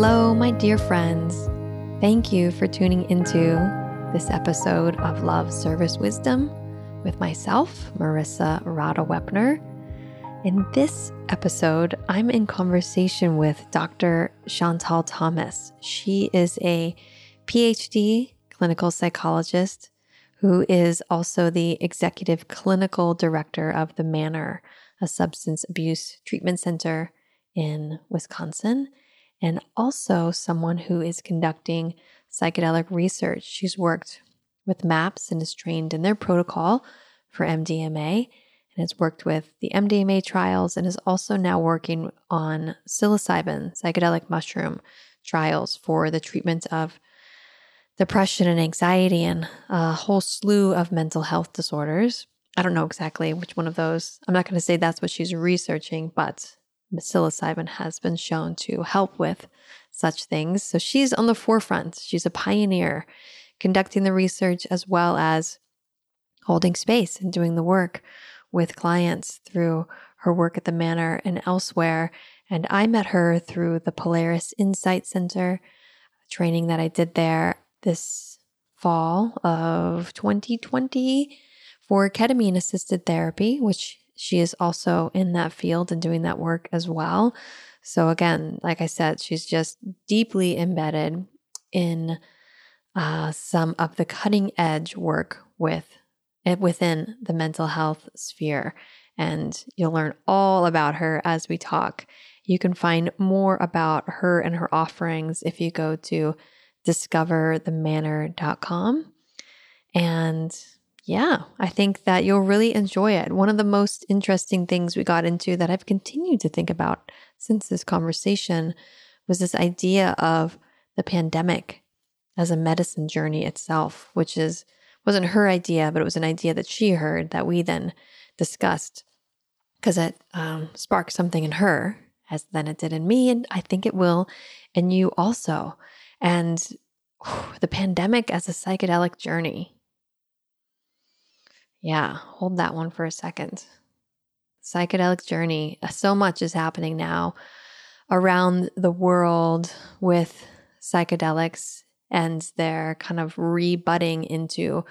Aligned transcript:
Hello, 0.00 0.32
my 0.32 0.52
dear 0.52 0.78
friends. 0.78 1.48
Thank 2.00 2.32
you 2.32 2.52
for 2.52 2.68
tuning 2.68 3.10
into 3.10 3.56
this 4.12 4.30
episode 4.30 4.94
of 4.98 5.24
Love 5.24 5.52
Service 5.52 5.98
Wisdom 5.98 6.52
with 7.02 7.18
myself, 7.18 7.90
Marissa 7.98 8.62
Radha 8.64 9.04
Wepner. 9.04 9.60
In 10.44 10.64
this 10.72 11.10
episode, 11.30 11.96
I'm 12.08 12.30
in 12.30 12.46
conversation 12.46 13.38
with 13.38 13.66
Dr. 13.72 14.30
Chantal 14.46 15.02
Thomas. 15.02 15.72
She 15.80 16.30
is 16.32 16.60
a 16.62 16.94
PhD 17.46 18.34
clinical 18.50 18.92
psychologist 18.92 19.90
who 20.36 20.64
is 20.68 21.02
also 21.10 21.50
the 21.50 21.76
executive 21.80 22.46
clinical 22.46 23.14
director 23.14 23.68
of 23.68 23.96
the 23.96 24.04
Manor, 24.04 24.62
a 25.00 25.08
substance 25.08 25.64
abuse 25.68 26.20
treatment 26.24 26.60
center 26.60 27.10
in 27.56 27.98
Wisconsin 28.08 28.90
and 29.40 29.60
also 29.76 30.30
someone 30.30 30.78
who 30.78 31.00
is 31.00 31.20
conducting 31.20 31.94
psychedelic 32.30 32.86
research. 32.90 33.44
She's 33.44 33.78
worked 33.78 34.20
with 34.66 34.84
MAPS 34.84 35.30
and 35.30 35.40
is 35.40 35.54
trained 35.54 35.94
in 35.94 36.02
their 36.02 36.14
protocol 36.14 36.84
for 37.30 37.46
MDMA 37.46 38.28
and 38.78 38.82
has 38.82 38.98
worked 38.98 39.24
with 39.24 39.50
the 39.60 39.70
MDMA 39.74 40.24
trials 40.24 40.76
and 40.76 40.86
is 40.86 40.98
also 41.06 41.36
now 41.36 41.58
working 41.58 42.10
on 42.30 42.76
psilocybin, 42.86 43.80
psychedelic 43.80 44.28
mushroom 44.28 44.80
trials 45.24 45.76
for 45.76 46.10
the 46.10 46.20
treatment 46.20 46.66
of 46.72 47.00
depression 47.96 48.46
and 48.46 48.60
anxiety 48.60 49.24
and 49.24 49.48
a 49.68 49.92
whole 49.92 50.20
slew 50.20 50.72
of 50.74 50.92
mental 50.92 51.22
health 51.22 51.52
disorders. 51.52 52.26
I 52.56 52.62
don't 52.62 52.74
know 52.74 52.86
exactly 52.86 53.32
which 53.34 53.56
one 53.56 53.66
of 53.66 53.74
those. 53.74 54.18
I'm 54.26 54.34
not 54.34 54.44
going 54.44 54.54
to 54.54 54.60
say 54.60 54.76
that's 54.76 55.02
what 55.02 55.10
she's 55.10 55.34
researching, 55.34 56.12
but 56.14 56.56
psilocybin 56.96 57.68
has 57.68 57.98
been 57.98 58.16
shown 58.16 58.54
to 58.56 58.82
help 58.82 59.18
with 59.18 59.46
such 59.90 60.24
things. 60.24 60.62
So 60.62 60.78
she's 60.78 61.12
on 61.12 61.26
the 61.26 61.34
forefront. 61.34 62.00
She's 62.02 62.26
a 62.26 62.30
pioneer, 62.30 63.06
conducting 63.60 64.04
the 64.04 64.12
research 64.12 64.66
as 64.70 64.88
well 64.88 65.16
as 65.16 65.58
holding 66.44 66.74
space 66.74 67.20
and 67.20 67.32
doing 67.32 67.54
the 67.54 67.62
work 67.62 68.02
with 68.50 68.76
clients 68.76 69.40
through 69.44 69.86
her 70.22 70.32
work 70.32 70.56
at 70.56 70.64
the 70.64 70.72
Manor 70.72 71.20
and 71.24 71.42
elsewhere. 71.46 72.10
And 72.50 72.66
I 72.70 72.86
met 72.86 73.06
her 73.06 73.38
through 73.38 73.80
the 73.80 73.92
Polaris 73.92 74.54
Insight 74.58 75.06
Center 75.06 75.60
training 76.30 76.66
that 76.66 76.80
I 76.80 76.88
did 76.88 77.14
there 77.14 77.56
this 77.82 78.38
fall 78.76 79.38
of 79.42 80.12
2020 80.14 81.38
for 81.86 82.08
ketamine 82.10 82.56
assisted 82.56 83.06
therapy, 83.06 83.60
which 83.60 83.98
she 84.18 84.40
is 84.40 84.54
also 84.58 85.12
in 85.14 85.32
that 85.34 85.52
field 85.52 85.92
and 85.92 86.02
doing 86.02 86.22
that 86.22 86.40
work 86.40 86.68
as 86.72 86.88
well. 86.88 87.36
So, 87.82 88.08
again, 88.08 88.58
like 88.64 88.80
I 88.80 88.86
said, 88.86 89.20
she's 89.20 89.46
just 89.46 89.78
deeply 90.08 90.58
embedded 90.58 91.24
in 91.70 92.18
uh, 92.96 93.30
some 93.30 93.76
of 93.78 93.94
the 93.94 94.04
cutting 94.04 94.50
edge 94.58 94.96
work 94.96 95.44
with 95.56 95.88
it 96.44 96.50
eh, 96.50 96.56
within 96.56 97.14
the 97.22 97.32
mental 97.32 97.68
health 97.68 98.08
sphere. 98.16 98.74
And 99.16 99.64
you'll 99.76 99.92
learn 99.92 100.14
all 100.26 100.66
about 100.66 100.96
her 100.96 101.22
as 101.24 101.48
we 101.48 101.56
talk. 101.56 102.04
You 102.44 102.58
can 102.58 102.74
find 102.74 103.12
more 103.18 103.56
about 103.60 104.02
her 104.08 104.40
and 104.40 104.56
her 104.56 104.74
offerings 104.74 105.44
if 105.44 105.60
you 105.60 105.70
go 105.70 105.94
to 105.94 106.34
discoverthemanor.com. 106.84 109.12
And 109.94 110.64
yeah, 111.08 111.44
I 111.58 111.68
think 111.68 112.04
that 112.04 112.24
you'll 112.24 112.42
really 112.42 112.74
enjoy 112.74 113.12
it. 113.12 113.32
One 113.32 113.48
of 113.48 113.56
the 113.56 113.64
most 113.64 114.04
interesting 114.10 114.66
things 114.66 114.94
we 114.94 115.04
got 115.04 115.24
into 115.24 115.56
that 115.56 115.70
I've 115.70 115.86
continued 115.86 116.38
to 116.42 116.50
think 116.50 116.68
about 116.68 117.10
since 117.38 117.66
this 117.66 117.82
conversation 117.82 118.74
was 119.26 119.38
this 119.38 119.54
idea 119.54 120.14
of 120.18 120.58
the 120.96 121.02
pandemic 121.02 121.82
as 122.36 122.50
a 122.50 122.58
medicine 122.58 123.08
journey 123.08 123.46
itself, 123.46 124.10
which 124.12 124.36
is 124.36 124.66
wasn't 125.06 125.28
her 125.28 125.48
idea, 125.48 125.90
but 125.90 126.02
it 126.02 126.04
was 126.04 126.16
an 126.16 126.24
idea 126.24 126.52
that 126.52 126.66
she 126.66 126.90
heard 126.90 127.30
that 127.30 127.46
we 127.46 127.62
then 127.62 127.94
discussed 128.36 129.04
because 129.80 129.96
it 129.96 130.14
um, 130.34 130.68
sparked 130.74 131.14
something 131.14 131.42
in 131.42 131.52
her 131.52 131.98
as 132.30 132.44
then 132.52 132.68
it 132.68 132.76
did 132.76 132.92
in 132.92 133.06
me, 133.06 133.30
and 133.30 133.46
I 133.50 133.62
think 133.62 133.86
it 133.86 133.94
will 133.94 134.28
in 134.74 134.90
you 134.90 135.12
also. 135.16 135.78
And 136.20 136.62
whew, 137.24 137.54
the 137.60 137.68
pandemic 137.68 138.30
as 138.30 138.46
a 138.46 138.52
psychedelic 138.52 139.16
journey 139.16 139.77
yeah, 141.80 142.14
hold 142.14 142.56
that 142.56 142.74
one 142.74 142.90
for 142.90 143.04
a 143.04 143.10
second. 143.10 143.64
Psychedelic 144.62 145.26
journey. 145.26 145.78
Uh, 145.82 145.88
so 145.88 146.14
much 146.14 146.42
is 146.42 146.52
happening 146.52 146.96
now 146.96 147.34
around 148.10 148.70
the 148.76 148.90
world 148.90 149.72
with 150.00 150.46
psychedelics 150.80 151.82
and 152.10 152.50
they're 152.56 152.96
kind 152.98 153.20
of 153.20 153.36
rebutting 153.38 154.24
into 154.24 154.84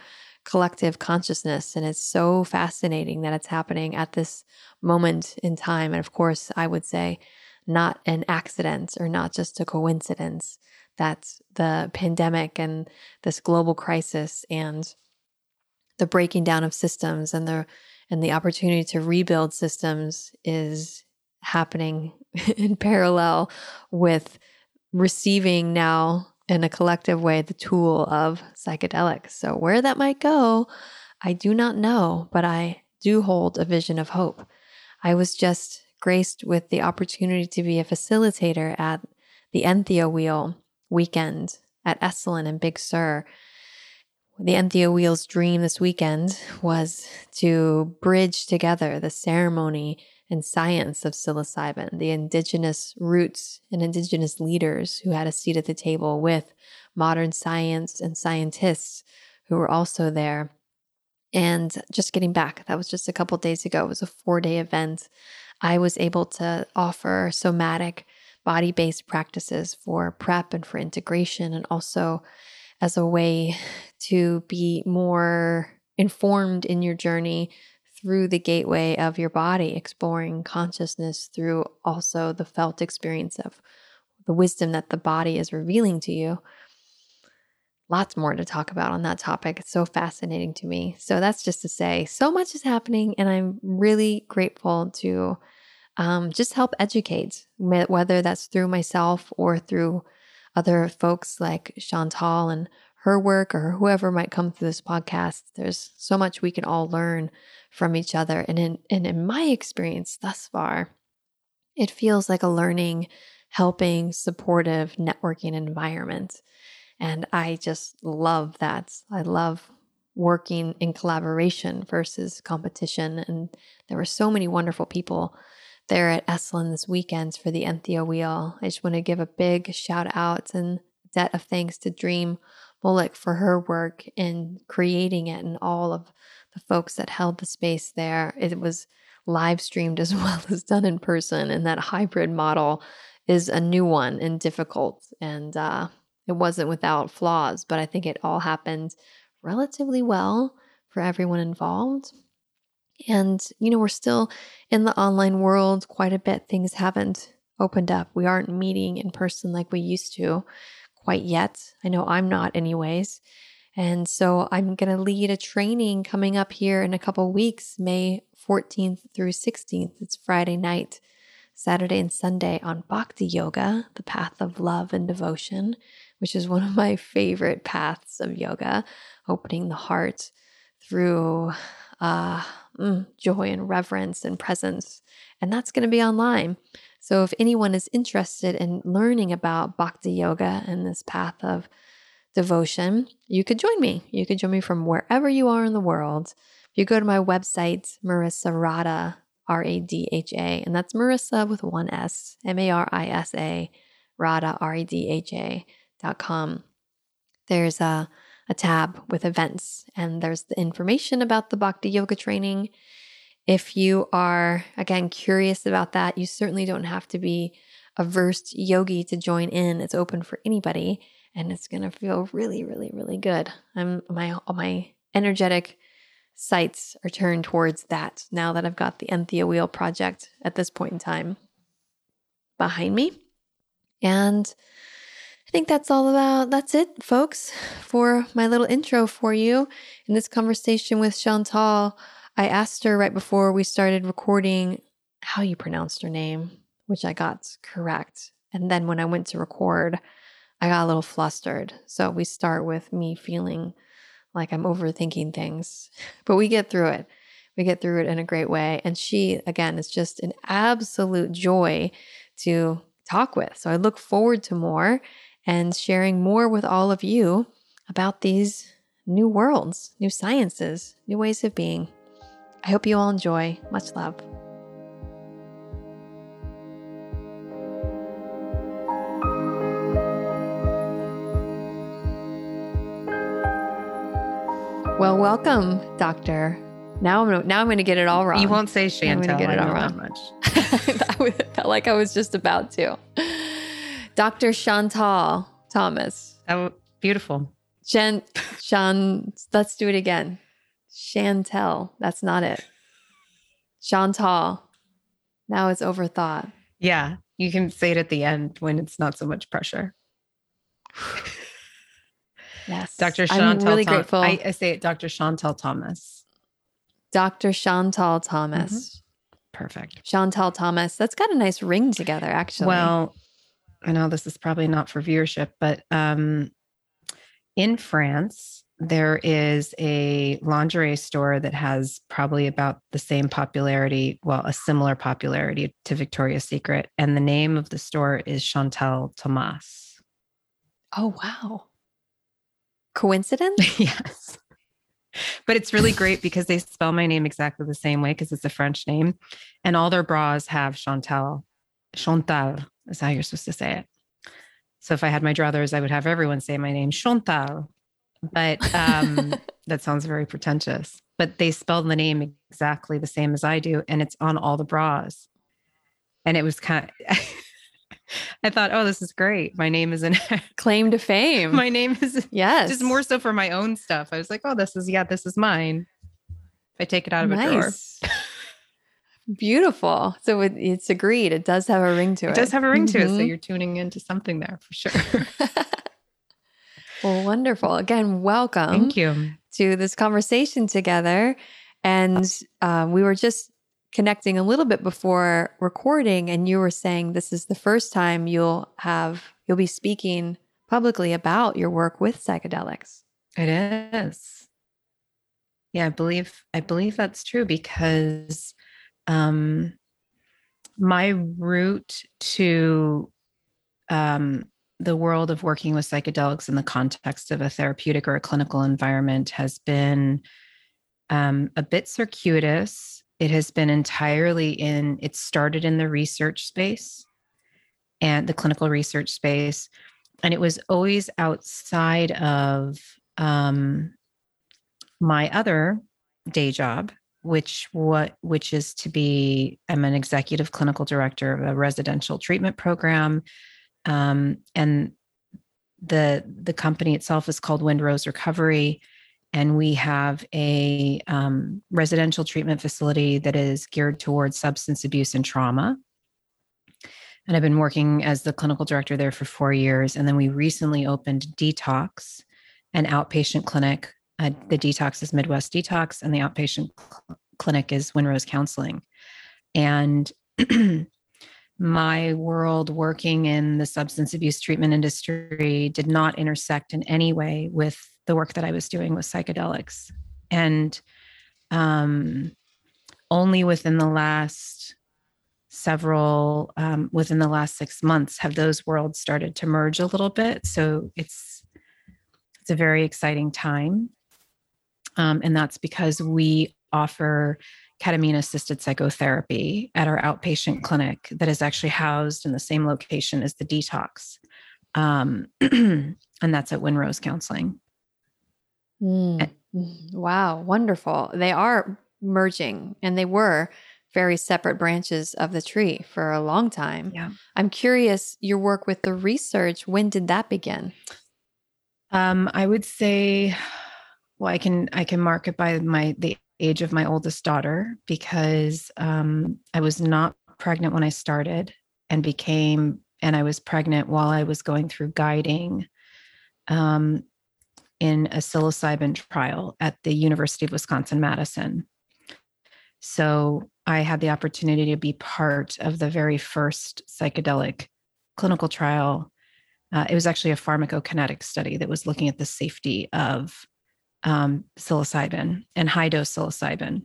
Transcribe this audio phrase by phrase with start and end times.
[0.46, 1.76] collective consciousness.
[1.76, 4.46] And it's so fascinating that it's happening at this
[4.82, 5.94] moment in time.
[5.94, 7.20] And of course, I would say
[7.66, 10.58] not an accident or not just a coincidence
[10.98, 12.90] that the pandemic and
[13.24, 14.96] this global crisis and
[15.98, 17.66] the breaking down of systems and the
[18.10, 21.04] and the opportunity to rebuild systems is
[21.42, 22.14] happening
[22.58, 23.52] in parallel
[23.92, 24.40] with
[24.94, 29.32] receiving now in a collective way the tool of psychedelics.
[29.32, 30.68] So where that might go,
[31.22, 34.46] I do not know, but I do hold a vision of hope.
[35.04, 39.02] I was just graced with the opportunity to be a facilitator at
[39.52, 40.58] the Entheo Wheel
[40.90, 43.26] weekend at Esalen and Big Sur
[44.40, 49.98] the Entheo Wheel's dream this weekend was to bridge together the ceremony
[50.30, 55.66] and science of psilocybin, the indigenous roots and indigenous leaders who had a seat at
[55.66, 56.54] the table with
[56.96, 59.04] modern science and scientists
[59.48, 60.52] who were also there.
[61.34, 63.86] And just getting back, that was just a couple days ago.
[63.86, 65.10] It was a four day event.
[65.62, 68.06] I was able to offer somatic
[68.46, 72.22] body based practices for prep and for integration and also
[72.82, 73.56] as a way
[74.00, 77.50] to be more informed in your journey
[78.00, 83.62] through the gateway of your body, exploring consciousness through also the felt experience of
[84.28, 86.40] the wisdom that the body is revealing to you.
[87.90, 89.60] Lots more to talk about on that topic.
[89.60, 90.96] It's so fascinating to me.
[91.00, 95.38] So, that's just to say, so much is happening, and I'm really grateful to
[95.96, 100.04] um, just help educate, whether that's through myself or through
[100.58, 102.68] other folks like Chantal and
[103.04, 105.44] her work or whoever might come through this podcast.
[105.56, 107.30] There's so much we can all learn
[107.70, 108.44] from each other.
[108.48, 110.90] And in, and in my experience thus far,
[111.76, 113.08] it feels like a learning,
[113.50, 116.42] helping, supportive, networking environment.
[117.00, 118.92] And I just love that.
[119.12, 119.70] I love
[120.16, 123.20] working in collaboration versus competition.
[123.20, 123.50] And
[123.88, 125.36] there were so many wonderful people
[125.88, 128.58] there at Esalen this weekend for the Entheo Wheel.
[128.62, 130.80] I just want to give a big shout out and
[131.14, 132.38] debt of thanks to Dream
[132.82, 136.12] Bullock for her work in creating it and all of
[136.54, 138.34] the folks that held the space there.
[138.38, 138.88] It was
[139.26, 142.82] live streamed as well as done in person, and that hybrid model
[143.28, 145.06] is a new one and difficult.
[145.20, 145.90] And uh,
[146.28, 148.92] it wasn't without flaws, but I think it all happened
[149.42, 150.56] relatively well
[150.90, 152.14] for everyone involved.
[153.08, 154.32] And, you know, we're still
[154.70, 156.48] in the online world quite a bit.
[156.48, 158.10] Things haven't opened up.
[158.14, 160.44] We aren't meeting in person like we used to
[160.96, 161.74] quite yet.
[161.84, 163.22] I know I'm not, anyways.
[163.76, 167.78] And so I'm going to lead a training coming up here in a couple weeks,
[167.78, 170.02] May 14th through 16th.
[170.02, 171.00] It's Friday night,
[171.54, 175.76] Saturday, and Sunday on Bhakti Yoga, the path of love and devotion,
[176.18, 178.84] which is one of my favorite paths of yoga,
[179.28, 180.32] opening the heart
[180.82, 181.52] through
[182.00, 182.44] uh,
[182.80, 185.02] mm, joy and reverence and presence.
[185.42, 186.58] And that's going to be online.
[187.00, 191.70] So if anyone is interested in learning about Bhakti Yoga and this path of
[192.36, 194.04] devotion, you could join me.
[194.12, 196.34] You could join me from wherever you are in the world.
[196.72, 200.94] If you go to my website, Marissa Radha, R A D H A, and that's
[200.94, 203.72] Marissa with one S, M A R I S A,
[204.18, 205.66] Radha, R A D H A
[206.02, 206.64] dot com.
[207.48, 208.10] There's a,
[208.50, 212.70] a tab with events, and there's the information about the Bhakti Yoga training.
[213.46, 217.54] If you are, again, curious about that, you certainly don't have to be
[217.98, 219.82] a versed yogi to join in.
[219.82, 221.00] It's open for anybody
[221.38, 223.54] and it's going to feel really, really, really good.
[223.76, 225.78] I'm my my energetic
[226.34, 230.70] sights are turned towards that now that I've got the Entheo Wheel project at this
[230.72, 231.38] point in time
[232.58, 233.20] behind me.
[234.02, 234.54] And
[235.48, 239.70] I think that's all about that's it, folks, for my little intro for you.
[240.06, 241.98] In this conversation with Chantal,
[242.36, 244.82] I asked her right before we started recording
[245.22, 246.52] how you pronounced her name,
[246.88, 248.34] which I got correct.
[248.52, 249.98] And then when I went to record,
[250.60, 251.74] I got a little flustered.
[251.86, 253.74] So we start with me feeling
[254.34, 255.90] like I'm overthinking things,
[256.26, 257.08] but we get through it.
[257.56, 258.82] We get through it in a great way.
[258.84, 261.92] And she, again, is just an absolute joy
[262.40, 263.56] to talk with.
[263.56, 265.02] So I look forward to more
[265.48, 267.48] and sharing more with all of you
[267.88, 268.74] about these
[269.06, 271.88] new worlds, new sciences, new ways of being.
[272.66, 273.58] I hope you all enjoy.
[273.72, 274.16] Much love.
[285.00, 286.60] Well, welcome, Doctor.
[287.00, 288.42] Now I'm gonna, now I'm going to get it all wrong.
[288.42, 289.22] You won't say Chantal.
[289.22, 289.96] I'm going to get it all wrong.
[289.96, 290.20] much.
[290.44, 292.98] I felt like I was just about to.
[294.18, 294.52] Dr.
[294.52, 296.38] Chantal Thomas.
[296.50, 297.54] Oh, beautiful.
[297.86, 298.24] Jen,
[298.60, 300.40] Sean, let's do it again.
[300.92, 301.92] Chantel.
[302.00, 302.66] That's not it.
[303.80, 304.64] Chantal.
[305.48, 306.52] Now it's overthought.
[306.80, 307.18] Yeah.
[307.38, 309.94] You can say it at the end when it's not so much pressure.
[312.68, 312.98] Yes.
[312.98, 313.28] Dr.
[313.28, 313.48] Chantal.
[313.48, 314.20] I'm really Tom- grateful.
[314.20, 315.08] I, I, say it, Dr.
[315.08, 316.26] Chantal Thomas.
[317.14, 317.54] Dr.
[317.54, 318.74] Chantal Thomas.
[318.74, 319.64] Mm-hmm.
[319.64, 320.04] Perfect.
[320.04, 320.96] Chantal Thomas.
[320.98, 322.68] That's got a nice ring together, actually.
[322.68, 323.16] Well,
[323.88, 326.52] I know this is probably not for viewership, but um,
[327.56, 334.42] in France, there is a lingerie store that has probably about the same popularity, well,
[334.46, 336.90] a similar popularity to Victoria's Secret.
[336.98, 340.00] And the name of the store is Chantal Thomas.
[340.96, 341.64] Oh, wow.
[342.94, 343.80] Coincidence?
[343.80, 344.38] yes.
[345.48, 348.46] But it's really great because they spell my name exactly the same way because it's
[348.46, 349.16] a French name.
[349.64, 351.46] And all their bras have Chantal.
[351.96, 353.86] Chantal is how you're supposed to say it.
[354.80, 357.70] So if I had my druthers, I would have everyone say my name, Chantal.
[358.32, 359.36] But um,
[359.68, 361.02] that sounds very pretentious.
[361.18, 364.58] But they spelled the name exactly the same as I do, and it's on all
[364.58, 365.28] the bras.
[366.26, 367.18] And it was kind of
[368.44, 369.58] I thought, oh, this is great.
[369.58, 370.16] My name is in
[370.58, 371.56] claim to fame.
[371.56, 374.10] My name is yes, just more so for my own stuff.
[374.12, 375.88] I was like, oh, this is yeah, this is mine.
[376.30, 377.48] If I take it out of nice.
[377.48, 378.16] a drawer.
[379.36, 380.16] Beautiful.
[380.22, 381.34] So it, it's agreed.
[381.34, 382.30] It does have a ring to it.
[382.32, 382.98] It does have a ring mm-hmm.
[382.98, 383.08] to it.
[383.08, 383.28] So mm-hmm.
[383.28, 385.28] you're tuning into something there for sure.
[387.04, 387.76] well, wonderful.
[387.76, 388.70] Again, welcome.
[388.70, 391.36] Thank you to this conversation together.
[391.84, 392.32] And
[392.62, 393.52] uh, we were just
[393.92, 398.28] connecting a little bit before recording and you were saying this is the first time
[398.28, 400.38] you'll have you'll be speaking
[400.70, 403.04] publicly about your work with psychedelics.
[403.38, 404.50] It is.
[405.74, 408.54] Yeah, I believe I believe that's true because
[409.08, 409.74] um
[410.78, 413.12] my route to
[413.90, 414.44] um
[414.80, 418.62] the world of working with psychedelics in the context of a therapeutic or a clinical
[418.62, 420.22] environment has been
[421.10, 427.06] um, a bit circuitous it has been entirely in, it started in the research space
[428.00, 429.70] and the clinical research space.
[430.22, 432.78] And it was always outside of
[433.18, 433.96] um,
[435.00, 435.80] my other
[436.30, 436.92] day job,
[437.28, 442.58] which what which is to be i'm an executive clinical director of a residential treatment
[442.58, 443.22] program
[443.86, 444.94] um, and
[445.82, 448.82] the the company itself is called windrose recovery
[449.34, 455.26] and we have a um, residential treatment facility that is geared towards substance abuse and
[455.26, 455.78] trauma.
[457.28, 460.30] And i've been working as the clinical director there for four years and then we
[460.30, 462.24] recently opened detox
[462.74, 467.92] an outpatient clinic uh, the detox is midwest detox and the outpatient cl- clinic is
[467.92, 468.82] Windrose counseling
[469.56, 470.12] and
[471.60, 477.50] my world working in the substance abuse treatment industry did not intersect in any way
[477.52, 479.92] with the work that I was doing with psychedelics.
[480.30, 480.80] And
[481.50, 482.32] um,
[483.10, 484.76] only within the last
[485.50, 490.10] several, um, within the last six months, have those worlds started to merge a little
[490.10, 490.46] bit.
[490.46, 491.44] So it's
[492.42, 493.90] it's a very exciting time,
[494.98, 497.38] um, and that's because we offer
[497.82, 503.22] ketamine assisted psychotherapy at our outpatient clinic that is actually housed in the same location
[503.22, 504.18] as the detox.
[504.76, 507.60] Um, and that's at Windrose Counseling.
[508.82, 509.30] Mm.
[509.94, 511.12] Wow, wonderful.
[511.14, 513.50] They are merging and they were
[513.94, 516.92] very separate branches of the tree for a long time.
[516.94, 517.12] Yeah.
[517.36, 520.74] I'm curious your work with the research, when did that begin?
[521.92, 523.36] Um, I would say
[524.20, 527.78] well, I can I can mark it by my the age of my oldest daughter
[527.88, 531.54] because um, I was not pregnant when I started
[531.90, 535.68] and became, and I was pregnant while I was going through guiding
[536.48, 537.04] um,
[537.80, 541.68] in a psilocybin trial at the University of Wisconsin Madison.
[542.80, 547.68] So I had the opportunity to be part of the very first psychedelic
[548.16, 549.12] clinical trial.
[549.74, 553.46] Uh, it was actually a pharmacokinetic study that was looking at the safety of
[554.04, 556.84] um, psilocybin and high dose psilocybin.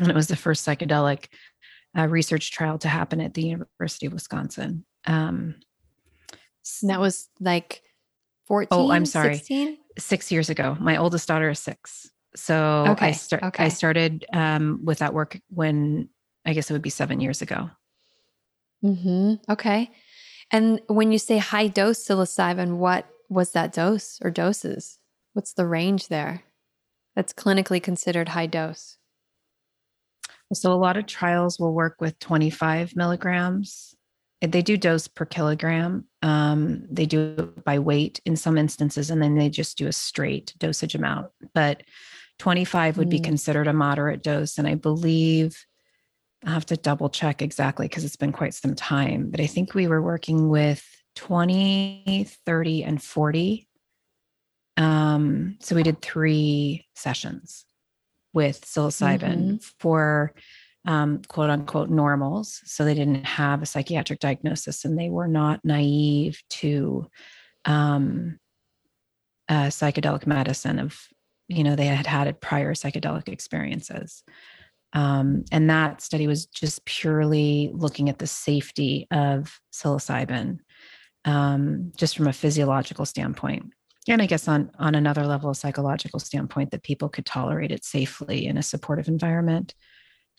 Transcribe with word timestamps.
And 0.00 0.10
it 0.10 0.14
was 0.14 0.28
the 0.28 0.36
first 0.36 0.66
psychedelic 0.66 1.28
uh, 1.96 2.06
research 2.06 2.50
trial 2.50 2.78
to 2.78 2.88
happen 2.88 3.20
at 3.20 3.34
the 3.34 3.42
University 3.42 4.06
of 4.06 4.12
Wisconsin. 4.12 4.84
Um, 5.06 5.56
that 6.82 7.00
was 7.00 7.28
like 7.40 7.82
14. 8.46 8.68
Oh, 8.70 8.90
I'm 8.90 9.06
sorry. 9.06 9.34
16? 9.34 9.78
Six 9.98 10.30
years 10.30 10.50
ago. 10.50 10.76
My 10.78 10.98
oldest 10.98 11.26
daughter 11.26 11.48
is 11.50 11.58
six. 11.58 12.10
So 12.34 12.84
okay. 12.88 13.08
I, 13.08 13.12
start, 13.12 13.42
okay. 13.44 13.64
I 13.64 13.68
started 13.68 14.26
um, 14.32 14.80
with 14.84 14.98
that 14.98 15.14
work 15.14 15.40
when 15.48 16.10
I 16.44 16.52
guess 16.52 16.68
it 16.68 16.74
would 16.74 16.82
be 16.82 16.90
seven 16.90 17.20
years 17.20 17.40
ago. 17.40 17.70
Mm-hmm. 18.84 19.50
Okay. 19.50 19.90
And 20.50 20.80
when 20.86 21.12
you 21.12 21.18
say 21.18 21.38
high 21.38 21.68
dose 21.68 22.06
psilocybin, 22.06 22.76
what 22.76 23.06
was 23.28 23.52
that 23.52 23.72
dose 23.72 24.18
or 24.22 24.30
doses? 24.30 24.98
What's 25.36 25.52
the 25.52 25.66
range 25.66 26.08
there 26.08 26.44
that's 27.14 27.34
clinically 27.34 27.82
considered 27.82 28.30
high 28.30 28.46
dose? 28.46 28.96
So, 30.54 30.72
a 30.72 30.80
lot 30.80 30.96
of 30.96 31.04
trials 31.04 31.60
will 31.60 31.74
work 31.74 32.00
with 32.00 32.18
25 32.20 32.96
milligrams. 32.96 33.94
They 34.40 34.62
do 34.62 34.78
dose 34.78 35.08
per 35.08 35.26
kilogram. 35.26 36.06
Um, 36.22 36.86
they 36.90 37.04
do 37.04 37.34
it 37.36 37.64
by 37.64 37.80
weight 37.80 38.18
in 38.24 38.34
some 38.36 38.56
instances, 38.56 39.10
and 39.10 39.22
then 39.22 39.34
they 39.34 39.50
just 39.50 39.76
do 39.76 39.86
a 39.86 39.92
straight 39.92 40.54
dosage 40.56 40.94
amount. 40.94 41.30
But 41.52 41.82
25 42.38 42.96
would 42.96 43.08
mm. 43.08 43.10
be 43.10 43.20
considered 43.20 43.66
a 43.66 43.74
moderate 43.74 44.22
dose. 44.22 44.56
And 44.56 44.66
I 44.66 44.74
believe 44.74 45.66
I 46.46 46.50
have 46.52 46.64
to 46.66 46.78
double 46.78 47.10
check 47.10 47.42
exactly 47.42 47.88
because 47.88 48.06
it's 48.06 48.16
been 48.16 48.32
quite 48.32 48.54
some 48.54 48.74
time. 48.74 49.28
But 49.28 49.40
I 49.40 49.46
think 49.46 49.74
we 49.74 49.86
were 49.86 50.00
working 50.00 50.48
with 50.48 50.82
20, 51.16 52.26
30, 52.46 52.84
and 52.84 53.02
40 53.02 53.65
um, 54.76 55.56
so 55.60 55.74
we 55.74 55.82
did 55.82 56.02
three 56.02 56.86
sessions 56.94 57.64
with 58.32 58.60
psilocybin 58.60 59.20
mm-hmm. 59.20 59.56
for 59.80 60.34
um, 60.86 61.22
quote 61.28 61.50
unquote 61.50 61.90
normals. 61.90 62.60
So 62.64 62.84
they 62.84 62.94
didn't 62.94 63.24
have 63.24 63.62
a 63.62 63.66
psychiatric 63.66 64.20
diagnosis 64.20 64.84
and 64.84 64.98
they 64.98 65.08
were 65.08 65.28
not 65.28 65.64
naive 65.64 66.40
to 66.50 67.06
um, 67.64 68.38
psychedelic 69.50 70.26
medicine 70.26 70.78
of, 70.78 70.98
you 71.48 71.64
know, 71.64 71.74
they 71.74 71.86
had 71.86 72.06
had 72.06 72.40
prior 72.40 72.74
psychedelic 72.74 73.28
experiences. 73.28 74.22
Um, 74.92 75.44
and 75.50 75.68
that 75.68 76.00
study 76.00 76.26
was 76.26 76.46
just 76.46 76.84
purely 76.84 77.70
looking 77.74 78.08
at 78.08 78.18
the 78.18 78.26
safety 78.26 79.06
of 79.10 79.60
psilocybin, 79.72 80.58
um, 81.24 81.92
just 81.96 82.16
from 82.16 82.28
a 82.28 82.32
physiological 82.32 83.04
standpoint 83.04 83.72
and 84.08 84.22
i 84.22 84.26
guess 84.26 84.48
on 84.48 84.70
on 84.78 84.94
another 84.94 85.26
level 85.26 85.50
of 85.50 85.56
psychological 85.56 86.20
standpoint 86.20 86.70
that 86.70 86.82
people 86.82 87.08
could 87.08 87.26
tolerate 87.26 87.72
it 87.72 87.84
safely 87.84 88.46
in 88.46 88.56
a 88.56 88.62
supportive 88.62 89.08
environment 89.08 89.74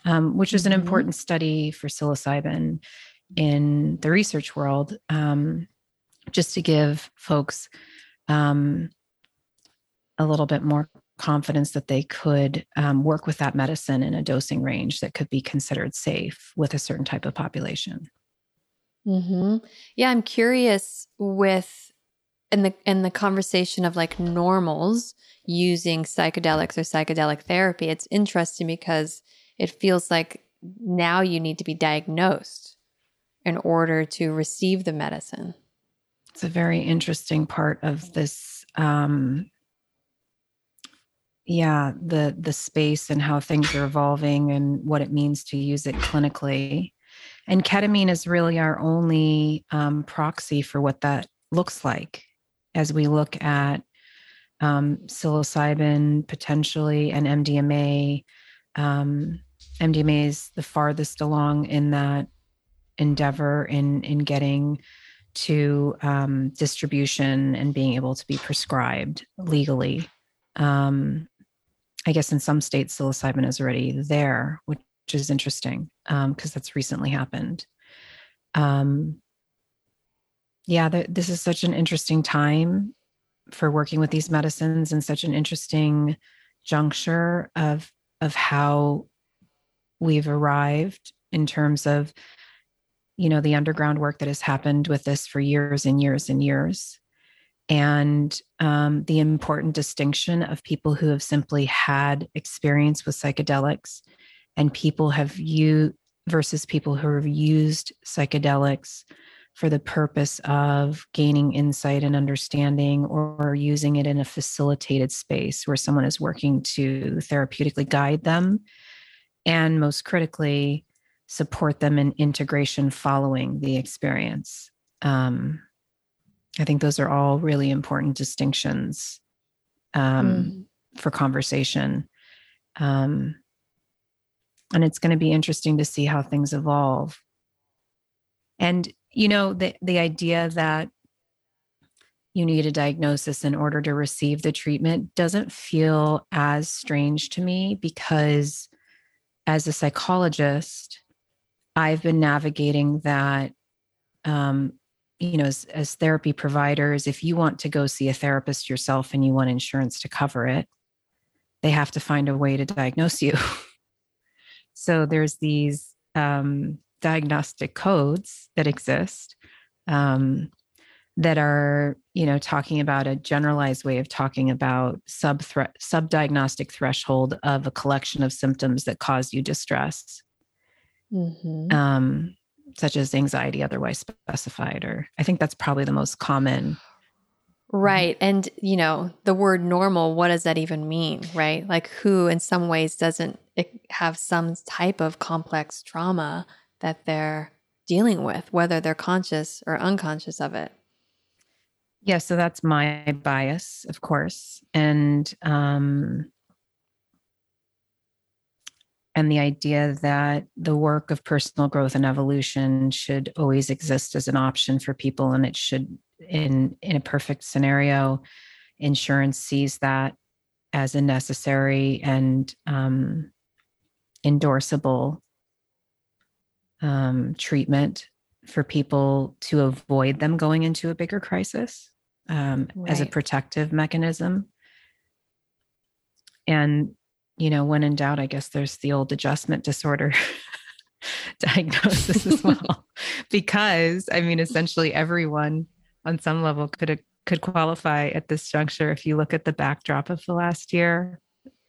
um, 0.05 0.37
which 0.37 0.53
is 0.53 0.65
an 0.65 0.71
mm-hmm. 0.71 0.81
important 0.81 1.15
study 1.15 1.71
for 1.71 1.87
psilocybin 1.87 2.79
in 3.35 3.97
the 4.01 4.11
research 4.11 4.55
world 4.55 4.97
um, 5.09 5.67
just 6.31 6.53
to 6.53 6.61
give 6.61 7.09
folks 7.15 7.69
um, 8.27 8.89
a 10.17 10.25
little 10.25 10.45
bit 10.45 10.63
more 10.63 10.89
confidence 11.17 11.71
that 11.71 11.87
they 11.87 12.03
could 12.03 12.65
um, 12.75 13.03
work 13.03 13.25
with 13.25 13.37
that 13.39 13.55
medicine 13.55 14.03
in 14.03 14.13
a 14.13 14.21
dosing 14.21 14.61
range 14.61 14.99
that 14.99 15.13
could 15.13 15.29
be 15.29 15.41
considered 15.41 15.95
safe 15.95 16.53
with 16.55 16.73
a 16.73 16.79
certain 16.79 17.05
type 17.05 17.25
of 17.25 17.33
population 17.33 18.09
mm-hmm. 19.05 19.57
yeah 19.95 20.09
i'm 20.09 20.21
curious 20.21 21.07
with 21.17 21.91
in 22.51 22.63
the 22.63 22.73
in 22.85 23.01
the 23.01 23.11
conversation 23.11 23.85
of 23.85 23.95
like 23.95 24.19
normals 24.19 25.15
using 25.45 26.03
psychedelics 26.03 26.77
or 26.77 26.81
psychedelic 26.81 27.41
therapy 27.41 27.87
it's 27.87 28.07
interesting 28.11 28.67
because 28.67 29.21
it 29.57 29.69
feels 29.69 30.11
like 30.11 30.43
now 30.79 31.21
you 31.21 31.39
need 31.39 31.57
to 31.57 31.63
be 31.63 31.73
diagnosed 31.73 32.77
in 33.45 33.57
order 33.57 34.03
to 34.03 34.31
receive 34.31 34.83
the 34.83 34.93
medicine. 34.93 35.53
It's 36.33 36.43
a 36.43 36.49
very 36.49 36.79
interesting 36.79 37.45
part 37.45 37.79
of 37.81 38.13
this 38.13 38.65
um 38.75 39.49
yeah 41.45 41.93
the 41.99 42.35
the 42.37 42.53
space 42.53 43.09
and 43.09 43.21
how 43.21 43.39
things 43.39 43.73
are 43.73 43.85
evolving 43.85 44.51
and 44.51 44.85
what 44.85 45.01
it 45.01 45.11
means 45.11 45.43
to 45.45 45.57
use 45.57 45.87
it 45.87 45.95
clinically. 45.95 46.91
And 47.47 47.63
ketamine 47.63 48.09
is 48.09 48.27
really 48.27 48.59
our 48.59 48.77
only 48.79 49.65
um, 49.71 50.03
proxy 50.03 50.61
for 50.61 50.81
what 50.81 51.01
that 51.01 51.27
looks 51.51 51.85
like 51.85 52.26
as 52.77 52.93
we 52.93 53.07
look 53.07 53.41
at 53.43 53.81
um, 54.61 54.97
psilocybin 55.05 56.27
potentially 56.27 57.11
and 57.11 57.27
MDMA. 57.27 58.23
Um, 58.75 59.39
MDMA 59.79 60.27
is 60.27 60.51
the 60.55 60.63
farthest 60.63 61.21
along 61.21 61.65
in 61.65 61.91
that 61.91 62.27
endeavor 62.97 63.65
in 63.65 64.03
in 64.03 64.19
getting 64.19 64.79
to 65.33 65.95
um, 66.01 66.49
distribution 66.49 67.55
and 67.55 67.73
being 67.73 67.93
able 67.93 68.15
to 68.15 68.25
be 68.25 68.37
prescribed 68.37 69.25
legally. 69.37 70.09
Um, 70.55 71.27
I 72.07 72.11
guess 72.11 72.31
in 72.31 72.39
some 72.39 72.61
states 72.61 72.97
psilocybin 72.97 73.47
is 73.47 73.59
already 73.59 74.01
there, 74.01 74.61
which 74.65 74.79
is 75.13 75.29
interesting 75.29 75.89
because 76.05 76.25
um, 76.25 76.35
that's 76.53 76.75
recently 76.75 77.11
happened. 77.11 77.67
Um, 78.55 79.21
yeah, 80.67 80.89
the, 80.89 81.05
this 81.07 81.29
is 81.29 81.41
such 81.41 81.63
an 81.63 81.73
interesting 81.73 82.21
time 82.21 82.93
for 83.51 83.71
working 83.71 84.01
with 84.01 84.11
these 84.11 84.29
medicines 84.29 84.91
and 84.91 85.03
such 85.03 85.23
an 85.23 85.33
interesting 85.33 86.17
juncture 86.65 87.49
of 87.55 87.91
of 88.19 88.35
how 88.35 89.05
we've 89.99 90.27
arrived 90.27 91.13
in 91.31 91.45
terms 91.45 91.87
of 91.87 92.13
you 93.15 93.29
know 93.29 93.39
the 93.39 93.55
underground 93.55 93.99
work 93.99 94.19
that 94.19 94.27
has 94.27 94.41
happened 94.41 94.89
with 94.89 95.05
this 95.05 95.25
for 95.25 95.39
years 95.39 95.85
and 95.85 96.01
years 96.01 96.29
and 96.29 96.43
years. 96.43 96.99
And 97.69 98.39
um, 98.59 99.03
the 99.03 99.19
important 99.19 99.75
distinction 99.75 100.41
of 100.41 100.63
people 100.63 100.95
who 100.95 101.07
have 101.07 101.21
simply 101.21 101.65
had 101.65 102.29
experience 102.33 103.05
with 103.05 103.15
psychedelics 103.15 104.01
and 104.55 104.73
people 104.73 105.09
have 105.09 105.37
used 105.37 105.93
versus 106.29 106.65
people 106.65 106.95
who 106.95 107.13
have 107.15 107.27
used 107.27 107.93
psychedelics 108.05 109.03
for 109.57 109.69
the 109.69 109.79
purpose 109.79 110.39
of 110.45 111.07
gaining 111.13 111.51
insight 111.51 112.03
and 112.03 112.15
understanding 112.15 113.03
or 113.05 113.55
using 113.55 113.95
it 113.95 114.05
in 114.05 114.19
a 114.19 114.23
facilitated 114.23 115.11
space 115.11 115.65
where 115.65 115.75
someone 115.75 116.05
is 116.05 116.21
working 116.21 116.61
to 116.61 117.15
therapeutically 117.21 117.89
guide 117.89 118.23
them 118.23 118.59
and 119.47 119.79
most 119.79 120.05
critically 120.05 120.85
support 121.25 121.79
them 121.79 121.97
in 121.97 122.13
integration 122.19 122.91
following 122.91 123.59
the 123.59 123.77
experience. 123.77 124.69
Um, 125.01 125.59
i 126.59 126.63
think 126.63 126.81
those 126.81 126.99
are 126.99 127.09
all 127.09 127.39
really 127.39 127.71
important 127.71 128.15
distinctions 128.15 129.19
um, 129.95 130.27
mm. 130.27 131.01
for 131.01 131.09
conversation. 131.09 132.07
Um, 132.75 133.35
and 134.71 134.83
it's 134.83 134.99
going 134.99 135.11
to 135.11 135.17
be 135.17 135.31
interesting 135.31 135.79
to 135.79 135.85
see 135.85 136.05
how 136.05 136.21
things 136.21 136.53
evolve. 136.53 137.19
And 138.59 138.91
you 139.17 139.27
know 139.27 139.53
the 139.53 139.75
the 139.81 139.99
idea 139.99 140.49
that 140.49 140.89
you 142.33 142.45
need 142.45 142.67
a 142.67 142.71
diagnosis 142.71 143.43
in 143.43 143.55
order 143.55 143.81
to 143.81 143.93
receive 143.95 144.43
the 144.43 144.51
treatment 144.51 145.15
doesn't 145.15 145.51
feel 145.51 146.27
as 146.31 146.69
strange 146.69 147.29
to 147.29 147.41
me 147.41 147.73
because 147.81 148.69
as 149.47 149.65
a 149.65 149.73
psychologist 149.73 151.01
i've 151.75 152.03
been 152.03 152.19
navigating 152.19 152.99
that 152.99 153.53
um, 154.25 154.73
you 155.19 155.37
know 155.37 155.45
as, 155.45 155.65
as 155.65 155.95
therapy 155.95 156.31
providers 156.33 157.07
if 157.07 157.23
you 157.23 157.35
want 157.35 157.57
to 157.59 157.69
go 157.69 157.87
see 157.87 158.09
a 158.09 158.13
therapist 158.13 158.69
yourself 158.69 159.13
and 159.13 159.25
you 159.25 159.33
want 159.33 159.49
insurance 159.49 159.99
to 159.99 160.07
cover 160.07 160.45
it 160.45 160.67
they 161.63 161.71
have 161.71 161.89
to 161.91 161.99
find 161.99 162.29
a 162.29 162.37
way 162.37 162.55
to 162.55 162.65
diagnose 162.65 163.21
you. 163.21 163.33
So 164.79 165.07
there's 165.07 165.37
these 165.37 165.91
um, 166.13 166.77
diagnostic 167.01 167.73
codes 167.75 168.49
that 168.55 168.67
exist 168.67 169.35
um, 169.87 170.49
that 171.17 171.37
are 171.37 171.97
you 172.13 172.25
know 172.25 172.37
talking 172.37 172.79
about 172.79 173.07
a 173.07 173.15
generalized 173.15 173.83
way 173.83 173.97
of 173.97 174.07
talking 174.07 174.49
about 174.49 175.01
sub 175.07 175.43
sub 175.79 176.09
diagnostic 176.09 176.71
threshold 176.71 177.37
of 177.43 177.65
a 177.65 177.71
collection 177.71 178.23
of 178.23 178.31
symptoms 178.31 178.83
that 178.83 178.99
cause 178.99 179.33
you 179.33 179.41
distress 179.41 180.21
mm-hmm. 181.11 181.75
um, 181.75 182.35
such 182.77 182.95
as 182.95 183.15
anxiety 183.15 183.63
otherwise 183.63 183.99
specified 183.99 184.85
or 184.85 185.07
i 185.17 185.23
think 185.23 185.39
that's 185.39 185.55
probably 185.55 185.83
the 185.83 185.91
most 185.91 186.19
common 186.19 186.77
Right. 187.69 188.17
And, 188.21 188.47
you 188.61 188.77
know, 188.77 189.11
the 189.25 189.33
word 189.33 189.61
normal, 189.61 190.15
what 190.15 190.29
does 190.29 190.43
that 190.43 190.57
even 190.57 190.87
mean? 190.87 191.21
Right. 191.33 191.67
Like, 191.67 191.89
who 192.01 192.27
in 192.27 192.39
some 192.39 192.69
ways 192.69 192.95
doesn't 192.95 193.39
have 193.89 194.17
some 194.17 194.55
type 194.65 195.01
of 195.01 195.19
complex 195.19 195.83
trauma 195.83 196.45
that 196.81 197.05
they're 197.05 197.51
dealing 197.87 198.23
with, 198.23 198.51
whether 198.51 198.79
they're 198.79 198.95
conscious 198.95 199.63
or 199.65 199.79
unconscious 199.79 200.41
of 200.41 200.53
it? 200.53 200.71
Yeah. 202.01 202.19
So 202.19 202.35
that's 202.35 202.63
my 202.63 203.17
bias, 203.23 203.85
of 203.89 204.01
course. 204.01 204.61
And, 204.73 205.33
um, 205.41 206.31
and 209.17 209.31
the 209.31 209.39
idea 209.39 209.97
that 210.03 210.45
the 210.55 210.75
work 210.75 211.09
of 211.09 211.23
personal 211.23 211.67
growth 211.67 211.95
and 211.95 212.05
evolution 212.05 212.91
should 212.91 213.33
always 213.35 213.71
exist 213.71 214.13
as 214.13 214.27
an 214.27 214.37
option 214.37 214.77
for 214.77 214.93
people 214.93 215.31
and 215.31 215.43
it 215.43 215.57
should 215.57 215.97
in 216.29 216.75
in 216.83 216.95
a 216.95 216.99
perfect 216.99 217.43
scenario 217.43 218.21
insurance 218.79 219.39
sees 219.39 219.79
that 219.79 220.15
as 220.71 220.93
a 220.93 221.01
necessary 221.01 221.99
and 222.03 222.53
um, 222.67 223.31
endorsable 224.23 225.19
um, 226.81 227.35
treatment 227.37 228.09
for 228.45 228.63
people 228.63 229.35
to 229.41 229.61
avoid 229.61 230.19
them 230.19 230.37
going 230.37 230.63
into 230.63 230.89
a 230.89 230.95
bigger 230.95 231.19
crisis 231.19 231.91
um, 232.29 232.67
right. 232.75 232.91
as 232.91 233.01
a 233.01 233.05
protective 233.05 233.73
mechanism 233.73 234.47
and 236.47 236.95
you 237.37 237.49
know 237.49 237.65
when 237.65 237.83
in 237.83 237.95
doubt 237.95 238.19
i 238.19 238.25
guess 238.25 238.49
there's 238.49 238.77
the 238.77 238.91
old 238.91 239.11
adjustment 239.11 239.63
disorder 239.63 240.13
diagnosis 241.39 242.25
as 242.25 242.43
well 242.43 242.85
because 243.29 244.09
i 244.11 244.21
mean 244.21 244.39
essentially 244.39 244.93
everyone 244.93 245.67
on 246.05 246.17
some 246.17 246.41
level 246.41 246.67
could 246.67 246.99
could 247.25 247.41
qualify 247.41 248.07
at 248.09 248.29
this 248.29 248.49
juncture 248.49 248.91
if 248.91 249.05
you 249.05 249.17
look 249.17 249.33
at 249.33 249.45
the 249.45 249.53
backdrop 249.53 250.09
of 250.09 250.23
the 250.25 250.33
last 250.33 250.71
year 250.71 251.19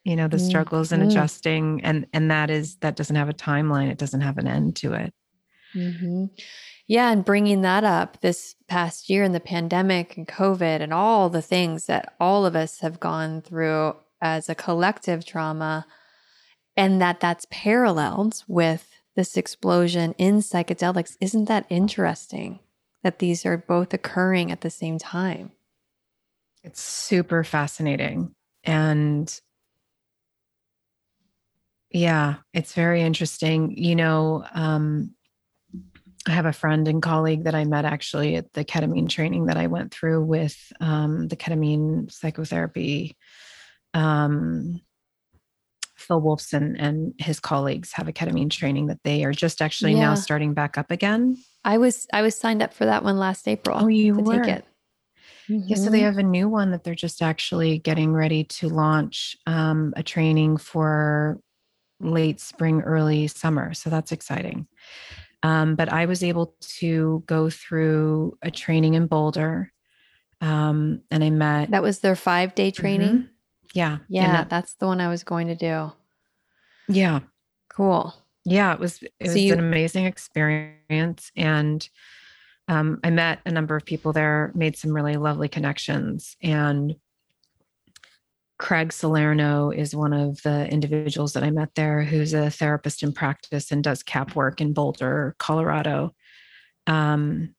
you 0.08 0.16
know 0.16 0.28
the 0.28 0.36
mm-hmm. 0.36 0.46
struggles 0.46 0.90
and 0.90 1.02
adjusting 1.02 1.80
and 1.84 2.06
and 2.12 2.30
that 2.30 2.50
is 2.50 2.76
that 2.76 2.96
doesn't 2.96 3.16
have 3.16 3.28
a 3.28 3.34
timeline 3.34 3.90
it 3.90 3.98
doesn't 3.98 4.22
have 4.22 4.38
an 4.38 4.46
end 4.48 4.74
to 4.74 4.94
it 4.94 5.12
mm-hmm. 5.74 6.24
yeah 6.86 7.10
and 7.10 7.24
bringing 7.24 7.60
that 7.60 7.84
up 7.84 8.20
this 8.20 8.54
past 8.68 9.10
year 9.10 9.22
in 9.22 9.32
the 9.32 9.40
pandemic 9.40 10.16
and 10.16 10.26
covid 10.26 10.80
and 10.80 10.92
all 10.92 11.28
the 11.28 11.42
things 11.42 11.86
that 11.86 12.14
all 12.18 12.46
of 12.46 12.56
us 12.56 12.80
have 12.80 12.98
gone 12.98 13.42
through 13.42 13.94
as 14.20 14.48
a 14.48 14.54
collective 14.54 15.24
trauma 15.24 15.86
and 16.76 17.00
that 17.00 17.20
that's 17.20 17.46
paralleled 17.50 18.44
with 18.48 18.88
this 19.14 19.36
explosion 19.36 20.14
in 20.16 20.36
psychedelics 20.36 21.16
isn't 21.20 21.46
that 21.46 21.66
interesting 21.68 22.60
that 23.02 23.18
these 23.18 23.44
are 23.44 23.56
both 23.56 23.92
occurring 23.92 24.52
at 24.52 24.60
the 24.60 24.70
same 24.70 24.98
time. 24.98 25.50
It's 26.62 26.80
super 26.80 27.42
fascinating. 27.42 28.32
And 28.64 29.40
yeah, 31.90 32.36
it's 32.52 32.74
very 32.74 33.02
interesting. 33.02 33.76
You 33.76 33.96
know, 33.96 34.44
um, 34.52 35.14
I 36.26 36.32
have 36.32 36.46
a 36.46 36.52
friend 36.52 36.86
and 36.88 37.02
colleague 37.02 37.44
that 37.44 37.54
I 37.54 37.64
met 37.64 37.84
actually 37.84 38.36
at 38.36 38.52
the 38.52 38.64
ketamine 38.64 39.08
training 39.08 39.46
that 39.46 39.56
I 39.56 39.66
went 39.66 39.92
through 39.92 40.24
with 40.24 40.56
um, 40.80 41.28
the 41.28 41.36
ketamine 41.36 42.10
psychotherapy. 42.12 43.16
Um, 43.94 44.80
Phil 45.96 46.20
Wolfson 46.22 46.76
and 46.78 47.14
his 47.18 47.40
colleagues 47.40 47.92
have 47.92 48.08
a 48.08 48.12
ketamine 48.12 48.50
training 48.50 48.86
that 48.86 49.02
they 49.02 49.24
are 49.24 49.32
just 49.32 49.60
actually 49.60 49.92
yeah. 49.92 50.00
now 50.00 50.14
starting 50.14 50.54
back 50.54 50.78
up 50.78 50.90
again. 50.90 51.36
I 51.64 51.78
was 51.78 52.06
I 52.12 52.22
was 52.22 52.36
signed 52.36 52.62
up 52.62 52.72
for 52.72 52.84
that 52.84 53.02
one 53.02 53.18
last 53.18 53.48
April. 53.48 53.78
Oh, 53.80 53.88
you 53.88 54.14
to 54.14 54.22
were. 54.22 54.42
Take 54.42 54.58
it. 54.58 54.64
Mm-hmm. 55.48 55.68
Yeah, 55.68 55.76
so 55.76 55.90
they 55.90 55.98
mm-hmm. 55.98 56.04
have 56.06 56.18
a 56.18 56.22
new 56.22 56.48
one 56.48 56.70
that 56.70 56.84
they're 56.84 56.94
just 56.94 57.22
actually 57.22 57.78
getting 57.78 58.12
ready 58.12 58.44
to 58.44 58.68
launch 58.68 59.36
um, 59.46 59.94
a 59.96 60.02
training 60.02 60.58
for 60.58 61.40
late 62.00 62.40
spring, 62.40 62.82
early 62.82 63.26
summer. 63.26 63.74
So 63.74 63.90
that's 63.90 64.12
exciting. 64.12 64.66
Um, 65.42 65.76
but 65.76 65.92
I 65.92 66.06
was 66.06 66.22
able 66.22 66.54
to 66.78 67.22
go 67.26 67.48
through 67.48 68.36
a 68.42 68.50
training 68.50 68.94
in 68.94 69.06
Boulder, 69.06 69.72
um, 70.40 71.02
and 71.10 71.22
I 71.22 71.30
met. 71.30 71.70
That 71.70 71.82
was 71.82 72.00
their 72.00 72.16
five 72.16 72.54
day 72.54 72.70
training. 72.70 73.08
Mm-hmm. 73.08 73.26
Yeah, 73.74 73.98
yeah, 74.08 74.32
that, 74.32 74.50
that's 74.50 74.74
the 74.74 74.86
one 74.86 75.00
I 75.00 75.08
was 75.08 75.22
going 75.22 75.46
to 75.48 75.54
do. 75.54 75.92
Yeah, 76.88 77.20
cool. 77.68 78.14
Yeah, 78.44 78.72
it 78.72 78.80
was 78.80 79.02
it 79.02 79.12
so 79.26 79.32
was 79.32 79.42
you, 79.42 79.52
an 79.52 79.58
amazing 79.58 80.06
experience 80.06 81.30
and 81.36 81.86
um, 82.68 83.00
I 83.02 83.10
met 83.10 83.40
a 83.46 83.50
number 83.50 83.76
of 83.76 83.84
people 83.84 84.12
there, 84.12 84.52
made 84.54 84.76
some 84.76 84.92
really 84.92 85.16
lovely 85.16 85.48
connections 85.48 86.36
and 86.42 86.94
Craig 88.58 88.92
Salerno 88.92 89.70
is 89.70 89.94
one 89.94 90.12
of 90.12 90.42
the 90.42 90.68
individuals 90.68 91.32
that 91.34 91.44
I 91.44 91.50
met 91.50 91.74
there 91.76 92.02
who's 92.02 92.34
a 92.34 92.50
therapist 92.50 93.02
in 93.02 93.12
practice 93.12 93.70
and 93.70 93.84
does 93.84 94.02
KAP 94.02 94.34
work 94.34 94.60
in 94.60 94.72
Boulder, 94.72 95.36
Colorado. 95.38 96.12
Um, 96.86 97.54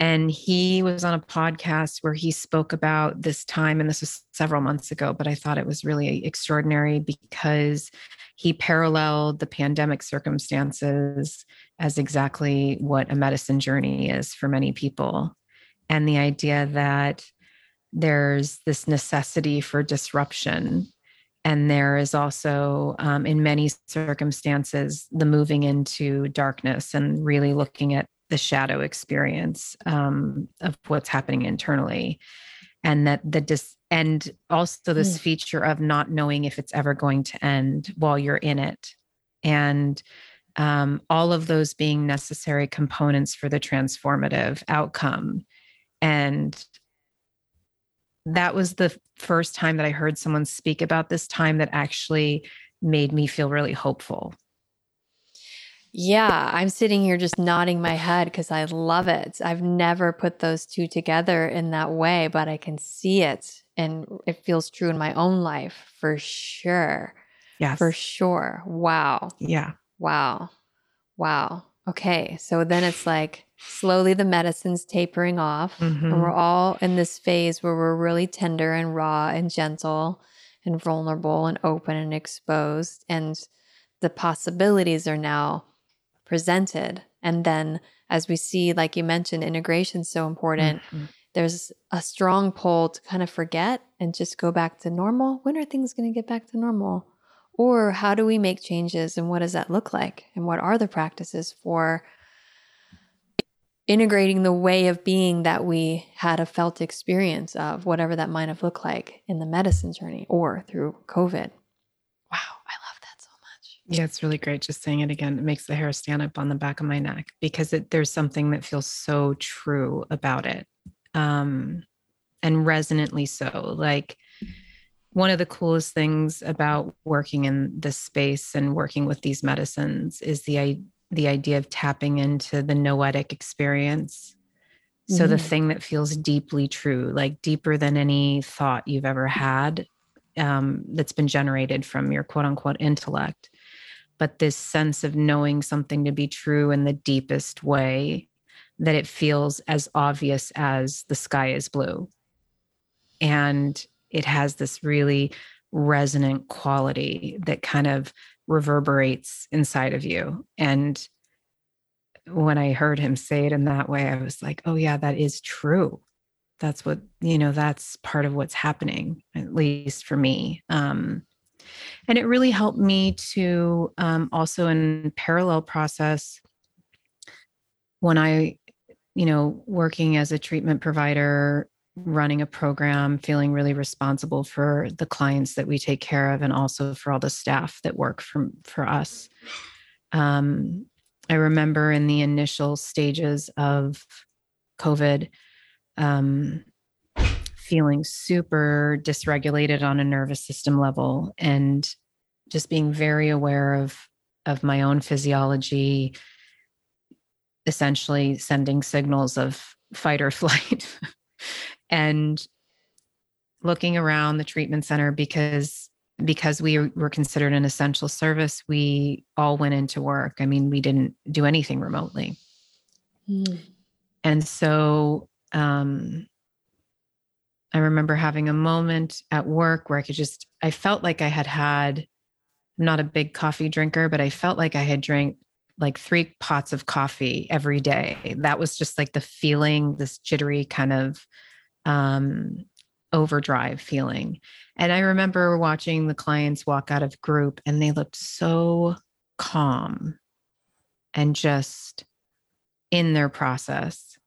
and 0.00 0.30
he 0.30 0.82
was 0.82 1.04
on 1.04 1.14
a 1.14 1.20
podcast 1.20 1.98
where 2.02 2.14
he 2.14 2.30
spoke 2.30 2.72
about 2.72 3.22
this 3.22 3.44
time, 3.44 3.80
and 3.80 3.88
this 3.88 4.00
was 4.00 4.22
several 4.32 4.60
months 4.60 4.90
ago, 4.90 5.12
but 5.12 5.26
I 5.26 5.34
thought 5.34 5.58
it 5.58 5.66
was 5.66 5.84
really 5.84 6.24
extraordinary 6.24 7.00
because 7.00 7.90
he 8.36 8.52
paralleled 8.52 9.40
the 9.40 9.46
pandemic 9.46 10.02
circumstances 10.02 11.44
as 11.80 11.98
exactly 11.98 12.76
what 12.80 13.10
a 13.10 13.16
medicine 13.16 13.58
journey 13.58 14.10
is 14.10 14.32
for 14.34 14.48
many 14.48 14.72
people. 14.72 15.36
And 15.88 16.08
the 16.08 16.18
idea 16.18 16.66
that 16.66 17.24
there's 17.92 18.58
this 18.66 18.86
necessity 18.86 19.60
for 19.60 19.82
disruption. 19.82 20.88
And 21.44 21.70
there 21.70 21.96
is 21.96 22.14
also, 22.14 22.96
um, 22.98 23.24
in 23.24 23.42
many 23.42 23.70
circumstances, 23.86 25.06
the 25.10 25.24
moving 25.24 25.62
into 25.62 26.28
darkness 26.28 26.94
and 26.94 27.24
really 27.24 27.54
looking 27.54 27.94
at 27.94 28.06
the 28.28 28.38
shadow 28.38 28.80
experience 28.80 29.76
um, 29.86 30.48
of 30.60 30.76
what's 30.88 31.08
happening 31.08 31.42
internally 31.42 32.18
and 32.84 33.06
that 33.06 33.20
the 33.24 33.40
dis 33.40 33.74
and 33.90 34.30
also 34.50 34.92
this 34.92 35.16
mm. 35.16 35.20
feature 35.20 35.60
of 35.60 35.80
not 35.80 36.10
knowing 36.10 36.44
if 36.44 36.58
it's 36.58 36.74
ever 36.74 36.92
going 36.92 37.22
to 37.22 37.42
end 37.42 37.94
while 37.96 38.18
you're 38.18 38.36
in 38.36 38.58
it 38.58 38.94
and 39.42 40.02
um, 40.56 41.00
all 41.08 41.32
of 41.32 41.46
those 41.46 41.72
being 41.72 42.06
necessary 42.06 42.66
components 42.66 43.34
for 43.34 43.48
the 43.48 43.60
transformative 43.60 44.62
outcome. 44.68 45.46
And 46.02 46.62
that 48.36 48.54
was 48.54 48.74
the 48.74 48.96
first 49.16 49.54
time 49.54 49.76
that 49.76 49.86
I 49.86 49.90
heard 49.90 50.18
someone 50.18 50.44
speak 50.44 50.82
about 50.82 51.08
this 51.08 51.26
time 51.26 51.58
that 51.58 51.70
actually 51.72 52.48
made 52.82 53.12
me 53.12 53.26
feel 53.26 53.50
really 53.50 53.72
hopeful. 53.72 54.34
Yeah, 55.92 56.50
I'm 56.52 56.68
sitting 56.68 57.02
here 57.02 57.16
just 57.16 57.38
nodding 57.38 57.80
my 57.80 57.94
head 57.94 58.26
because 58.26 58.50
I 58.50 58.64
love 58.64 59.08
it. 59.08 59.40
I've 59.42 59.62
never 59.62 60.12
put 60.12 60.38
those 60.38 60.66
two 60.66 60.86
together 60.86 61.48
in 61.48 61.70
that 61.70 61.90
way, 61.90 62.28
but 62.28 62.46
I 62.46 62.58
can 62.58 62.76
see 62.78 63.22
it 63.22 63.62
and 63.76 64.06
it 64.26 64.44
feels 64.44 64.70
true 64.70 64.90
in 64.90 64.98
my 64.98 65.14
own 65.14 65.40
life 65.40 65.92
for 65.98 66.18
sure. 66.18 67.14
Yeah. 67.58 67.74
For 67.76 67.90
sure. 67.90 68.62
Wow. 68.66 69.30
Yeah. 69.38 69.72
Wow. 69.98 70.50
Wow. 71.16 71.64
Okay. 71.88 72.36
So 72.38 72.64
then 72.64 72.84
it's 72.84 73.06
like 73.06 73.46
slowly 73.56 74.14
the 74.14 74.24
medicine's 74.24 74.84
tapering 74.84 75.38
off. 75.38 75.78
Mm-hmm. 75.78 76.06
And 76.06 76.22
we're 76.22 76.32
all 76.32 76.78
in 76.80 76.96
this 76.96 77.18
phase 77.18 77.62
where 77.62 77.74
we're 77.74 77.96
really 77.96 78.26
tender 78.26 78.72
and 78.72 78.94
raw 78.94 79.28
and 79.28 79.50
gentle 79.50 80.20
and 80.64 80.82
vulnerable 80.82 81.46
and 81.46 81.58
open 81.64 81.96
and 81.96 82.12
exposed. 82.12 83.04
And 83.08 83.38
the 84.00 84.10
possibilities 84.10 85.08
are 85.08 85.16
now 85.16 85.64
presented. 86.24 87.02
And 87.22 87.44
then, 87.44 87.80
as 88.10 88.28
we 88.28 88.36
see, 88.36 88.72
like 88.72 88.96
you 88.96 89.02
mentioned, 89.04 89.42
integration 89.42 90.02
is 90.02 90.08
so 90.08 90.26
important. 90.26 90.82
Mm-hmm. 90.82 91.04
There's 91.34 91.72
a 91.90 92.00
strong 92.02 92.52
pull 92.52 92.90
to 92.90 93.00
kind 93.02 93.22
of 93.22 93.30
forget 93.30 93.82
and 93.98 94.14
just 94.14 94.38
go 94.38 94.52
back 94.52 94.78
to 94.80 94.90
normal. 94.90 95.40
When 95.42 95.56
are 95.56 95.64
things 95.64 95.94
going 95.94 96.12
to 96.12 96.14
get 96.14 96.26
back 96.26 96.50
to 96.50 96.58
normal? 96.58 97.06
Or 97.58 97.90
how 97.90 98.14
do 98.14 98.24
we 98.24 98.38
make 98.38 98.62
changes 98.62 99.18
and 99.18 99.28
what 99.28 99.40
does 99.40 99.52
that 99.52 99.68
look 99.70 99.92
like? 99.92 100.24
And 100.34 100.46
what 100.46 100.60
are 100.60 100.78
the 100.78 100.88
practices 100.88 101.54
for 101.62 102.04
integrating 103.88 104.44
the 104.44 104.52
way 104.52 104.86
of 104.86 105.02
being 105.02 105.42
that 105.42 105.64
we 105.64 106.06
had 106.14 106.38
a 106.38 106.46
felt 106.46 106.80
experience 106.80 107.56
of, 107.56 107.84
whatever 107.84 108.14
that 108.14 108.28
might 108.30 108.48
have 108.48 108.62
looked 108.62 108.84
like 108.84 109.22
in 109.26 109.40
the 109.40 109.46
medicine 109.46 109.92
journey 109.92 110.24
or 110.28 110.62
through 110.68 110.94
COVID? 111.06 111.50
Wow, 112.30 112.38
I 112.66 112.76
love 112.84 113.00
that 113.00 113.18
so 113.18 113.30
much. 113.40 113.80
Yeah, 113.86 114.04
it's 114.04 114.22
really 114.22 114.38
great 114.38 114.60
just 114.60 114.82
saying 114.82 115.00
it 115.00 115.10
again. 115.10 115.38
It 115.38 115.44
makes 115.44 115.66
the 115.66 115.74
hair 115.74 115.90
stand 115.92 116.20
up 116.20 116.38
on 116.38 116.50
the 116.50 116.54
back 116.54 116.80
of 116.80 116.86
my 116.86 116.98
neck 116.98 117.28
because 117.40 117.72
it, 117.72 117.90
there's 117.90 118.10
something 118.10 118.50
that 118.50 118.64
feels 118.64 118.86
so 118.86 119.34
true 119.34 120.04
about 120.10 120.44
it. 120.44 120.66
Um, 121.14 121.82
and 122.42 122.66
resonantly 122.66 123.24
so. 123.24 123.74
Like, 123.76 124.17
one 125.12 125.30
of 125.30 125.38
the 125.38 125.46
coolest 125.46 125.94
things 125.94 126.42
about 126.42 126.94
working 127.04 127.44
in 127.44 127.72
this 127.78 127.96
space 127.96 128.54
and 128.54 128.74
working 128.74 129.06
with 129.06 129.22
these 129.22 129.42
medicines 129.42 130.20
is 130.20 130.42
the 130.42 130.80
the 131.10 131.28
idea 131.28 131.56
of 131.56 131.70
tapping 131.70 132.18
into 132.18 132.62
the 132.62 132.74
noetic 132.74 133.32
experience. 133.32 134.36
So 135.08 135.22
mm-hmm. 135.22 135.30
the 135.30 135.38
thing 135.38 135.68
that 135.68 135.82
feels 135.82 136.14
deeply 136.14 136.68
true, 136.68 137.12
like 137.14 137.40
deeper 137.40 137.78
than 137.78 137.96
any 137.96 138.42
thought 138.42 138.86
you've 138.86 139.06
ever 139.06 139.26
had, 139.26 139.86
um, 140.36 140.84
that's 140.88 141.12
been 141.12 141.26
generated 141.26 141.86
from 141.86 142.12
your 142.12 142.24
quote 142.24 142.44
unquote 142.44 142.76
intellect, 142.78 143.48
but 144.18 144.38
this 144.38 144.56
sense 144.56 145.02
of 145.02 145.16
knowing 145.16 145.62
something 145.62 146.04
to 146.04 146.12
be 146.12 146.28
true 146.28 146.70
in 146.70 146.84
the 146.84 146.92
deepest 146.92 147.62
way 147.62 148.28
that 148.78 148.94
it 148.94 149.06
feels 149.06 149.60
as 149.60 149.88
obvious 149.94 150.52
as 150.54 151.04
the 151.08 151.14
sky 151.14 151.52
is 151.52 151.68
blue. 151.68 152.08
And 153.20 153.84
it 154.10 154.24
has 154.24 154.56
this 154.56 154.82
really 154.82 155.32
resonant 155.72 156.48
quality 156.48 157.38
that 157.46 157.62
kind 157.62 157.86
of 157.86 158.12
reverberates 158.46 159.46
inside 159.52 159.92
of 159.92 160.04
you. 160.04 160.46
And 160.56 161.06
when 162.26 162.58
I 162.58 162.72
heard 162.72 162.98
him 162.98 163.16
say 163.16 163.46
it 163.46 163.52
in 163.52 163.64
that 163.64 163.88
way, 163.88 164.08
I 164.08 164.16
was 164.16 164.42
like, 164.42 164.62
oh, 164.64 164.74
yeah, 164.74 164.96
that 164.96 165.18
is 165.18 165.40
true. 165.40 166.00
That's 166.60 166.84
what, 166.84 167.00
you 167.20 167.38
know, 167.38 167.52
that's 167.52 167.96
part 167.96 168.24
of 168.24 168.34
what's 168.34 168.54
happening, 168.54 169.22
at 169.34 169.54
least 169.54 170.04
for 170.04 170.16
me. 170.16 170.62
Um, 170.68 171.22
and 172.08 172.18
it 172.18 172.26
really 172.26 172.50
helped 172.50 172.78
me 172.78 173.12
to 173.32 173.92
um, 173.98 174.28
also 174.32 174.68
in 174.68 175.12
parallel 175.16 175.62
process 175.62 176.40
when 178.00 178.18
I, 178.18 178.58
you 179.14 179.26
know, 179.26 179.62
working 179.66 180.16
as 180.16 180.32
a 180.32 180.38
treatment 180.38 180.80
provider 180.80 181.68
running 182.04 182.40
a 182.40 182.46
program, 182.46 183.18
feeling 183.18 183.52
really 183.52 183.72
responsible 183.72 184.44
for 184.44 184.88
the 184.96 185.06
clients 185.06 185.54
that 185.54 185.66
we 185.66 185.78
take 185.78 186.00
care 186.00 186.32
of 186.32 186.42
and 186.42 186.52
also 186.52 186.94
for 186.94 187.12
all 187.12 187.18
the 187.18 187.30
staff 187.30 187.80
that 187.82 187.96
work 187.96 188.20
for, 188.20 188.48
for 188.64 188.86
us. 188.86 189.28
Um, 190.12 190.86
I 191.30 191.34
remember 191.34 191.92
in 191.92 192.06
the 192.06 192.22
initial 192.22 192.76
stages 192.76 193.50
of 193.56 194.04
COVID, 194.78 195.28
um, 195.96 196.64
feeling 197.56 198.02
super 198.02 198.98
dysregulated 199.02 199.82
on 199.82 200.00
a 200.00 200.04
nervous 200.04 200.40
system 200.40 200.80
level 200.80 201.34
and 201.36 201.94
just 202.48 202.70
being 202.70 202.92
very 202.92 203.28
aware 203.28 203.74
of 203.74 204.08
of 204.46 204.62
my 204.62 204.80
own 204.80 205.00
physiology 205.00 206.14
essentially 207.66 208.38
sending 208.38 208.82
signals 208.82 209.36
of 209.36 209.76
fight 209.92 210.22
or 210.22 210.30
flight 210.30 210.98
and 211.90 212.46
looking 213.62 213.96
around 213.96 214.38
the 214.38 214.44
treatment 214.44 214.84
center 214.84 215.10
because 215.10 215.90
because 216.24 216.60
we 216.60 216.78
were 216.78 217.10
considered 217.10 217.52
an 217.52 217.64
essential 217.64 218.08
service 218.08 218.62
we 218.68 219.24
all 219.36 219.56
went 219.56 219.74
into 219.74 220.00
work 220.00 220.36
i 220.40 220.46
mean 220.46 220.70
we 220.70 220.80
didn't 220.80 221.14
do 221.30 221.44
anything 221.44 221.80
remotely 221.80 222.36
mm. 223.28 223.58
and 224.24 224.46
so 224.46 225.28
um 225.52 226.26
i 227.72 227.78
remember 227.78 228.14
having 228.14 228.48
a 228.48 228.52
moment 228.52 229.22
at 229.30 229.46
work 229.46 229.88
where 229.88 229.98
i 229.98 230.02
could 230.02 230.16
just 230.16 230.46
i 230.62 230.70
felt 230.70 231.02
like 231.02 231.22
i 231.22 231.28
had 231.28 231.46
had 231.46 232.06
i'm 232.78 232.84
not 232.84 233.00
a 233.00 233.04
big 233.04 233.32
coffee 233.32 233.68
drinker 233.68 234.08
but 234.08 234.20
i 234.20 234.30
felt 234.30 234.58
like 234.58 234.74
i 234.74 234.82
had 234.82 235.00
drank 235.00 235.36
like 235.80 235.98
three 235.98 236.34
pots 236.40 236.72
of 236.72 236.86
coffee 236.86 237.46
every 237.50 237.80
day 237.80 238.34
that 238.38 238.58
was 238.58 238.76
just 238.76 238.98
like 238.98 239.12
the 239.12 239.20
feeling 239.20 239.94
this 239.96 240.18
jittery 240.18 240.64
kind 240.64 240.92
of 240.92 241.24
um, 241.88 242.58
overdrive 243.12 243.80
feeling. 243.80 244.40
And 244.76 244.92
I 244.92 244.98
remember 245.00 245.56
watching 245.56 246.06
the 246.06 246.14
clients 246.14 246.66
walk 246.66 246.90
out 246.90 247.02
of 247.02 247.20
group 247.22 247.60
and 247.64 247.80
they 247.82 247.92
looked 247.92 248.14
so 248.14 248.94
calm 249.38 250.18
and 251.14 251.34
just 251.34 252.04
in 252.90 253.14
their 253.14 253.30
process 253.30 254.18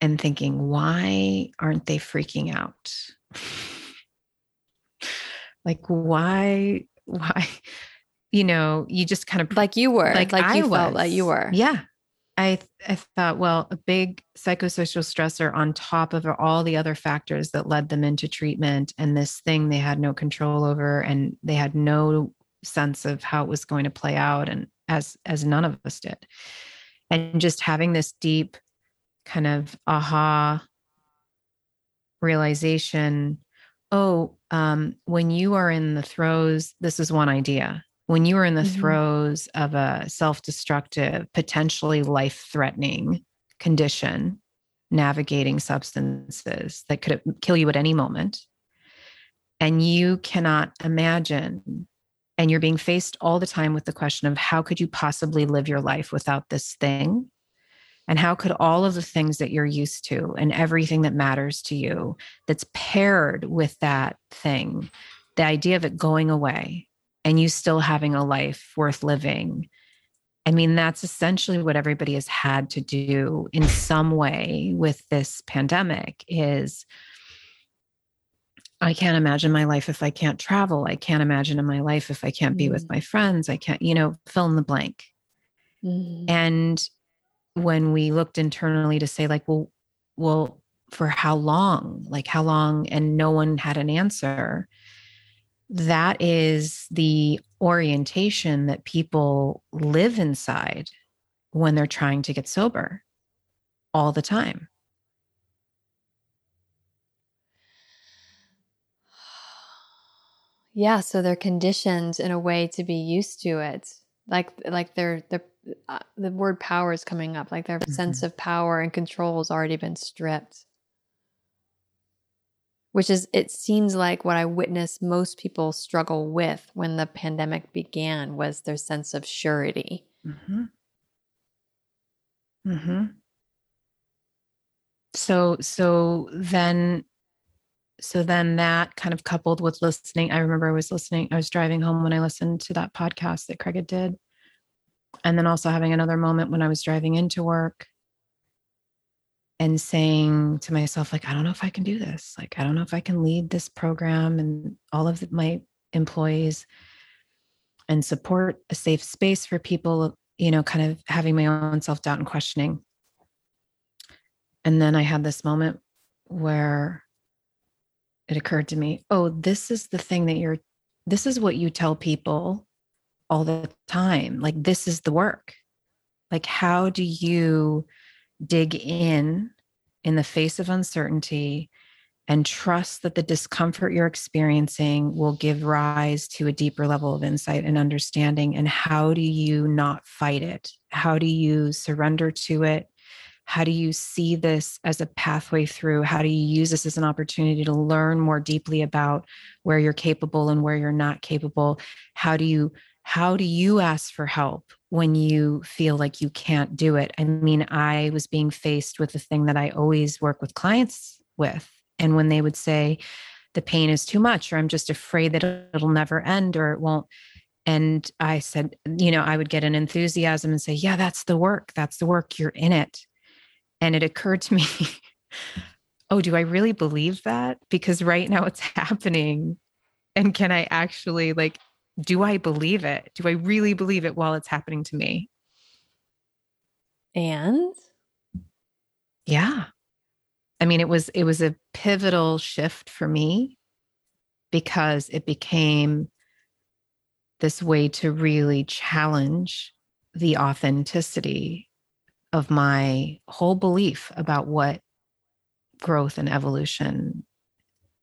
and 0.00 0.18
thinking, 0.18 0.68
why 0.68 1.50
aren't 1.58 1.84
they 1.84 1.98
freaking 1.98 2.54
out? 2.54 2.94
like, 5.64 5.88
why, 5.88 6.84
why? 7.04 7.46
You 8.32 8.42
know, 8.42 8.84
you 8.88 9.06
just 9.06 9.28
kind 9.28 9.42
of 9.42 9.56
like 9.56 9.76
you 9.76 9.92
were, 9.92 10.12
like, 10.12 10.32
like 10.32 10.42
I 10.42 10.56
you 10.56 10.66
was. 10.66 10.76
felt 10.76 10.92
like 10.92 11.12
you 11.12 11.26
were. 11.26 11.50
Yeah. 11.52 11.82
I, 12.36 12.58
I 12.86 12.96
thought, 12.96 13.38
well, 13.38 13.68
a 13.70 13.76
big 13.76 14.22
psychosocial 14.36 15.02
stressor 15.02 15.54
on 15.54 15.72
top 15.72 16.12
of 16.12 16.26
all 16.38 16.64
the 16.64 16.76
other 16.76 16.94
factors 16.94 17.52
that 17.52 17.68
led 17.68 17.88
them 17.88 18.02
into 18.02 18.26
treatment 18.26 18.92
and 18.98 19.16
this 19.16 19.40
thing 19.40 19.68
they 19.68 19.78
had 19.78 20.00
no 20.00 20.12
control 20.12 20.64
over 20.64 21.00
and 21.00 21.36
they 21.44 21.54
had 21.54 21.74
no 21.74 22.34
sense 22.64 23.04
of 23.04 23.22
how 23.22 23.44
it 23.44 23.48
was 23.48 23.64
going 23.64 23.84
to 23.84 23.90
play 23.90 24.16
out 24.16 24.48
and 24.48 24.66
as 24.88 25.16
as 25.24 25.44
none 25.44 25.64
of 25.64 25.78
us 25.84 26.00
did. 26.00 26.16
And 27.08 27.40
just 27.40 27.60
having 27.60 27.92
this 27.92 28.12
deep 28.20 28.56
kind 29.24 29.46
of 29.46 29.78
aha 29.86 30.66
realization, 32.20 33.38
oh, 33.92 34.36
um, 34.50 34.96
when 35.04 35.30
you 35.30 35.54
are 35.54 35.70
in 35.70 35.94
the 35.94 36.02
throes, 36.02 36.74
this 36.80 36.98
is 36.98 37.12
one 37.12 37.28
idea 37.28 37.84
when 38.06 38.24
you 38.24 38.36
were 38.36 38.44
in 38.44 38.54
the 38.54 38.62
mm-hmm. 38.62 38.80
throes 38.80 39.48
of 39.54 39.74
a 39.74 40.08
self 40.08 40.42
destructive, 40.42 41.26
potentially 41.32 42.02
life 42.02 42.46
threatening 42.50 43.24
condition, 43.58 44.40
navigating 44.90 45.58
substances 45.58 46.84
that 46.88 47.02
could 47.02 47.22
kill 47.40 47.56
you 47.56 47.68
at 47.68 47.76
any 47.76 47.94
moment, 47.94 48.40
and 49.60 49.82
you 49.82 50.18
cannot 50.18 50.72
imagine, 50.82 51.86
and 52.36 52.50
you're 52.50 52.60
being 52.60 52.76
faced 52.76 53.16
all 53.20 53.40
the 53.40 53.46
time 53.46 53.72
with 53.74 53.84
the 53.84 53.92
question 53.92 54.28
of 54.28 54.36
how 54.36 54.62
could 54.62 54.80
you 54.80 54.88
possibly 54.88 55.46
live 55.46 55.68
your 55.68 55.80
life 55.80 56.12
without 56.12 56.48
this 56.50 56.74
thing? 56.74 57.30
And 58.06 58.18
how 58.18 58.34
could 58.34 58.52
all 58.60 58.84
of 58.84 58.92
the 58.92 59.00
things 59.00 59.38
that 59.38 59.50
you're 59.50 59.64
used 59.64 60.06
to 60.08 60.34
and 60.36 60.52
everything 60.52 61.02
that 61.02 61.14
matters 61.14 61.62
to 61.62 61.74
you 61.74 62.18
that's 62.46 62.66
paired 62.74 63.46
with 63.46 63.78
that 63.78 64.16
thing, 64.30 64.90
the 65.36 65.44
idea 65.44 65.76
of 65.76 65.86
it 65.86 65.96
going 65.96 66.28
away, 66.30 66.86
and 67.24 67.40
you 67.40 67.48
still 67.48 67.80
having 67.80 68.14
a 68.14 68.24
life 68.24 68.72
worth 68.76 69.02
living. 69.02 69.68
I 70.46 70.50
mean, 70.50 70.74
that's 70.74 71.04
essentially 71.04 71.62
what 71.62 71.76
everybody 71.76 72.14
has 72.14 72.28
had 72.28 72.70
to 72.70 72.80
do 72.80 73.48
in 73.52 73.66
some 73.66 74.10
way 74.10 74.72
with 74.76 75.08
this 75.08 75.42
pandemic 75.46 76.24
is 76.28 76.84
I 78.80 78.92
can't 78.92 79.16
imagine 79.16 79.52
my 79.52 79.64
life 79.64 79.88
if 79.88 80.02
I 80.02 80.10
can't 80.10 80.38
travel. 80.38 80.84
I 80.86 80.96
can't 80.96 81.22
imagine 81.22 81.58
in 81.58 81.64
my 81.64 81.80
life 81.80 82.10
if 82.10 82.22
I 82.22 82.30
can't 82.30 82.56
be 82.56 82.68
mm. 82.68 82.72
with 82.72 82.86
my 82.90 83.00
friends. 83.00 83.48
I 83.48 83.56
can't, 83.56 83.80
you 83.80 83.94
know, 83.94 84.16
fill 84.26 84.44
in 84.46 84.56
the 84.56 84.62
blank. 84.62 85.04
Mm. 85.82 86.28
And 86.28 86.88
when 87.54 87.92
we 87.92 88.10
looked 88.10 88.36
internally 88.36 88.98
to 88.98 89.06
say, 89.06 89.26
like, 89.26 89.48
well, 89.48 89.70
well, 90.16 90.60
for 90.90 91.06
how 91.06 91.36
long? 91.36 92.04
Like, 92.08 92.26
how 92.26 92.42
long? 92.42 92.86
And 92.88 93.16
no 93.16 93.30
one 93.30 93.56
had 93.56 93.78
an 93.78 93.88
answer. 93.88 94.68
That 95.70 96.20
is 96.20 96.86
the 96.90 97.40
orientation 97.60 98.66
that 98.66 98.84
people 98.84 99.62
live 99.72 100.18
inside 100.18 100.90
when 101.52 101.74
they're 101.74 101.86
trying 101.86 102.22
to 102.22 102.34
get 102.34 102.48
sober 102.48 103.02
all 103.92 104.12
the 104.12 104.22
time. 104.22 104.68
Yeah, 110.76 110.98
so 111.00 111.22
they're 111.22 111.36
conditioned 111.36 112.18
in 112.18 112.32
a 112.32 112.38
way 112.38 112.66
to 112.74 112.82
be 112.82 112.96
used 112.96 113.40
to 113.42 113.60
it. 113.60 113.94
Like 114.26 114.50
like 114.66 114.96
their 114.96 115.22
the 115.30 115.40
uh, 115.88 116.00
the 116.16 116.32
word 116.32 116.58
power 116.58 116.92
is 116.92 117.04
coming 117.04 117.36
up. 117.36 117.52
Like 117.52 117.68
their 117.68 117.78
mm-hmm. 117.78 117.92
sense 117.92 118.24
of 118.24 118.36
power 118.36 118.80
and 118.80 118.92
control 118.92 119.38
has 119.38 119.52
already 119.52 119.76
been 119.76 119.94
stripped. 119.94 120.64
Which 122.94 123.10
is 123.10 123.26
it 123.32 123.50
seems 123.50 123.96
like 123.96 124.24
what 124.24 124.36
I 124.36 124.44
witnessed 124.44 125.02
most 125.02 125.36
people 125.36 125.72
struggle 125.72 126.30
with 126.30 126.70
when 126.74 126.96
the 126.96 127.06
pandemic 127.06 127.72
began 127.72 128.36
was 128.36 128.60
their 128.60 128.76
sense 128.76 129.14
of 129.14 129.26
surety. 129.26 130.04
Mhm. 130.24 130.68
Mhm. 132.64 133.14
So 135.14 135.56
so 135.60 136.28
then 136.32 137.04
so 138.00 138.22
then 138.22 138.56
that 138.56 138.96
kind 138.96 139.12
of 139.14 139.24
coupled 139.24 139.60
with 139.60 139.80
listening 139.82 140.32
i 140.32 140.38
remember 140.38 140.68
i 140.68 140.72
was 140.72 140.90
listening 140.92 141.28
i 141.30 141.36
was 141.36 141.50
driving 141.50 141.80
home 141.80 142.02
when 142.02 142.12
i 142.12 142.20
listened 142.20 142.60
to 142.60 142.72
that 142.74 142.92
podcast 142.94 143.46
that 143.46 143.58
craig 143.60 143.86
did 143.86 144.16
and 145.24 145.38
then 145.38 145.46
also 145.46 145.70
having 145.70 145.92
another 145.92 146.16
moment 146.16 146.50
when 146.50 146.62
i 146.62 146.68
was 146.68 146.82
driving 146.82 147.14
into 147.14 147.42
work 147.42 147.86
and 149.60 149.80
saying 149.80 150.58
to 150.58 150.72
myself 150.72 151.12
like 151.12 151.28
i 151.28 151.32
don't 151.32 151.44
know 151.44 151.50
if 151.50 151.64
i 151.64 151.70
can 151.70 151.84
do 151.84 151.98
this. 151.98 152.34
Like 152.38 152.54
i 152.58 152.64
don't 152.64 152.74
know 152.74 152.82
if 152.82 152.94
i 152.94 153.00
can 153.00 153.22
lead 153.22 153.50
this 153.50 153.68
program 153.68 154.38
and 154.38 154.76
all 154.92 155.08
of 155.08 155.30
my 155.32 155.60
employees 155.92 156.66
and 157.88 158.04
support 158.04 158.58
a 158.70 158.74
safe 158.74 159.02
space 159.02 159.46
for 159.46 159.58
people 159.58 160.16
you 160.38 160.50
know 160.50 160.62
kind 160.62 160.90
of 160.90 161.02
having 161.06 161.36
my 161.36 161.46
own 161.46 161.80
self-doubt 161.80 162.18
and 162.18 162.26
questioning. 162.26 162.80
And 164.64 164.80
then 164.80 164.96
i 164.96 165.02
had 165.02 165.24
this 165.24 165.44
moment 165.44 165.80
where 166.24 167.02
it 168.26 168.36
occurred 168.36 168.68
to 168.68 168.76
me 168.76 169.04
oh 169.10 169.28
this 169.28 169.70
is 169.70 169.88
the 169.88 169.98
thing 169.98 170.26
that 170.26 170.36
you're 170.36 170.58
this 171.06 171.26
is 171.26 171.38
what 171.38 171.56
you 171.56 171.68
tell 171.70 171.94
people 171.94 172.66
all 173.30 173.44
the 173.44 173.70
time. 173.88 174.40
Like 174.40 174.54
this 174.62 174.86
is 174.86 175.00
the 175.00 175.12
work. 175.12 175.54
Like 176.30 176.46
how 176.46 176.90
do 176.90 177.02
you 177.02 177.86
dig 178.44 178.74
in 178.74 179.50
in 180.02 180.16
the 180.16 180.24
face 180.24 180.58
of 180.58 180.68
uncertainty 180.68 181.70
and 182.26 182.46
trust 182.46 183.02
that 183.02 183.14
the 183.14 183.22
discomfort 183.22 183.92
you're 183.92 184.06
experiencing 184.06 185.14
will 185.14 185.34
give 185.36 185.62
rise 185.62 186.26
to 186.26 186.46
a 186.46 186.52
deeper 186.52 186.86
level 186.86 187.14
of 187.14 187.22
insight 187.22 187.64
and 187.64 187.76
understanding. 187.76 188.56
And 188.56 188.66
how 188.66 189.12
do 189.12 189.20
you 189.20 189.68
not 189.68 190.06
fight 190.06 190.42
it? 190.42 190.70
How 190.90 191.18
do 191.18 191.26
you 191.26 191.72
surrender 191.72 192.30
to 192.30 192.62
it? 192.62 192.88
How 193.46 193.62
do 193.62 193.70
you 193.70 193.92
see 193.92 194.36
this 194.36 194.80
as 194.84 195.02
a 195.02 195.06
pathway 195.06 195.66
through? 195.66 196.02
How 196.02 196.22
do 196.22 196.28
you 196.28 196.58
use 196.60 196.70
this 196.70 196.86
as 196.86 196.96
an 196.96 197.04
opportunity 197.04 197.62
to 197.64 197.72
learn 197.72 198.18
more 198.18 198.40
deeply 198.40 198.80
about 198.80 199.26
where 199.64 199.78
you're 199.78 199.92
capable 199.92 200.48
and 200.48 200.62
where 200.62 200.76
you're 200.76 200.92
not 200.92 201.20
capable? 201.20 201.78
How 202.14 202.38
do 202.38 202.44
you 202.44 202.72
how 203.02 203.36
do 203.36 203.44
you 203.44 203.80
ask 203.80 204.14
for 204.14 204.24
help 204.24 204.72
when 204.94 205.14
you 205.14 205.62
feel 205.64 205.96
like 205.96 206.20
you 206.20 206.30
can't 206.30 206.76
do 206.76 206.96
it 206.96 207.12
i 207.18 207.24
mean 207.24 207.66
i 207.68 208.10
was 208.12 208.26
being 208.26 208.50
faced 208.50 208.98
with 208.98 209.12
the 209.12 209.18
thing 209.18 209.46
that 209.46 209.56
i 209.56 209.70
always 209.70 210.20
work 210.20 210.40
with 210.40 210.54
clients 210.54 211.20
with 211.36 211.70
and 211.98 212.16
when 212.16 212.28
they 212.28 212.40
would 212.40 212.56
say 212.56 212.98
the 213.54 213.62
pain 213.62 213.90
is 213.90 214.06
too 214.06 214.20
much 214.20 214.52
or 214.52 214.56
i'm 214.56 214.68
just 214.68 214.90
afraid 214.90 215.32
that 215.32 215.44
it'll 215.74 215.88
never 215.88 216.20
end 216.20 216.56
or 216.56 216.72
it 216.72 216.80
won't 216.80 217.06
and 217.66 218.10
i 218.20 218.38
said 218.38 218.76
you 218.98 219.10
know 219.10 219.22
i 219.22 219.36
would 219.36 219.48
get 219.48 219.64
an 219.64 219.74
enthusiasm 219.74 220.50
and 220.50 220.62
say 220.62 220.72
yeah 220.72 220.96
that's 220.96 221.24
the 221.24 221.36
work 221.36 221.72
that's 221.74 221.96
the 221.96 222.06
work 222.06 222.38
you're 222.38 222.50
in 222.50 222.72
it 222.72 223.06
and 223.84 223.94
it 223.94 224.02
occurred 224.02 224.40
to 224.42 224.54
me, 224.54 224.64
oh, 226.10 226.20
do 226.20 226.34
I 226.34 226.40
really 226.40 226.72
believe 226.72 227.22
that? 227.24 227.58
Because 227.68 228.02
right 228.02 228.28
now 228.28 228.44
it's 228.44 228.60
happening. 228.74 229.58
And 230.16 230.32
can 230.32 230.52
I 230.52 230.66
actually, 230.70 231.32
like, 231.32 231.58
do 232.00 232.22
I 232.22 232.38
believe 232.38 232.84
it? 232.84 233.10
Do 233.14 233.28
I 233.28 233.32
really 233.32 233.74
believe 233.74 234.04
it 234.04 234.16
while 234.16 234.34
it's 234.34 234.48
happening 234.48 234.84
to 234.84 234.96
me? 234.96 235.30
And 237.14 237.74
yeah. 239.26 239.66
I 240.60 240.66
mean, 240.66 240.80
it 240.80 240.88
was 240.88 241.08
it 241.10 241.24
was 241.24 241.42
a 241.42 241.54
pivotal 241.72 242.38
shift 242.38 242.90
for 242.90 243.06
me 243.06 243.58
because 244.50 245.08
it 245.10 245.26
became 245.26 246.08
this 247.40 247.62
way 247.62 247.88
to 247.88 248.12
really 248.12 248.64
challenge 248.64 249.74
the 250.14 250.36
authenticity 250.38 251.68
of 252.32 252.50
my 252.50 253.18
whole 253.28 253.54
belief 253.54 254.10
about 254.16 254.46
what 254.46 254.80
growth 255.80 256.18
and 256.18 256.28
evolution 256.28 257.24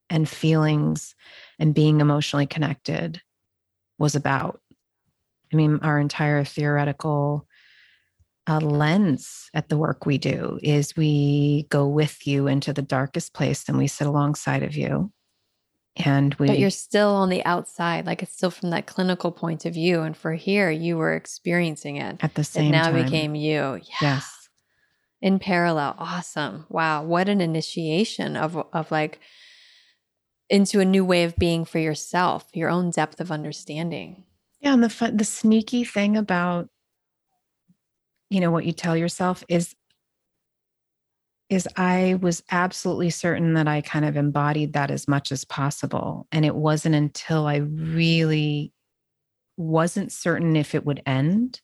and 0.10 0.28
feelings 0.28 1.16
and 1.58 1.74
being 1.74 2.02
emotionally 2.02 2.46
connected 2.46 3.22
was 4.02 4.16
about. 4.16 4.60
I 5.54 5.56
mean, 5.56 5.80
our 5.82 6.00
entire 6.00 6.44
theoretical 6.44 7.48
uh, 8.50 8.60
lens 8.60 9.50
at 9.54 9.70
the 9.70 9.78
work 9.78 10.06
we 10.06 10.18
do 10.18 10.60
is 10.62 10.96
we 10.98 11.68
go 11.70 11.88
with 11.88 12.26
you 12.26 12.48
into 12.48 12.74
the 12.74 12.82
darkest 12.82 13.34
place 13.34 13.70
and 13.70 13.78
we 13.78 13.88
sit 13.88 14.08
alongside 14.08 14.64
of 14.64 14.76
you. 14.76 15.12
And 15.98 16.34
we 16.36 16.48
but 16.48 16.58
you're 16.58 16.70
still 16.70 17.10
on 17.10 17.30
the 17.30 17.44
outside 17.44 18.06
like 18.06 18.24
it's 18.24 18.34
still 18.34 18.50
from 18.50 18.70
that 18.70 18.88
clinical 18.88 19.32
point 19.32 19.66
of 19.66 19.74
view. 19.74 20.02
And 20.02 20.16
for 20.16 20.34
here 20.34 20.72
you 20.72 20.98
were 20.98 21.14
experiencing 21.14 21.98
it. 21.98 22.18
At 22.22 22.36
the 22.36 22.46
same 22.46 22.70
it 22.70 22.72
now 22.72 22.92
time. 22.92 23.04
became 23.04 23.36
you. 23.36 23.76
Yeah. 23.76 23.96
yes. 24.02 24.50
In 25.22 25.38
parallel. 25.38 25.96
Awesome. 26.00 26.66
Wow. 26.70 27.04
What 27.04 27.28
an 27.28 27.42
initiation 27.42 28.38
of 28.38 28.56
of 28.74 28.90
like 28.90 29.20
into 30.52 30.80
a 30.80 30.86
new 30.86 31.04
way 31.04 31.24
of 31.24 31.36
being 31.38 31.66
for 31.66 31.80
yourself 31.80 32.46
your 32.54 32.70
own 32.70 32.92
depth 32.92 33.20
of 33.20 33.32
understanding 33.32 34.24
yeah 34.60 34.74
and 34.74 34.84
the 34.84 34.90
fun, 34.90 35.18
the 35.18 35.26
sneaky 35.26 35.84
thing 35.84 36.16
about 36.16 36.70
you 38.30 38.40
know 38.40 38.52
what 38.52 38.66
you 38.66 38.72
tell 38.72 38.96
yourself 38.96 39.44
is 39.50 39.76
is 41.52 41.68
I 41.76 42.18
was 42.22 42.42
absolutely 42.50 43.10
certain 43.10 43.56
that 43.56 43.68
I 43.68 43.82
kind 43.82 44.06
of 44.06 44.16
embodied 44.16 44.72
that 44.72 44.90
as 44.90 45.06
much 45.06 45.34
as 45.34 45.44
possible. 45.44 46.26
And 46.32 46.46
it 46.46 46.56
wasn't 46.56 46.96
until 46.96 47.46
I 47.46 47.58
really 47.58 48.72
wasn't 49.58 50.14
certain 50.14 50.56
if 50.56 50.74
it 50.74 50.86
would 50.86 51.04
end 51.06 51.60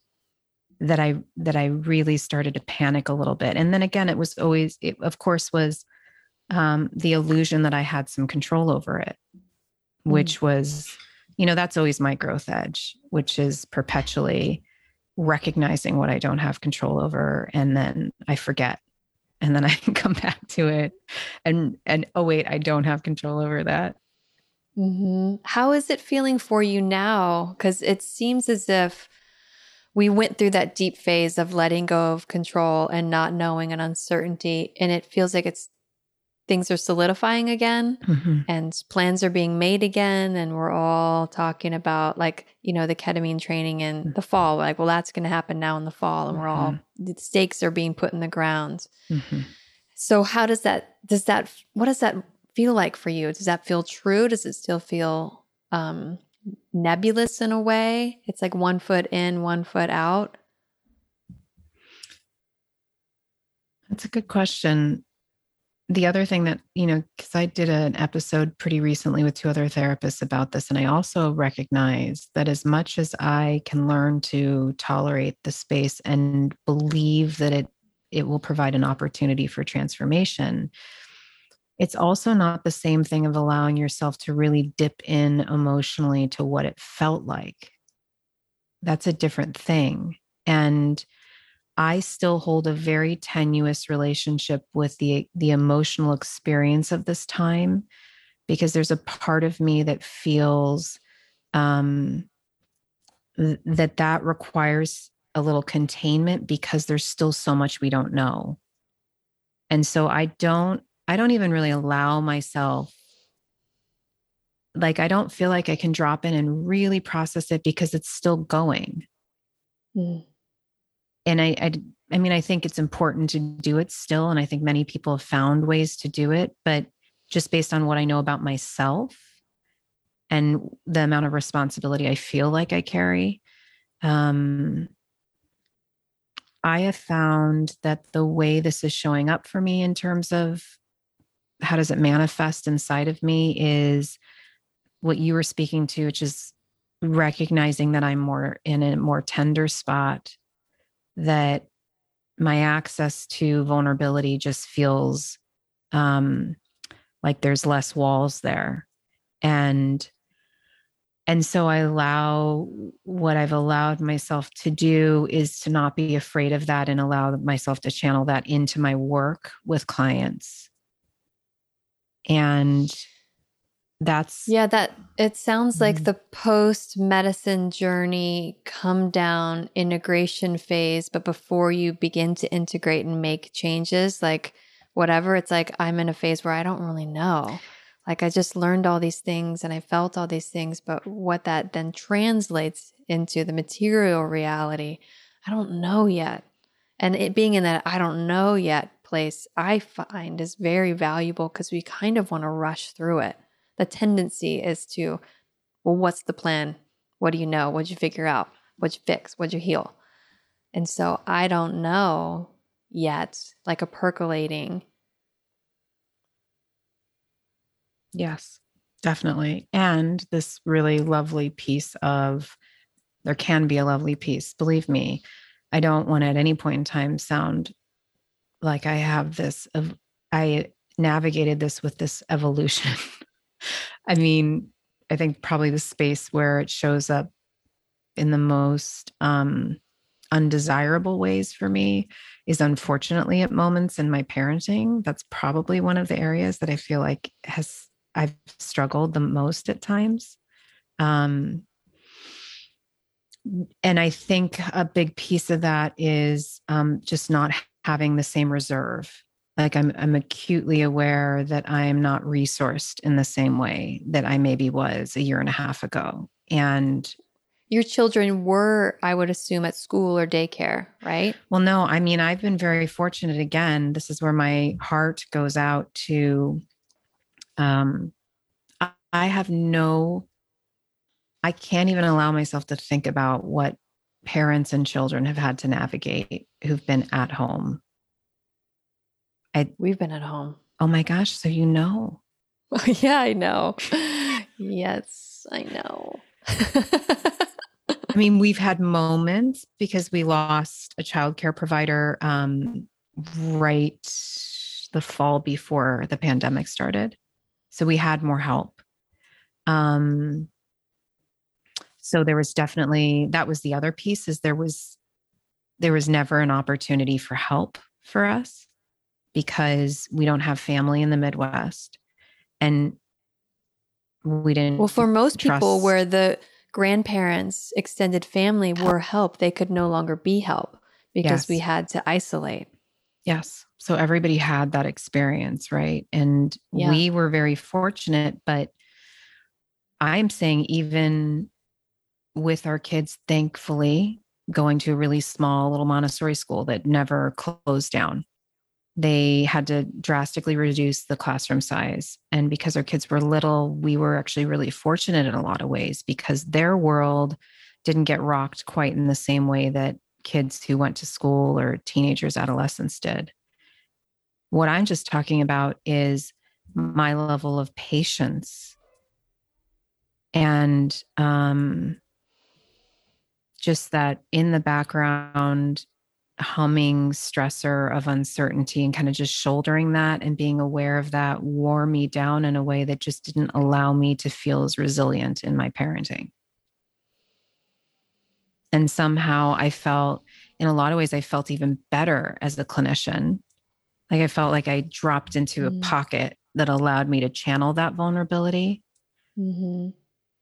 that 0.82 1.00
I 1.00 1.16
that 1.38 1.56
I 1.56 1.68
really 1.68 2.18
started 2.18 2.54
to 2.56 2.60
panic 2.60 3.08
a 3.08 3.14
little 3.14 3.36
bit. 3.36 3.56
And 3.56 3.74
then 3.74 3.82
again, 3.82 4.10
it 4.10 4.18
was 4.18 4.38
always, 4.38 4.78
it 4.82 4.98
of 5.02 5.20
course, 5.20 5.54
was 5.54 5.86
um, 6.50 6.90
the 6.94 7.14
illusion 7.14 7.64
that 7.64 7.74
I 7.74 7.82
had 7.82 8.10
some 8.10 8.28
control 8.28 8.70
over 8.70 9.00
it, 9.00 9.18
which 10.04 10.40
mm. 10.40 10.44
was, 10.44 10.98
you 11.38 11.46
know, 11.46 11.56
that's 11.56 11.78
always 11.78 12.00
my 12.00 12.16
growth 12.16 12.50
edge, 12.50 12.96
which 13.10 13.40
is 13.40 13.66
perpetually 13.66 14.64
recognizing 15.18 15.98
what 15.98 16.10
I 16.10 16.20
don't 16.20 16.38
have 16.38 16.62
control 16.62 17.00
over, 17.00 17.50
and 17.54 17.76
then 17.76 18.14
I 18.28 18.36
forget 18.36 18.80
and 19.42 19.56
then 19.56 19.66
I 19.66 19.76
come 19.94 20.14
back 20.14 20.46
to 20.50 20.68
it 20.68 20.94
and 21.46 21.78
and 21.86 22.06
oh 22.16 22.24
wait, 22.24 22.48
I 22.48 22.58
don't 22.58 22.86
have 22.86 23.04
control 23.04 23.40
over 23.40 23.64
that. 23.64 23.96
Mm-hmm. 24.78 25.36
How 25.44 25.72
is 25.72 25.90
it 25.90 26.00
feeling 26.00 26.38
for 26.38 26.62
you 26.62 26.82
now? 26.82 27.56
Because 27.58 27.82
it 27.82 28.04
seems 28.04 28.48
as 28.48 28.70
if 28.70 29.10
we 29.96 30.08
went 30.10 30.38
through 30.38 30.52
that 30.52 30.76
deep 30.76 30.96
phase 30.96 31.40
of 31.40 31.56
letting 31.56 31.88
go 31.88 32.14
of 32.14 32.28
control 32.28 32.88
and 32.88 33.10
not 33.10 33.34
knowing 33.34 33.74
and 33.74 33.82
uncertainty, 33.82 34.74
and 34.80 34.92
it 34.92 35.06
feels 35.06 35.34
like 35.34 35.48
it's 35.48 35.70
things 36.48 36.72
are 36.72 36.78
solidifying 36.78 37.50
again 37.50 37.98
mm-hmm. 38.06 38.40
and 38.48 38.84
plans 38.90 39.24
are 39.24 39.30
being 39.30 39.60
made 39.60 39.84
again 39.84 40.36
and 40.36 40.56
we're 40.56 40.72
all 40.72 41.28
talking 41.28 41.74
about 41.74 42.18
like 42.18 42.46
you 42.62 42.74
know 42.74 42.88
the 42.88 42.96
ketamine 42.96 43.40
training 43.40 43.82
in 43.82 43.98
mm-hmm. 43.98 44.12
the 44.14 44.22
fall 44.22 44.58
we're 44.58 44.64
like 44.64 44.80
well 44.80 44.88
that's 44.88 45.12
going 45.12 45.24
to 45.24 45.30
happen 45.30 45.60
now 45.60 45.78
in 45.78 45.86
the 45.86 45.92
fall 45.92 46.30
and 46.30 46.38
we're 46.38 46.48
all 46.48 46.72
mm-hmm. 46.72 47.06
the 47.06 47.16
stakes 47.20 47.62
are 47.62 47.72
being 47.72 47.94
put 47.94 48.14
in 48.14 48.20
the 48.20 48.28
ground 48.28 48.88
mm-hmm. 49.10 49.42
so 49.96 50.24
how 50.24 50.46
does 50.46 50.62
that 50.62 50.96
does 51.06 51.26
that 51.26 51.52
what 51.74 51.86
does 51.86 52.00
that 52.00 52.16
feel 52.56 52.74
like 52.74 52.96
for 52.96 53.10
you 53.10 53.28
does 53.28 53.46
that 53.46 53.66
feel 53.66 53.84
true 53.84 54.28
does 54.28 54.46
it 54.46 54.54
still 54.54 54.80
feel 54.80 55.46
um 55.72 56.18
nebulous 56.74 57.42
in 57.42 57.52
a 57.52 57.62
way 57.62 58.20
it's 58.26 58.42
like 58.42 58.56
one 58.56 58.80
foot 58.80 59.08
in 59.12 59.42
one 59.42 59.64
foot 59.64 59.90
out 59.90 60.38
that's 63.90 64.06
a 64.06 64.10
good 64.10 64.28
question 64.28 65.04
the 65.90 66.06
other 66.06 66.26
thing 66.26 66.44
that, 66.44 66.60
you 66.76 66.86
know, 66.86 67.04
because 67.16 67.34
I 67.34 67.46
did 67.46 67.70
an 67.70 67.96
episode 67.96 68.58
pretty 68.58 68.82
recently 68.82 69.24
with 69.24 69.36
two 69.36 69.50
other 69.50 69.68
therapists 69.68 70.22
about 70.22 70.52
this, 70.52 70.70
and 70.70 70.78
I 70.78 70.86
also 70.86 71.32
recognize 71.32 72.28
that 72.36 72.50
as 72.50 72.66
much 72.66 72.98
as 72.98 73.16
I 73.20 73.62
can 73.66 73.88
learn 73.88 74.20
to 74.22 74.74
tolerate 74.74 75.38
the 75.44 75.52
space 75.52 76.02
and 76.02 76.54
believe 76.66 77.38
that 77.38 77.54
it 77.54 77.68
it 78.10 78.26
will 78.26 78.40
provide 78.40 78.74
an 78.74 78.86
opportunity 78.86 79.48
for 79.48 79.66
transformation, 79.66 80.72
it's 81.78 81.96
also 81.96 82.34
not 82.34 82.64
the 82.64 82.72
same 82.72 83.04
thing 83.04 83.26
of 83.26 83.36
allowing 83.36 83.76
yourself 83.78 84.18
to 84.20 84.34
really 84.34 84.74
dip 84.78 85.02
in 85.04 85.42
emotionally 85.42 86.28
to 86.30 86.44
what 86.44 86.66
it 86.66 86.80
felt 86.80 87.24
like. 87.24 87.72
That's 88.82 89.08
a 89.08 89.14
different 89.14 89.58
thing. 89.58 90.16
And 90.46 91.04
I 91.78 92.00
still 92.00 92.40
hold 92.40 92.66
a 92.66 92.74
very 92.74 93.16
tenuous 93.16 93.90
relationship 93.90 94.64
with 94.74 94.98
the 94.98 95.30
the 95.36 95.52
emotional 95.52 96.14
experience 96.14 96.92
of 96.92 97.06
this 97.06 97.26
time 97.26 97.84
because 98.48 98.74
there's 98.74 98.92
a 98.92 98.98
part 98.98 99.44
of 99.44 99.60
me 99.60 99.84
that 99.84 100.04
feels 100.04 101.00
um, 101.54 102.28
that 103.38 103.98
that 103.98 104.24
requires 104.24 105.12
a 105.36 105.42
little 105.42 105.62
containment 105.62 106.48
because 106.48 106.88
there's 106.88 107.06
still 107.06 107.32
so 107.32 107.54
much 107.54 107.80
we 107.80 107.92
don't 107.92 108.14
know. 108.14 108.58
And 109.70 109.86
so 109.86 110.08
I 110.08 110.26
don't 110.26 110.82
I 111.08 111.16
don't 111.16 111.32
even 111.32 111.52
really 111.52 111.70
allow 111.70 112.22
myself 112.22 112.92
like 114.74 115.00
I 115.00 115.08
don't 115.08 115.32
feel 115.32 115.50
like 115.50 115.70
I 115.70 115.76
can 115.76 115.92
drop 115.92 116.26
in 116.26 116.34
and 116.34 116.68
really 116.68 117.00
process 117.00 117.52
it 117.52 117.64
because 117.64 117.94
it's 117.94 118.10
still 118.10 118.38
going. 118.38 119.06
Mm 119.96 120.26
and 121.28 121.42
I, 121.42 121.56
I 121.62 121.72
i 122.12 122.18
mean 122.18 122.32
i 122.32 122.42
think 122.42 122.66
it's 122.66 122.80
important 122.80 123.30
to 123.32 123.40
do 123.40 123.78
it 123.78 123.92
still 123.92 124.30
and 124.30 124.40
i 124.40 124.46
think 124.46 124.64
many 124.64 124.84
people 124.84 125.18
have 125.18 125.22
found 125.22 125.68
ways 125.68 125.98
to 125.98 126.08
do 126.08 126.32
it 126.32 126.56
but 126.66 126.88
just 127.30 127.52
based 127.52 127.74
on 127.74 127.86
what 127.86 128.00
i 128.00 128.06
know 128.06 128.18
about 128.18 128.42
myself 128.42 129.16
and 130.30 130.62
the 130.88 131.02
amount 131.02 131.28
of 131.28 131.34
responsibility 131.34 132.08
i 132.08 132.16
feel 132.16 132.50
like 132.50 132.74
i 132.74 132.82
carry 132.82 133.42
um 134.02 134.88
i 136.64 136.80
have 136.80 136.96
found 136.96 137.76
that 137.84 138.12
the 138.14 138.26
way 138.26 138.60
this 138.60 138.84
is 138.84 138.94
showing 138.94 139.30
up 139.30 139.46
for 139.46 139.62
me 139.62 139.84
in 139.84 139.94
terms 139.94 140.32
of 140.32 140.64
how 141.62 141.76
does 141.76 141.92
it 141.92 141.98
manifest 141.98 142.68
inside 142.68 143.08
of 143.08 143.22
me 143.22 143.58
is 143.60 144.18
what 145.02 145.18
you 145.18 145.34
were 145.34 145.44
speaking 145.44 145.88
to 145.88 146.06
which 146.06 146.22
is 146.22 146.54
recognizing 147.02 147.92
that 147.92 148.04
i'm 148.04 148.20
more 148.20 148.58
in 148.64 148.82
a 148.82 148.96
more 148.96 149.22
tender 149.22 149.68
spot 149.68 150.36
that 151.18 151.68
my 152.40 152.62
access 152.62 153.26
to 153.28 153.64
vulnerability 153.64 154.38
just 154.38 154.68
feels 154.68 155.38
um, 155.92 156.56
like 157.24 157.42
there's 157.42 157.66
less 157.66 157.96
walls 157.96 158.42
there. 158.42 158.88
And 159.42 160.10
and 161.30 161.46
so 161.46 161.68
i 161.68 161.78
allow 161.78 162.68
what 163.04 163.36
i've 163.38 163.52
allowed 163.52 164.00
myself 164.00 164.50
to 164.52 164.72
do 164.72 165.28
is 165.30 165.60
to 165.60 165.70
not 165.70 165.96
be 165.96 166.16
afraid 166.16 166.54
of 166.54 166.66
that 166.68 166.88
and 166.88 167.02
allow 167.02 167.36
myself 167.36 167.82
to 167.82 167.92
channel 167.92 168.24
that 168.26 168.48
into 168.48 168.80
my 168.80 168.96
work 168.96 169.52
with 169.66 169.86
clients. 169.88 170.70
And 172.30 172.90
that's 174.00 174.48
yeah 174.48 174.68
that 174.68 174.92
it 175.18 175.36
sounds 175.36 175.82
like 175.82 175.96
mm-hmm. 175.96 176.04
the 176.04 176.14
post 176.32 177.00
medicine 177.00 177.72
journey 177.72 178.60
come 178.64 179.10
down 179.10 179.70
integration 179.74 180.56
phase 180.58 181.10
but 181.10 181.26
before 181.26 181.72
you 181.72 181.94
begin 181.94 182.36
to 182.36 182.52
integrate 182.52 183.08
and 183.08 183.22
make 183.22 183.52
changes 183.54 184.22
like 184.22 184.54
whatever 184.94 185.36
it's 185.36 185.50
like 185.50 185.76
i'm 185.80 186.00
in 186.00 186.10
a 186.10 186.14
phase 186.14 186.44
where 186.44 186.54
i 186.54 186.64
don't 186.64 186.82
really 186.82 187.06
know. 187.06 187.60
Like 188.06 188.24
i 188.24 188.30
just 188.30 188.56
learned 188.56 188.86
all 188.86 189.00
these 189.00 189.20
things 189.20 189.64
and 189.64 189.74
i 189.74 189.80
felt 189.80 190.18
all 190.18 190.28
these 190.28 190.48
things 190.48 190.80
but 190.80 191.06
what 191.08 191.46
that 191.46 191.74
then 191.74 191.92
translates 191.92 192.94
into 193.08 193.44
the 193.44 193.52
material 193.52 194.24
reality 194.24 195.00
i 195.48 195.52
don't 195.52 195.82
know 195.82 196.06
yet. 196.06 196.44
And 197.00 197.16
it 197.16 197.34
being 197.34 197.56
in 197.56 197.64
that 197.64 197.82
i 197.86 197.98
don't 197.98 198.28
know 198.28 198.54
yet 198.54 199.04
place 199.04 199.48
i 199.58 199.80
find 199.80 200.40
is 200.40 200.54
very 200.54 200.94
valuable 200.94 201.50
because 201.50 201.72
we 201.72 201.82
kind 201.82 202.18
of 202.18 202.30
want 202.30 202.44
to 202.44 202.50
rush 202.50 202.92
through 202.92 203.20
it 203.20 203.38
the 203.78 203.86
tendency 203.86 204.62
is 204.62 204.86
to, 204.88 205.20
well, 205.84 205.96
what's 205.96 206.24
the 206.24 206.34
plan? 206.34 206.76
What 207.20 207.32
do 207.32 207.38
you 207.38 207.46
know? 207.46 207.70
What'd 207.70 207.90
you 207.90 207.96
figure 207.96 208.28
out? 208.28 208.50
What'd 208.78 208.96
you 208.98 209.04
fix? 209.06 209.38
What'd 209.38 209.54
you 209.54 209.60
heal? 209.60 209.94
And 210.74 210.88
so 210.88 211.22
I 211.26 211.48
don't 211.48 211.82
know 211.82 212.50
yet, 212.90 213.40
like 213.66 213.82
a 213.82 213.88
percolating. 213.88 214.84
Yes, 218.14 218.60
definitely. 219.02 219.68
And 219.74 220.24
this 220.32 220.60
really 220.66 221.00
lovely 221.00 221.50
piece 221.50 221.96
of, 222.02 222.56
there 223.24 223.36
can 223.36 223.68
be 223.68 223.78
a 223.78 223.86
lovely 223.86 224.16
piece. 224.16 224.54
Believe 224.54 224.88
me, 224.88 225.24
I 225.72 225.80
don't 225.80 226.08
want 226.08 226.24
to 226.24 226.28
at 226.28 226.38
any 226.38 226.54
point 226.54 226.80
in 226.80 226.84
time 226.84 227.18
sound 227.18 227.74
like 228.62 228.86
I 228.86 228.96
have 228.96 229.36
this, 229.36 229.68
of 229.74 229.96
I 230.32 230.72
navigated 230.98 231.60
this 231.60 231.84
with 231.84 231.98
this 231.98 232.24
evolution 232.30 232.92
I 234.08 234.16
mean, 234.16 234.70
I 235.10 235.16
think 235.16 235.42
probably 235.42 235.70
the 235.70 235.80
space 235.80 236.32
where 236.34 236.60
it 236.60 236.70
shows 236.70 237.10
up 237.10 237.30
in 238.16 238.32
the 238.32 238.38
most 238.38 239.14
um, 239.22 239.78
undesirable 240.32 241.20
ways 241.20 241.54
for 241.54 241.70
me 241.70 242.10
is 242.46 242.62
unfortunately 242.62 243.42
at 243.42 243.52
moments 243.52 244.00
in 244.00 244.10
my 244.10 244.24
parenting. 244.24 245.04
That's 245.04 245.24
probably 245.30 245.82
one 245.82 245.98
of 245.98 246.08
the 246.08 246.18
areas 246.18 246.60
that 246.60 246.70
I 246.70 246.76
feel 246.76 247.00
like 247.00 247.32
has 247.44 247.88
I've 248.16 248.36
struggled 248.60 249.14
the 249.14 249.20
most 249.20 249.70
at 249.70 249.82
times. 249.82 250.38
Um, 250.98 251.64
and 253.84 254.00
I 254.00 254.10
think 254.10 254.60
a 254.74 254.84
big 254.84 255.16
piece 255.16 255.50
of 255.50 255.62
that 255.62 255.94
is 255.98 256.60
um, 256.68 257.02
just 257.04 257.30
not 257.30 257.52
having 257.86 258.16
the 258.16 258.24
same 258.24 258.52
reserve 258.52 259.24
like 259.58 259.76
I'm 259.76 259.92
I'm 259.98 260.16
acutely 260.16 260.82
aware 260.82 261.44
that 261.46 261.70
I 261.70 261.86
am 261.86 262.02
not 262.02 262.24
resourced 262.24 263.00
in 263.02 263.16
the 263.16 263.24
same 263.24 263.58
way 263.58 264.02
that 264.08 264.26
I 264.26 264.38
maybe 264.38 264.70
was 264.70 265.16
a 265.16 265.22
year 265.22 265.40
and 265.40 265.50
a 265.50 265.54
half 265.54 265.84
ago. 265.84 266.30
And 266.50 267.14
your 267.70 267.84
children 267.84 268.46
were, 268.46 268.98
I 269.04 269.14
would 269.14 269.30
assume, 269.30 269.66
at 269.66 269.76
school 269.76 270.18
or 270.18 270.26
daycare, 270.26 270.88
right? 271.04 271.36
Well, 271.50 271.60
no, 271.60 271.82
I 271.82 272.00
mean, 272.00 272.22
I've 272.22 272.40
been 272.40 272.58
very 272.58 272.88
fortunate. 272.88 273.40
Again, 273.40 273.92
this 273.92 274.10
is 274.10 274.22
where 274.22 274.32
my 274.32 274.78
heart 274.80 275.26
goes 275.32 275.58
out 275.58 275.94
to. 276.06 276.62
Um, 277.58 278.14
I 279.12 279.26
have 279.26 279.50
no, 279.50 280.28
I 281.44 281.52
can't 281.52 281.90
even 281.90 282.04
allow 282.04 282.32
myself 282.32 282.68
to 282.68 282.76
think 282.76 283.08
about 283.08 283.44
what 283.44 283.76
parents 284.26 284.74
and 284.74 284.86
children 284.86 285.26
have 285.26 285.38
had 285.38 285.58
to 285.60 285.68
navigate 285.68 286.48
who've 286.64 286.86
been 286.86 287.08
at 287.12 287.32
home 287.32 287.82
I, 289.58 289.70
We've 289.78 289.98
been 289.98 290.12
at 290.12 290.22
home. 290.22 290.56
Oh 290.80 290.88
my 290.88 291.04
gosh. 291.04 291.32
So 291.32 291.50
you 291.50 291.66
know. 291.66 292.22
yeah, 292.86 293.20
I 293.20 293.34
know. 293.34 293.76
yes, 294.58 295.48
I 295.52 295.64
know. 295.64 296.20
I 296.48 298.18
mean, 298.18 298.40
we've 298.40 298.58
had 298.58 298.80
moments 298.80 299.66
because 299.80 300.12
we 300.12 300.24
lost 300.24 300.94
a 300.98 301.04
childcare 301.04 301.56
provider 301.56 302.18
um, 302.22 302.88
right 303.40 304.02
the 304.94 305.02
fall 305.02 305.40
before 305.40 306.06
the 306.10 306.18
pandemic 306.18 306.68
started. 306.68 307.18
So 307.70 307.86
we 307.86 307.98
had 307.98 308.24
more 308.24 308.40
help. 308.40 308.82
Um, 309.66 310.48
so 311.98 312.24
there 312.24 312.38
was 312.38 312.54
definitely 312.54 313.28
that 313.32 313.48
was 313.48 313.62
the 313.62 313.74
other 313.74 313.92
piece 313.92 314.28
is 314.28 314.40
there 314.40 314.56
was 314.56 314.98
there 315.80 315.94
was 315.94 316.08
never 316.08 316.40
an 316.40 316.52
opportunity 316.52 317.18
for 317.18 317.36
help 317.36 317.78
for 318.02 318.26
us 318.26 318.67
because 319.38 320.10
we 320.12 320.26
don't 320.26 320.40
have 320.40 320.60
family 320.60 321.00
in 321.00 321.12
the 321.12 321.16
Midwest. 321.16 322.00
And 322.60 322.94
we 324.26 324.56
didn't. 324.56 324.80
Well, 324.80 324.88
for 324.88 325.06
most 325.06 325.38
trust. 325.38 325.60
people, 325.60 325.80
where 325.80 326.04
the 326.06 326.40
grandparents, 326.72 327.72
extended 327.78 328.26
family 328.26 328.74
were 328.74 328.98
help, 328.98 329.38
they 329.38 329.52
could 329.52 329.70
no 329.70 329.90
longer 329.90 330.16
be 330.16 330.40
help 330.40 330.80
because 331.14 331.44
yes. 331.44 331.50
we 331.50 331.60
had 331.60 331.88
to 331.90 332.02
isolate. 332.10 332.66
Yes. 333.26 333.68
So 333.78 333.94
everybody 333.94 334.38
had 334.38 334.72
that 334.72 334.88
experience, 334.88 335.72
right? 335.72 336.08
And 336.12 336.58
yeah. 336.74 336.90
we 336.90 337.12
were 337.12 337.30
very 337.30 337.54
fortunate, 337.54 338.40
but 338.44 338.72
I'm 340.02 340.32
saying, 340.32 340.66
even 340.66 341.52
with 342.34 342.66
our 342.66 342.80
kids, 342.80 343.20
thankfully, 343.28 344.20
going 344.50 344.80
to 344.80 344.94
a 344.94 344.96
really 344.96 345.22
small 345.22 345.70
little 345.70 345.86
Montessori 345.86 346.34
school 346.34 346.66
that 346.66 346.88
never 346.88 347.36
closed 347.38 347.92
down 347.92 348.26
they 349.00 349.44
had 349.44 349.68
to 349.68 349.84
drastically 349.84 350.56
reduce 350.56 351.06
the 351.06 351.16
classroom 351.16 351.62
size. 351.62 352.18
And 352.32 352.50
because 352.50 352.76
our 352.76 352.84
kids 352.84 353.10
were 353.10 353.22
little, 353.22 353.70
we 353.70 353.96
were 353.96 354.18
actually 354.18 354.48
really 354.48 354.72
fortunate 354.72 355.28
in 355.28 355.36
a 355.36 355.44
lot 355.44 355.62
of 355.62 355.70
ways 355.70 356.02
because 356.02 356.46
their 356.46 356.76
world 356.76 357.38
didn't 357.86 358.06
get 358.06 358.20
rocked 358.20 358.66
quite 358.66 358.94
in 358.94 359.08
the 359.08 359.16
same 359.16 359.48
way 359.48 359.70
that 359.70 359.98
kids 360.24 360.64
who 360.64 360.80
went 360.80 360.98
to 360.98 361.06
school 361.06 361.60
or 361.60 361.78
teenagers, 361.86 362.36
adolescents 362.36 363.00
did. 363.00 363.32
What 364.50 364.68
I'm 364.68 364.86
just 364.86 365.06
talking 365.06 365.42
about 365.42 365.80
is 365.86 366.34
my 366.74 367.14
level 367.14 367.60
of 367.60 367.76
patience 367.76 368.76
and 370.34 371.04
um, 371.18 372.02
just 373.60 373.92
that 373.92 374.24
in 374.32 374.52
the 374.52 374.60
background 374.60 375.86
humming 376.40 377.12
stressor 377.12 377.96
of 377.96 378.08
uncertainty 378.08 378.86
and 378.86 378.94
kind 378.94 379.10
of 379.10 379.16
just 379.16 379.34
shouldering 379.34 379.94
that 379.94 380.22
and 380.22 380.38
being 380.38 380.60
aware 380.60 380.98
of 380.98 381.12
that 381.12 381.42
wore 381.42 381.86
me 381.86 382.08
down 382.08 382.46
in 382.46 382.56
a 382.56 382.64
way 382.64 382.84
that 382.84 383.00
just 383.00 383.24
didn't 383.24 383.52
allow 383.56 383.92
me 383.92 384.16
to 384.16 384.30
feel 384.30 384.64
as 384.64 384.78
resilient 384.78 385.44
in 385.44 385.56
my 385.56 385.70
parenting. 385.70 386.30
And 388.72 388.92
somehow 388.92 389.56
I 389.58 389.70
felt, 389.70 390.24
in 390.60 390.68
a 390.68 390.74
lot 390.74 390.92
of 390.92 390.98
ways, 390.98 391.14
I 391.14 391.22
felt 391.22 391.50
even 391.50 391.80
better 391.90 392.38
as 392.42 392.60
a 392.60 392.66
clinician. 392.66 393.40
Like 394.12 394.22
I 394.22 394.28
felt 394.28 394.52
like 394.52 394.68
I 394.68 394.82
dropped 394.82 395.36
into 395.36 395.62
mm. 395.62 395.78
a 395.78 395.80
pocket 395.82 396.38
that 396.56 396.70
allowed 396.70 397.10
me 397.10 397.22
to 397.22 397.30
channel 397.30 397.74
that 397.74 397.94
vulnerability. 397.94 398.84
Mm-hmm. 399.38 399.90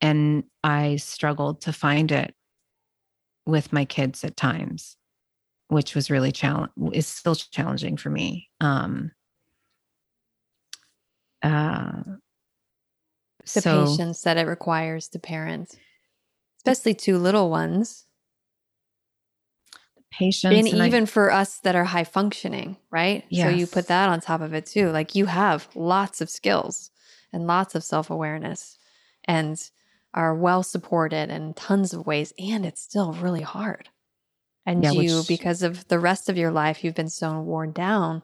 And 0.02 0.43
I 0.64 0.98
struggled 0.98 1.62
to 1.62 1.74
find 1.74 2.12
it 2.12 2.34
with 3.46 3.72
my 3.72 3.86
kids 3.86 4.24
at 4.24 4.36
times 4.36 4.98
which 5.68 5.95
was 5.95 6.11
really 6.11 6.32
challenge 6.32 6.72
is 6.93 7.07
still 7.07 7.36
challenging 7.36 7.97
for 7.97 8.09
me. 8.09 8.49
Um, 8.61 9.11
uh, 11.41 12.03
the 13.53 13.61
so, 13.61 13.86
patience 13.86 14.22
that 14.22 14.38
it 14.38 14.47
requires 14.47 15.07
to 15.09 15.20
parents, 15.20 15.78
especially 16.57 16.93
two 16.93 17.18
little 17.18 17.49
ones. 17.49 18.05
Patience, 20.11 20.55
and, 20.55 20.68
and 20.68 20.88
even 20.88 21.03
I, 21.03 21.05
for 21.05 21.32
us 21.32 21.57
that 21.59 21.76
are 21.76 21.84
high 21.84 22.05
functioning, 22.05 22.78
right? 22.89 23.26
Yes. 23.30 23.45
So 23.45 23.49
you 23.49 23.68
put 23.68 23.88
that 23.88 24.09
on 24.09 24.22
top 24.22 24.41
of 24.41 24.53
it 24.53 24.66
too. 24.66 24.89
Like 24.89 25.13
you 25.13 25.26
have 25.26 25.68
lots 25.76 26.22
of 26.22 26.30
skills 26.30 26.89
and 27.34 27.47
lots 27.47 27.76
of 27.76 27.84
self 27.84 28.09
awareness, 28.09 28.78
and 29.26 29.61
are 30.13 30.34
well 30.34 30.63
supported 30.63 31.30
in 31.30 31.53
tons 31.53 31.93
of 31.93 32.07
ways, 32.07 32.34
and 32.39 32.66
it's 32.66 32.82
still 32.82 33.13
really 33.13 33.41
hard 33.41 33.89
and 34.66 34.84
yeah, 34.84 34.91
you 34.91 35.18
which... 35.20 35.28
because 35.28 35.63
of 35.63 35.88
the 35.88 35.99
rest 35.99 36.30
of 36.30 36.38
your 36.38 36.51
life 36.51 36.84
you've 36.84 36.95
been 36.95 37.09
so 37.09 37.39
worn 37.39 37.72
down. 37.72 38.24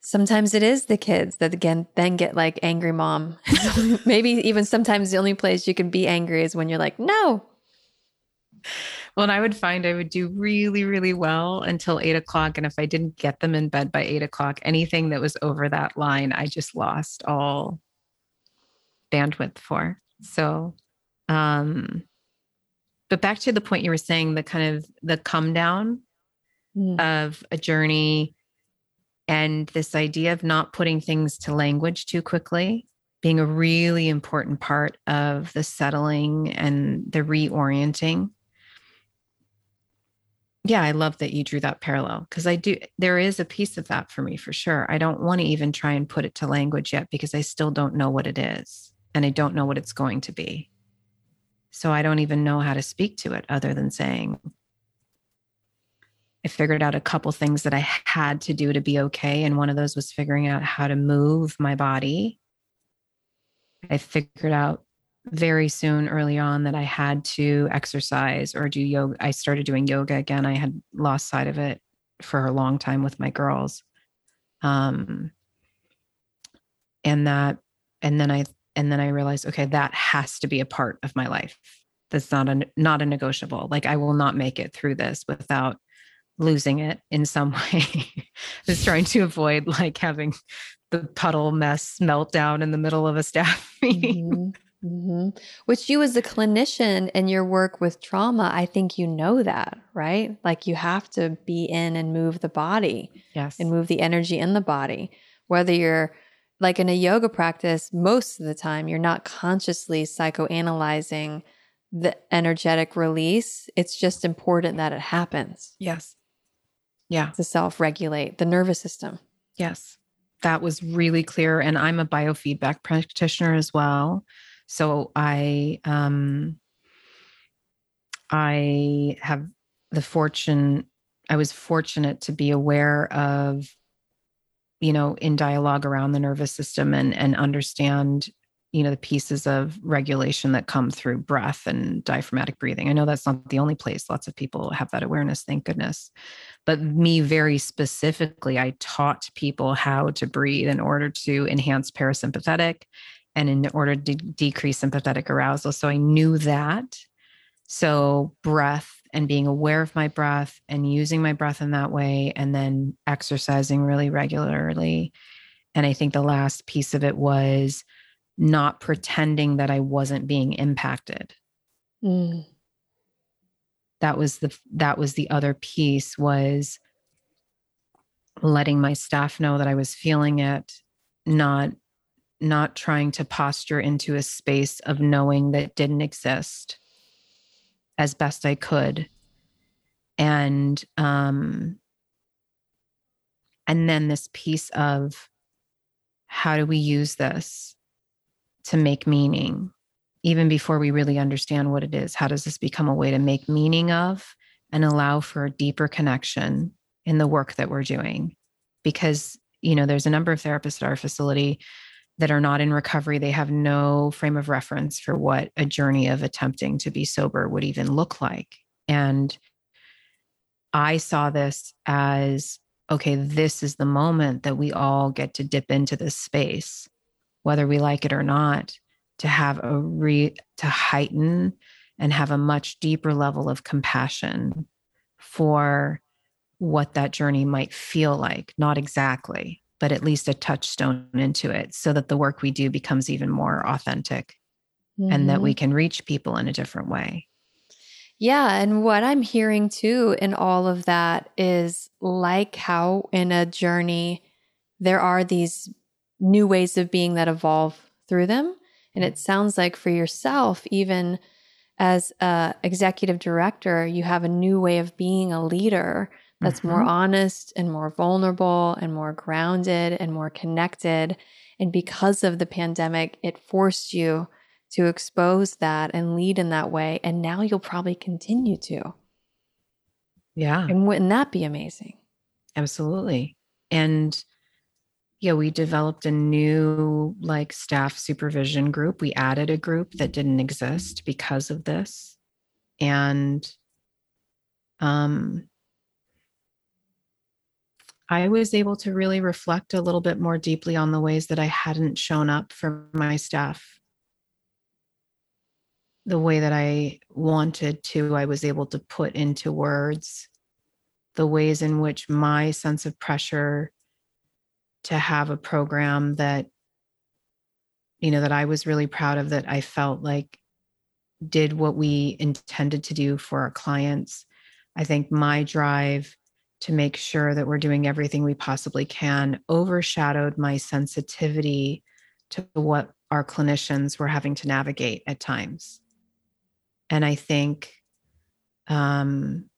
Sometimes 0.00 0.52
it 0.52 0.62
is 0.62 0.84
the 0.84 0.98
kids 0.98 1.36
that 1.36 1.54
again 1.54 1.86
then 1.94 2.16
get 2.16 2.34
like 2.34 2.58
angry 2.62 2.92
mom. 2.92 3.38
Maybe 4.06 4.30
even 4.30 4.64
sometimes 4.64 5.10
the 5.10 5.18
only 5.18 5.34
place 5.34 5.66
you 5.66 5.74
can 5.74 5.90
be 5.90 6.06
angry 6.06 6.42
is 6.42 6.54
when 6.54 6.68
you're 6.68 6.78
like 6.78 6.98
no! 6.98 7.44
Well 9.16 9.24
and 9.24 9.32
i 9.32 9.40
would 9.40 9.54
find 9.54 9.86
i 9.86 9.92
would 9.92 10.08
do 10.08 10.28
really 10.28 10.84
really 10.84 11.12
well 11.12 11.60
until 11.60 12.00
eight 12.00 12.16
o'clock 12.16 12.56
and 12.56 12.66
if 12.66 12.74
i 12.78 12.86
didn't 12.86 13.16
get 13.16 13.40
them 13.40 13.54
in 13.54 13.68
bed 13.68 13.92
by 13.92 14.02
eight 14.02 14.22
o'clock 14.22 14.58
anything 14.62 15.10
that 15.10 15.20
was 15.20 15.36
over 15.42 15.68
that 15.68 15.96
line 15.96 16.32
i 16.32 16.46
just 16.46 16.74
lost 16.74 17.22
all 17.26 17.78
bandwidth 19.14 19.58
for. 19.58 20.00
So 20.20 20.74
um 21.28 22.02
but 23.14 23.20
back 23.20 23.38
to 23.38 23.52
the 23.52 23.60
point 23.60 23.84
you 23.84 23.92
were 23.92 23.96
saying, 23.96 24.34
the 24.34 24.42
kind 24.42 24.74
of 24.74 24.90
the 25.04 25.16
come 25.16 25.54
down 25.54 26.00
mm. 26.76 26.98
of 26.98 27.44
a 27.52 27.56
journey 27.56 28.34
and 29.28 29.68
this 29.68 29.94
idea 29.94 30.32
of 30.32 30.42
not 30.42 30.72
putting 30.72 31.00
things 31.00 31.38
to 31.38 31.54
language 31.54 32.06
too 32.06 32.22
quickly 32.22 32.88
being 33.22 33.38
a 33.38 33.46
really 33.46 34.08
important 34.08 34.58
part 34.58 34.98
of 35.06 35.52
the 35.52 35.62
settling 35.62 36.50
and 36.54 37.04
the 37.08 37.20
reorienting. 37.20 38.30
Yeah, 40.64 40.82
I 40.82 40.90
love 40.90 41.18
that 41.18 41.34
you 41.34 41.44
drew 41.44 41.60
that 41.60 41.80
parallel 41.80 42.26
because 42.28 42.48
I 42.48 42.56
do. 42.56 42.78
There 42.98 43.20
is 43.20 43.38
a 43.38 43.44
piece 43.44 43.78
of 43.78 43.86
that 43.86 44.10
for 44.10 44.22
me 44.22 44.36
for 44.36 44.52
sure. 44.52 44.90
I 44.90 44.98
don't 44.98 45.20
want 45.20 45.40
to 45.40 45.46
even 45.46 45.70
try 45.70 45.92
and 45.92 46.08
put 46.08 46.24
it 46.24 46.34
to 46.34 46.48
language 46.48 46.92
yet 46.92 47.10
because 47.10 47.32
I 47.32 47.42
still 47.42 47.70
don't 47.70 47.94
know 47.94 48.10
what 48.10 48.26
it 48.26 48.40
is 48.40 48.92
and 49.14 49.24
I 49.24 49.30
don't 49.30 49.54
know 49.54 49.66
what 49.66 49.78
it's 49.78 49.92
going 49.92 50.20
to 50.22 50.32
be. 50.32 50.68
So 51.76 51.90
I 51.90 52.02
don't 52.02 52.20
even 52.20 52.44
know 52.44 52.60
how 52.60 52.72
to 52.74 52.82
speak 52.82 53.16
to 53.18 53.32
it 53.32 53.44
other 53.48 53.74
than 53.74 53.90
saying, 53.90 54.38
I 56.44 56.48
figured 56.48 56.84
out 56.84 56.94
a 56.94 57.00
couple 57.00 57.32
things 57.32 57.64
that 57.64 57.74
I 57.74 57.84
had 58.04 58.40
to 58.42 58.54
do 58.54 58.72
to 58.72 58.80
be 58.80 59.00
okay. 59.00 59.42
And 59.42 59.56
one 59.56 59.68
of 59.68 59.74
those 59.74 59.96
was 59.96 60.12
figuring 60.12 60.46
out 60.46 60.62
how 60.62 60.86
to 60.86 60.94
move 60.94 61.56
my 61.58 61.74
body. 61.74 62.38
I 63.90 63.98
figured 63.98 64.52
out 64.52 64.84
very 65.26 65.68
soon 65.68 66.08
early 66.08 66.38
on 66.38 66.62
that 66.62 66.76
I 66.76 66.82
had 66.82 67.24
to 67.24 67.66
exercise 67.72 68.54
or 68.54 68.68
do 68.68 68.80
yoga. 68.80 69.16
I 69.18 69.32
started 69.32 69.66
doing 69.66 69.88
yoga 69.88 70.14
again. 70.14 70.46
I 70.46 70.54
had 70.54 70.80
lost 70.92 71.26
sight 71.26 71.48
of 71.48 71.58
it 71.58 71.80
for 72.22 72.46
a 72.46 72.52
long 72.52 72.78
time 72.78 73.02
with 73.02 73.18
my 73.18 73.30
girls. 73.30 73.82
Um, 74.62 75.32
and 77.02 77.26
that, 77.26 77.58
and 78.00 78.20
then 78.20 78.30
I 78.30 78.44
and 78.76 78.90
then 78.90 79.00
i 79.00 79.08
realized 79.08 79.46
okay 79.46 79.64
that 79.66 79.92
has 79.94 80.38
to 80.38 80.46
be 80.46 80.60
a 80.60 80.66
part 80.66 80.98
of 81.02 81.14
my 81.16 81.26
life 81.26 81.58
that's 82.10 82.30
not 82.30 82.48
a 82.48 82.62
not 82.76 83.02
a 83.02 83.06
negotiable 83.06 83.68
like 83.70 83.86
i 83.86 83.96
will 83.96 84.14
not 84.14 84.36
make 84.36 84.58
it 84.58 84.72
through 84.72 84.94
this 84.94 85.24
without 85.28 85.76
losing 86.38 86.80
it 86.80 87.00
in 87.10 87.24
some 87.24 87.52
way 87.72 87.82
just 88.66 88.84
trying 88.84 89.04
to 89.04 89.20
avoid 89.20 89.66
like 89.66 89.98
having 89.98 90.34
the 90.90 91.00
puddle 91.14 91.52
mess 91.52 91.98
meltdown 92.00 92.62
in 92.62 92.70
the 92.70 92.78
middle 92.78 93.06
of 93.06 93.16
a 93.16 93.22
staff 93.22 93.76
meeting 93.82 94.30
mm-hmm. 94.30 94.50
Mm-hmm. 94.84 95.30
Which 95.64 95.88
you, 95.88 96.02
as 96.02 96.14
a 96.14 96.22
clinician 96.22 97.10
and 97.14 97.30
your 97.30 97.44
work 97.44 97.80
with 97.80 98.02
trauma, 98.02 98.50
I 98.52 98.66
think 98.66 98.98
you 98.98 99.06
know 99.06 99.42
that, 99.42 99.78
right? 99.94 100.36
Like 100.44 100.66
you 100.66 100.74
have 100.74 101.08
to 101.10 101.38
be 101.46 101.64
in 101.64 101.96
and 101.96 102.12
move 102.12 102.40
the 102.40 102.50
body, 102.50 103.10
yes, 103.34 103.58
and 103.58 103.70
move 103.70 103.86
the 103.86 104.00
energy 104.00 104.38
in 104.38 104.52
the 104.52 104.60
body. 104.60 105.10
Whether 105.46 105.72
you're 105.72 106.14
like 106.60 106.78
in 106.78 106.88
a 106.88 106.94
yoga 106.94 107.28
practice, 107.28 107.92
most 107.92 108.40
of 108.40 108.46
the 108.46 108.54
time, 108.54 108.88
you're 108.88 108.98
not 108.98 109.24
consciously 109.24 110.04
psychoanalyzing 110.04 111.42
the 111.92 112.16
energetic 112.32 112.96
release. 112.96 113.68
It's 113.76 113.96
just 113.96 114.24
important 114.24 114.76
that 114.78 114.92
it 114.92 115.00
happens. 115.00 115.74
Yes. 115.78 116.16
Yeah. 117.08 117.30
To 117.30 117.44
self 117.44 117.80
regulate 117.80 118.38
the 118.38 118.46
nervous 118.46 118.80
system. 118.80 119.18
Yes. 119.56 119.98
That 120.42 120.62
was 120.62 120.82
really 120.82 121.22
clear. 121.22 121.60
And 121.60 121.78
I'm 121.78 122.00
a 122.00 122.06
biofeedback 122.06 122.82
practitioner 122.82 123.54
as 123.54 123.72
well. 123.72 124.24
So 124.66 125.12
I, 125.14 125.80
um, 125.84 126.58
I 128.30 129.16
have 129.20 129.46
the 129.90 130.02
fortune, 130.02 130.86
I 131.30 131.36
was 131.36 131.52
fortunate 131.52 132.22
to 132.22 132.32
be 132.32 132.50
aware 132.50 133.12
of 133.12 133.68
you 134.84 134.92
know 134.92 135.14
in 135.14 135.34
dialogue 135.34 135.86
around 135.86 136.12
the 136.12 136.20
nervous 136.20 136.52
system 136.52 136.92
and 136.92 137.16
and 137.16 137.34
understand 137.36 138.28
you 138.72 138.82
know 138.82 138.90
the 138.90 138.98
pieces 138.98 139.46
of 139.46 139.78
regulation 139.82 140.52
that 140.52 140.66
come 140.66 140.90
through 140.90 141.16
breath 141.16 141.66
and 141.66 142.04
diaphragmatic 142.04 142.58
breathing. 142.58 142.90
I 142.90 142.92
know 142.92 143.06
that's 143.06 143.24
not 143.24 143.48
the 143.48 143.60
only 143.60 143.76
place 143.76 144.10
lots 144.10 144.28
of 144.28 144.36
people 144.36 144.70
have 144.70 144.90
that 144.90 145.02
awareness 145.02 145.42
thank 145.42 145.64
goodness. 145.64 146.10
But 146.66 146.80
me 146.80 147.20
very 147.20 147.56
specifically 147.56 148.58
i 148.58 148.74
taught 148.78 149.30
people 149.34 149.74
how 149.74 150.10
to 150.10 150.26
breathe 150.26 150.68
in 150.68 150.80
order 150.80 151.08
to 151.08 151.48
enhance 151.48 151.90
parasympathetic 151.90 152.82
and 153.34 153.48
in 153.48 153.66
order 153.72 153.96
to 153.96 154.14
decrease 154.14 154.78
sympathetic 154.78 155.30
arousal. 155.30 155.72
So 155.72 155.88
i 155.88 155.96
knew 155.96 156.36
that. 156.38 156.98
So 157.66 158.34
breath 158.42 159.00
and 159.14 159.28
being 159.28 159.46
aware 159.46 159.80
of 159.80 159.94
my 159.94 160.08
breath 160.08 160.60
and 160.68 160.92
using 160.92 161.22
my 161.22 161.32
breath 161.32 161.62
in 161.62 161.70
that 161.70 161.90
way 161.90 162.32
and 162.36 162.54
then 162.54 162.96
exercising 163.06 163.82
really 163.82 164.10
regularly. 164.10 165.12
And 165.74 165.86
i 165.86 165.92
think 165.92 166.12
the 166.12 166.22
last 166.22 166.66
piece 166.66 166.94
of 166.94 167.02
it 167.04 167.16
was 167.16 167.84
not 168.36 168.80
pretending 168.80 169.56
that 169.56 169.70
i 169.70 169.80
wasn't 169.80 170.26
being 170.26 170.52
impacted. 170.52 171.34
Mm. 172.04 172.44
that 174.00 174.18
was 174.18 174.38
the 174.38 174.54
that 174.74 174.98
was 174.98 175.14
the 175.14 175.30
other 175.30 175.54
piece 175.54 176.18
was 176.18 176.78
letting 178.42 178.80
my 178.80 178.92
staff 178.92 179.40
know 179.40 179.56
that 179.56 179.68
i 179.68 179.74
was 179.74 179.94
feeling 179.94 180.40
it 180.40 180.82
not 181.24 181.70
not 182.40 182.76
trying 182.76 183.10
to 183.12 183.24
posture 183.24 183.80
into 183.80 184.16
a 184.16 184.22
space 184.22 184.80
of 184.80 185.00
knowing 185.00 185.52
that 185.52 185.74
didn't 185.74 186.02
exist 186.02 186.78
as 187.98 188.14
best 188.14 188.44
I 188.44 188.54
could. 188.54 189.08
And 190.18 190.82
um 190.96 191.78
and 193.66 193.88
then 193.88 194.08
this 194.08 194.28
piece 194.32 194.70
of 194.70 195.28
how 196.26 196.56
do 196.56 196.66
we 196.66 196.76
use 196.76 197.16
this 197.16 197.76
to 198.64 198.76
make 198.76 199.06
meaning 199.06 199.72
even 200.22 200.48
before 200.48 200.78
we 200.78 200.90
really 200.90 201.18
understand 201.18 201.70
what 201.70 201.84
it 201.84 201.94
is 201.94 202.14
how 202.14 202.28
does 202.28 202.44
this 202.44 202.58
become 202.58 202.88
a 202.88 202.94
way 202.94 203.10
to 203.10 203.18
make 203.18 203.48
meaning 203.48 203.90
of 203.90 204.34
and 204.72 204.84
allow 204.84 205.20
for 205.20 205.44
a 205.44 205.50
deeper 205.50 205.88
connection 205.88 206.72
in 207.06 207.18
the 207.18 207.26
work 207.26 207.54
that 207.54 207.70
we're 207.70 207.82
doing 207.82 208.34
because 208.82 209.38
you 209.60 209.74
know 209.74 209.86
there's 209.86 210.06
a 210.06 210.10
number 210.10 210.32
of 210.32 210.42
therapists 210.42 210.82
at 210.82 210.88
our 210.88 210.96
facility 210.96 211.58
that 212.18 212.30
are 212.30 212.40
not 212.40 212.60
in 212.60 212.72
recovery, 212.72 213.18
they 213.18 213.32
have 213.32 213.50
no 213.50 214.10
frame 214.12 214.36
of 214.36 214.48
reference 214.48 215.00
for 215.00 215.16
what 215.16 215.50
a 215.56 215.64
journey 215.64 216.08
of 216.08 216.22
attempting 216.22 216.78
to 216.78 216.90
be 216.90 217.04
sober 217.04 217.48
would 217.48 217.64
even 217.64 217.90
look 217.92 218.20
like. 218.20 218.54
And 218.86 219.36
I 220.72 220.98
saw 220.98 221.30
this 221.30 221.74
as 221.86 222.58
okay, 222.90 223.14
this 223.14 223.62
is 223.62 223.76
the 223.76 223.86
moment 223.86 224.42
that 224.42 224.58
we 224.58 224.70
all 224.70 225.10
get 225.10 225.34
to 225.34 225.44
dip 225.44 225.70
into 225.70 225.96
this 225.96 226.14
space, 226.14 226.86
whether 227.42 227.66
we 227.66 227.78
like 227.78 228.04
it 228.04 228.12
or 228.12 228.22
not, 228.22 228.78
to 229.18 229.28
have 229.28 229.58
a 229.62 229.78
re 229.78 230.34
to 230.58 230.66
heighten 230.66 231.54
and 231.98 232.12
have 232.12 232.30
a 232.30 232.38
much 232.38 232.78
deeper 232.80 233.14
level 233.14 233.48
of 233.48 233.64
compassion 233.64 234.66
for 235.16 236.00
what 236.58 236.94
that 236.94 237.12
journey 237.12 237.44
might 237.44 237.72
feel 237.72 238.16
like. 238.16 238.52
Not 238.58 238.76
exactly, 238.76 239.62
but 239.84 239.92
at 239.92 240.02
least 240.02 240.28
a 240.28 240.32
touchstone 240.32 241.06
into 241.12 241.50
it 241.50 241.74
so 241.74 241.92
that 241.92 242.08
the 242.08 242.16
work 242.16 242.40
we 242.40 242.50
do 242.50 242.70
becomes 242.70 243.10
even 243.10 243.28
more 243.28 243.62
authentic 243.68 244.38
mm-hmm. 244.98 245.12
and 245.12 245.28
that 245.28 245.42
we 245.42 245.50
mm-hmm. 245.50 245.58
can 245.58 245.74
reach 245.74 246.06
people 246.06 246.38
in 246.38 246.48
a 246.48 246.54
different 246.54 246.88
way. 246.88 247.28
Yeah. 248.18 248.56
And 248.56 248.82
what 248.82 249.04
I'm 249.04 249.20
hearing 249.20 249.68
too 249.68 250.16
in 250.22 250.32
all 250.32 250.66
of 250.66 250.86
that 250.86 251.28
is 251.36 251.90
like 252.00 252.56
how 252.56 253.10
in 253.12 253.30
a 253.30 253.44
journey, 253.44 254.22
there 254.80 255.00
are 255.00 255.22
these 255.22 255.68
new 256.18 256.46
ways 256.46 256.78
of 256.78 256.90
being 256.90 257.12
that 257.16 257.28
evolve 257.28 257.78
through 258.08 258.28
them. 258.28 258.56
And 258.94 259.04
it 259.04 259.18
sounds 259.18 259.58
like 259.58 259.76
for 259.76 259.90
yourself, 259.90 260.66
even 260.70 261.18
as 261.78 262.10
a 262.20 262.54
executive 262.62 263.18
director, 263.18 263.86
you 263.86 264.02
have 264.02 264.24
a 264.24 264.28
new 264.30 264.58
way 264.58 264.78
of 264.78 264.96
being 264.96 265.30
a 265.30 265.44
leader 265.44 266.08
that's 266.44 266.60
mm-hmm. 266.60 266.68
more 266.70 266.82
honest 266.82 267.52
and 267.56 267.72
more 267.72 267.90
vulnerable 267.90 268.76
and 268.80 268.94
more 268.94 269.12
grounded 269.12 269.94
and 269.94 270.12
more 270.12 270.30
connected. 270.30 271.16
And 271.58 271.72
because 271.72 272.24
of 272.24 272.38
the 272.38 272.46
pandemic, 272.46 273.16
it 273.22 273.38
forced 273.38 273.92
you 273.92 274.28
to 274.72 274.86
expose 274.86 275.56
that 275.56 275.92
and 275.94 276.16
lead 276.16 276.38
in 276.38 276.50
that 276.50 276.70
way. 276.70 277.00
And 277.04 277.22
now 277.22 277.42
you'll 277.42 277.60
probably 277.60 277.94
continue 277.94 278.56
to. 278.58 278.94
Yeah. 280.34 280.66
And 280.66 280.86
wouldn't 280.86 281.10
that 281.10 281.30
be 281.30 281.44
amazing? 281.44 281.96
Absolutely. 282.56 283.36
And 283.70 284.22
yeah, 285.20 285.32
we 285.32 285.50
developed 285.50 286.06
a 286.06 286.10
new 286.10 287.14
like 287.20 287.52
staff 287.52 287.96
supervision 287.96 288.70
group. 288.70 289.00
We 289.00 289.12
added 289.14 289.48
a 289.48 289.56
group 289.56 289.92
that 289.92 290.12
didn't 290.12 290.40
exist 290.40 291.04
because 291.04 291.50
of 291.50 291.64
this. 291.64 292.16
And 292.80 293.48
um 294.80 295.48
I 298.08 298.28
was 298.28 298.52
able 298.52 298.76
to 298.76 298.92
really 298.92 299.20
reflect 299.20 299.72
a 299.72 299.80
little 299.80 300.00
bit 300.00 300.20
more 300.20 300.36
deeply 300.36 300.76
on 300.76 300.92
the 300.92 301.00
ways 301.00 301.28
that 301.28 301.38
I 301.38 301.46
hadn't 301.46 301.96
shown 301.96 302.28
up 302.28 302.52
for 302.52 302.88
my 302.92 303.16
staff 303.16 303.80
the 306.06 306.18
way 306.18 306.40
that 306.40 306.52
I 306.52 307.00
wanted 307.08 307.82
to. 307.82 308.14
I 308.14 308.26
was 308.26 308.44
able 308.44 308.66
to 308.66 308.78
put 308.78 309.14
into 309.14 309.50
words 309.50 310.28
the 311.16 311.26
ways 311.26 311.62
in 311.62 311.80
which 311.80 312.08
my 312.08 312.50
sense 312.50 312.86
of 312.86 312.98
pressure 312.98 313.70
to 314.84 314.98
have 314.98 315.30
a 315.30 315.36
program 315.36 316.16
that 316.16 316.46
you 318.00 318.10
know 318.10 318.20
that 318.20 318.32
I 318.32 318.44
was 318.44 318.66
really 318.66 318.86
proud 318.86 319.16
of 319.16 319.30
that 319.30 319.48
I 319.48 319.62
felt 319.62 320.02
like 320.02 320.38
did 321.26 321.54
what 321.54 321.74
we 321.74 322.16
intended 322.18 322.84
to 322.84 322.94
do 322.94 323.16
for 323.16 323.40
our 323.40 323.50
clients. 323.50 324.26
I 324.76 324.84
think 324.84 325.10
my 325.10 325.44
drive 325.44 326.14
to 326.60 326.72
make 326.72 326.96
sure 326.96 327.34
that 327.34 327.46
we're 327.46 327.58
doing 327.58 327.86
everything 327.86 328.24
we 328.24 328.34
possibly 328.34 328.84
can 328.84 329.40
overshadowed 329.48 330.38
my 330.38 330.56
sensitivity 330.56 331.82
to 332.30 332.46
what 332.54 332.90
our 333.10 333.24
clinicians 333.24 333.98
were 333.98 334.08
having 334.08 334.34
to 334.34 334.48
navigate 334.48 335.02
at 335.06 335.20
times. 335.20 335.80
And 336.90 337.04
I 337.04 337.14
think 337.14 337.72
um, 338.66 339.50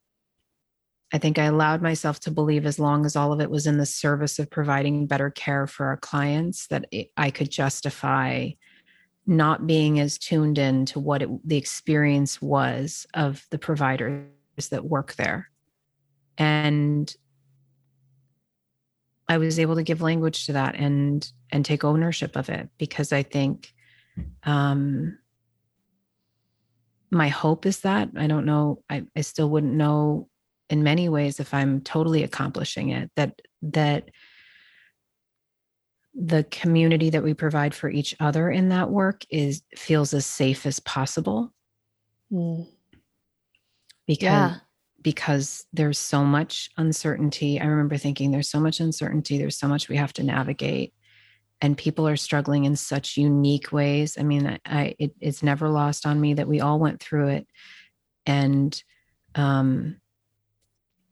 I 1.13 1.19
think 1.19 1.39
I 1.39 1.45
allowed 1.45 1.83
myself 1.83 2.19
to 2.21 2.31
believe, 2.31 2.67
as 2.67 2.79
long 2.79 3.07
as 3.07 3.15
all 3.15 3.33
of 3.33 3.41
it 3.41 3.51
was 3.51 3.67
in 3.67 3.79
the 3.79 3.87
service 3.87 4.39
of 4.39 4.51
providing 4.51 5.07
better 5.07 5.31
care 5.31 5.67
for 5.67 5.87
our 5.87 5.97
clients, 5.97 6.67
that 6.67 6.87
it, 6.91 7.11
I 7.17 7.31
could 7.31 7.51
justify 7.51 8.51
not 9.27 9.67
being 9.67 10.01
as 10.01 10.19
tuned 10.19 10.59
in 10.59 10.85
to 10.87 11.01
what 11.01 11.23
it, 11.23 11.29
the 11.49 11.57
experience 11.57 12.43
was 12.43 13.07
of 13.15 13.47
the 13.51 13.59
providers 13.59 14.27
that 14.71 14.85
work 14.85 15.15
there. 15.15 15.49
And 16.39 17.15
I 19.29 19.39
was 19.39 19.59
able 19.59 19.77
to 19.77 19.83
give 19.83 20.01
language 20.03 20.47
to 20.47 20.53
that 20.53 20.77
and 20.77 21.31
and 21.51 21.65
take 21.65 21.85
ownership 21.85 22.37
of 22.37 22.49
it 22.49 22.69
because 22.79 23.13
I 23.13 23.23
think 23.23 23.73
um, 24.45 25.19
my 27.11 27.29
hope 27.29 27.67
is 27.67 27.81
that 27.81 28.11
I 28.17 28.27
don't 28.27 28.47
know 28.47 28.83
I, 28.91 29.05
I 29.17 29.23
still 29.23 29.51
wouldn't 29.51 29.75
know 29.75 30.29
in 30.69 30.83
many 30.83 31.09
ways 31.09 31.41
if 31.41 31.53
i'm 31.55 31.81
totally 31.81 32.23
accomplishing 32.23 32.91
it 32.91 33.11
that 33.17 33.41
that 33.63 34.11
the 36.15 36.45
community 36.45 37.11
that 37.11 37.23
we 37.23 37.35
provide 37.35 37.75
for 37.75 37.91
each 37.91 38.17
other 38.21 38.51
in 38.51 38.71
that 38.71 38.91
work 38.91 39.25
is 39.31 39.63
feels 39.77 40.15
as 40.15 40.25
safe 40.25 40.65
as 40.67 40.81
possible 40.81 41.53
mm. 42.33 42.67
because 44.07 44.23
yeah. 44.23 44.57
Because 45.07 45.65
there's 45.73 46.01
so 46.01 46.25
much 46.25 46.69
uncertainty. 46.79 47.61
I 47.61 47.67
remember 47.67 47.97
thinking 47.97 48.33
there's 48.33 48.51
so 48.51 48.59
much 48.59 48.81
uncertainty. 48.81 49.39
There's 49.39 49.57
so 49.57 49.69
much 49.69 49.89
we 49.89 49.99
have 49.99 50.13
to 50.15 50.25
navigate. 50.25 50.93
And 51.61 51.79
people 51.79 52.09
are 52.09 52.17
struggling 52.17 52.65
in 52.65 52.75
such 52.75 53.17
unique 53.17 53.71
ways. 53.71 54.19
I 54.19 54.25
mean 54.25 54.59
i, 54.67 54.97
it, 54.99 55.13
it's 55.21 55.45
never 55.45 55.69
lost 55.69 56.07
on 56.07 56.21
me 56.21 56.35
that 56.35 56.49
we 56.49 56.61
all 56.61 56.81
went 56.81 57.01
through 57.01 57.29
it. 57.29 57.47
And 58.27 58.83
um 59.37 60.01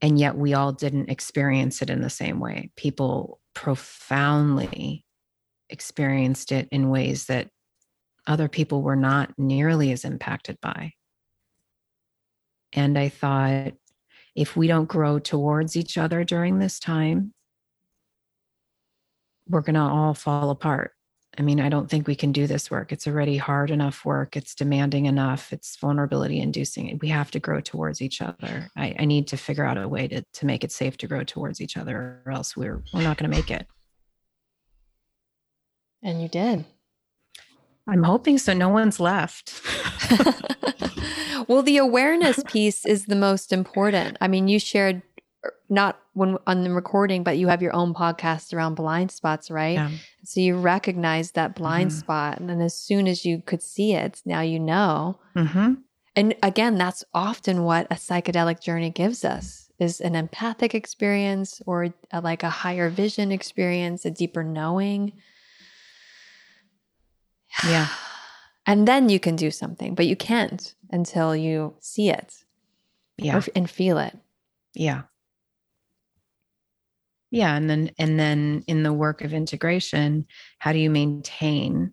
and 0.02 0.18
yet 0.18 0.36
we 0.36 0.54
all 0.54 0.72
didn't 0.72 1.08
experience 1.08 1.80
it 1.80 1.88
in 1.88 2.00
the 2.00 2.10
same 2.10 2.40
way. 2.40 2.72
People 2.74 3.38
profoundly 3.54 5.04
experienced 5.70 6.50
it 6.50 6.66
in 6.72 6.90
ways 6.90 7.26
that 7.26 7.48
other 8.26 8.48
people 8.48 8.82
were 8.82 8.96
not 8.96 9.38
nearly 9.38 9.92
as 9.92 10.04
impacted 10.04 10.60
by. 10.60 10.94
And 12.72 12.98
I 12.98 13.08
thought, 13.08 13.74
if 14.34 14.56
we 14.56 14.66
don't 14.66 14.88
grow 14.88 15.18
towards 15.18 15.76
each 15.76 15.96
other 15.96 16.24
during 16.24 16.58
this 16.58 16.78
time, 16.78 17.32
we're 19.48 19.60
going 19.60 19.74
to 19.74 19.80
all 19.80 20.14
fall 20.14 20.50
apart. 20.50 20.92
I 21.36 21.42
mean, 21.42 21.60
I 21.60 21.68
don't 21.68 21.90
think 21.90 22.06
we 22.06 22.14
can 22.14 22.32
do 22.32 22.46
this 22.46 22.70
work. 22.70 22.92
It's 22.92 23.06
already 23.06 23.36
hard 23.36 23.70
enough 23.70 24.04
work. 24.04 24.36
It's 24.36 24.54
demanding 24.54 25.06
enough. 25.06 25.52
It's 25.52 25.76
vulnerability 25.76 26.40
inducing. 26.40 26.96
We 27.02 27.08
have 27.08 27.30
to 27.32 27.40
grow 27.40 27.60
towards 27.60 28.00
each 28.00 28.22
other. 28.22 28.70
I, 28.76 28.94
I 29.00 29.04
need 29.04 29.26
to 29.28 29.36
figure 29.36 29.64
out 29.64 29.76
a 29.76 29.88
way 29.88 30.06
to, 30.08 30.22
to 30.22 30.46
make 30.46 30.62
it 30.62 30.70
safe 30.70 30.96
to 30.98 31.08
grow 31.08 31.24
towards 31.24 31.60
each 31.60 31.76
other, 31.76 32.22
or 32.24 32.32
else 32.32 32.56
we're 32.56 32.82
we're 32.92 33.02
not 33.02 33.16
going 33.16 33.30
to 33.30 33.36
make 33.36 33.50
it. 33.50 33.66
And 36.02 36.22
you 36.22 36.28
did. 36.28 36.64
I'm 37.88 38.04
hoping 38.04 38.38
so. 38.38 38.54
No 38.54 38.68
one's 38.68 39.00
left. 39.00 39.60
well, 41.48 41.62
the 41.62 41.78
awareness 41.78 42.42
piece 42.46 42.84
is 42.84 43.06
the 43.06 43.16
most 43.16 43.52
important. 43.52 44.16
I 44.20 44.28
mean, 44.28 44.48
you 44.48 44.58
shared 44.58 45.02
not 45.68 45.98
when 46.12 46.38
on 46.46 46.62
the 46.64 46.72
recording, 46.72 47.22
but 47.22 47.38
you 47.38 47.48
have 47.48 47.62
your 47.62 47.74
own 47.74 47.94
podcast 47.94 48.54
around 48.54 48.74
blind 48.74 49.10
spots, 49.10 49.50
right? 49.50 49.74
Yeah. 49.74 49.90
So 50.24 50.40
you 50.40 50.56
recognize 50.56 51.32
that 51.32 51.54
blind 51.54 51.90
mm-hmm. 51.90 51.98
spot. 51.98 52.38
And 52.38 52.48
then 52.48 52.60
as 52.60 52.76
soon 52.76 53.06
as 53.08 53.24
you 53.24 53.42
could 53.44 53.62
see 53.62 53.94
it, 53.94 54.22
now 54.24 54.40
you 54.40 54.58
know. 54.58 55.18
Mm-hmm. 55.36 55.74
And 56.16 56.34
again, 56.42 56.78
that's 56.78 57.04
often 57.12 57.64
what 57.64 57.86
a 57.90 57.96
psychedelic 57.96 58.60
journey 58.60 58.90
gives 58.90 59.24
us 59.24 59.64
is 59.78 60.00
an 60.00 60.14
empathic 60.14 60.74
experience 60.74 61.60
or 61.66 61.88
a, 62.12 62.20
like 62.20 62.44
a 62.44 62.50
higher 62.50 62.88
vision 62.88 63.32
experience, 63.32 64.04
a 64.04 64.10
deeper 64.10 64.44
knowing. 64.44 65.12
Yeah. 67.64 67.86
And 68.66 68.88
then 68.88 69.08
you 69.08 69.20
can 69.20 69.36
do 69.36 69.50
something, 69.50 69.94
but 69.94 70.06
you 70.06 70.16
can't 70.16 70.74
until 70.90 71.36
you 71.36 71.74
see 71.80 72.08
it. 72.10 72.44
Yeah. 73.18 73.38
Or, 73.38 73.44
and 73.54 73.70
feel 73.70 73.98
it. 73.98 74.16
Yeah 74.74 75.02
yeah 77.34 77.56
and 77.56 77.68
then 77.68 77.90
and 77.98 78.18
then 78.18 78.62
in 78.68 78.84
the 78.84 78.92
work 78.92 79.22
of 79.22 79.34
integration 79.34 80.24
how 80.60 80.72
do 80.72 80.78
you 80.78 80.88
maintain 80.88 81.92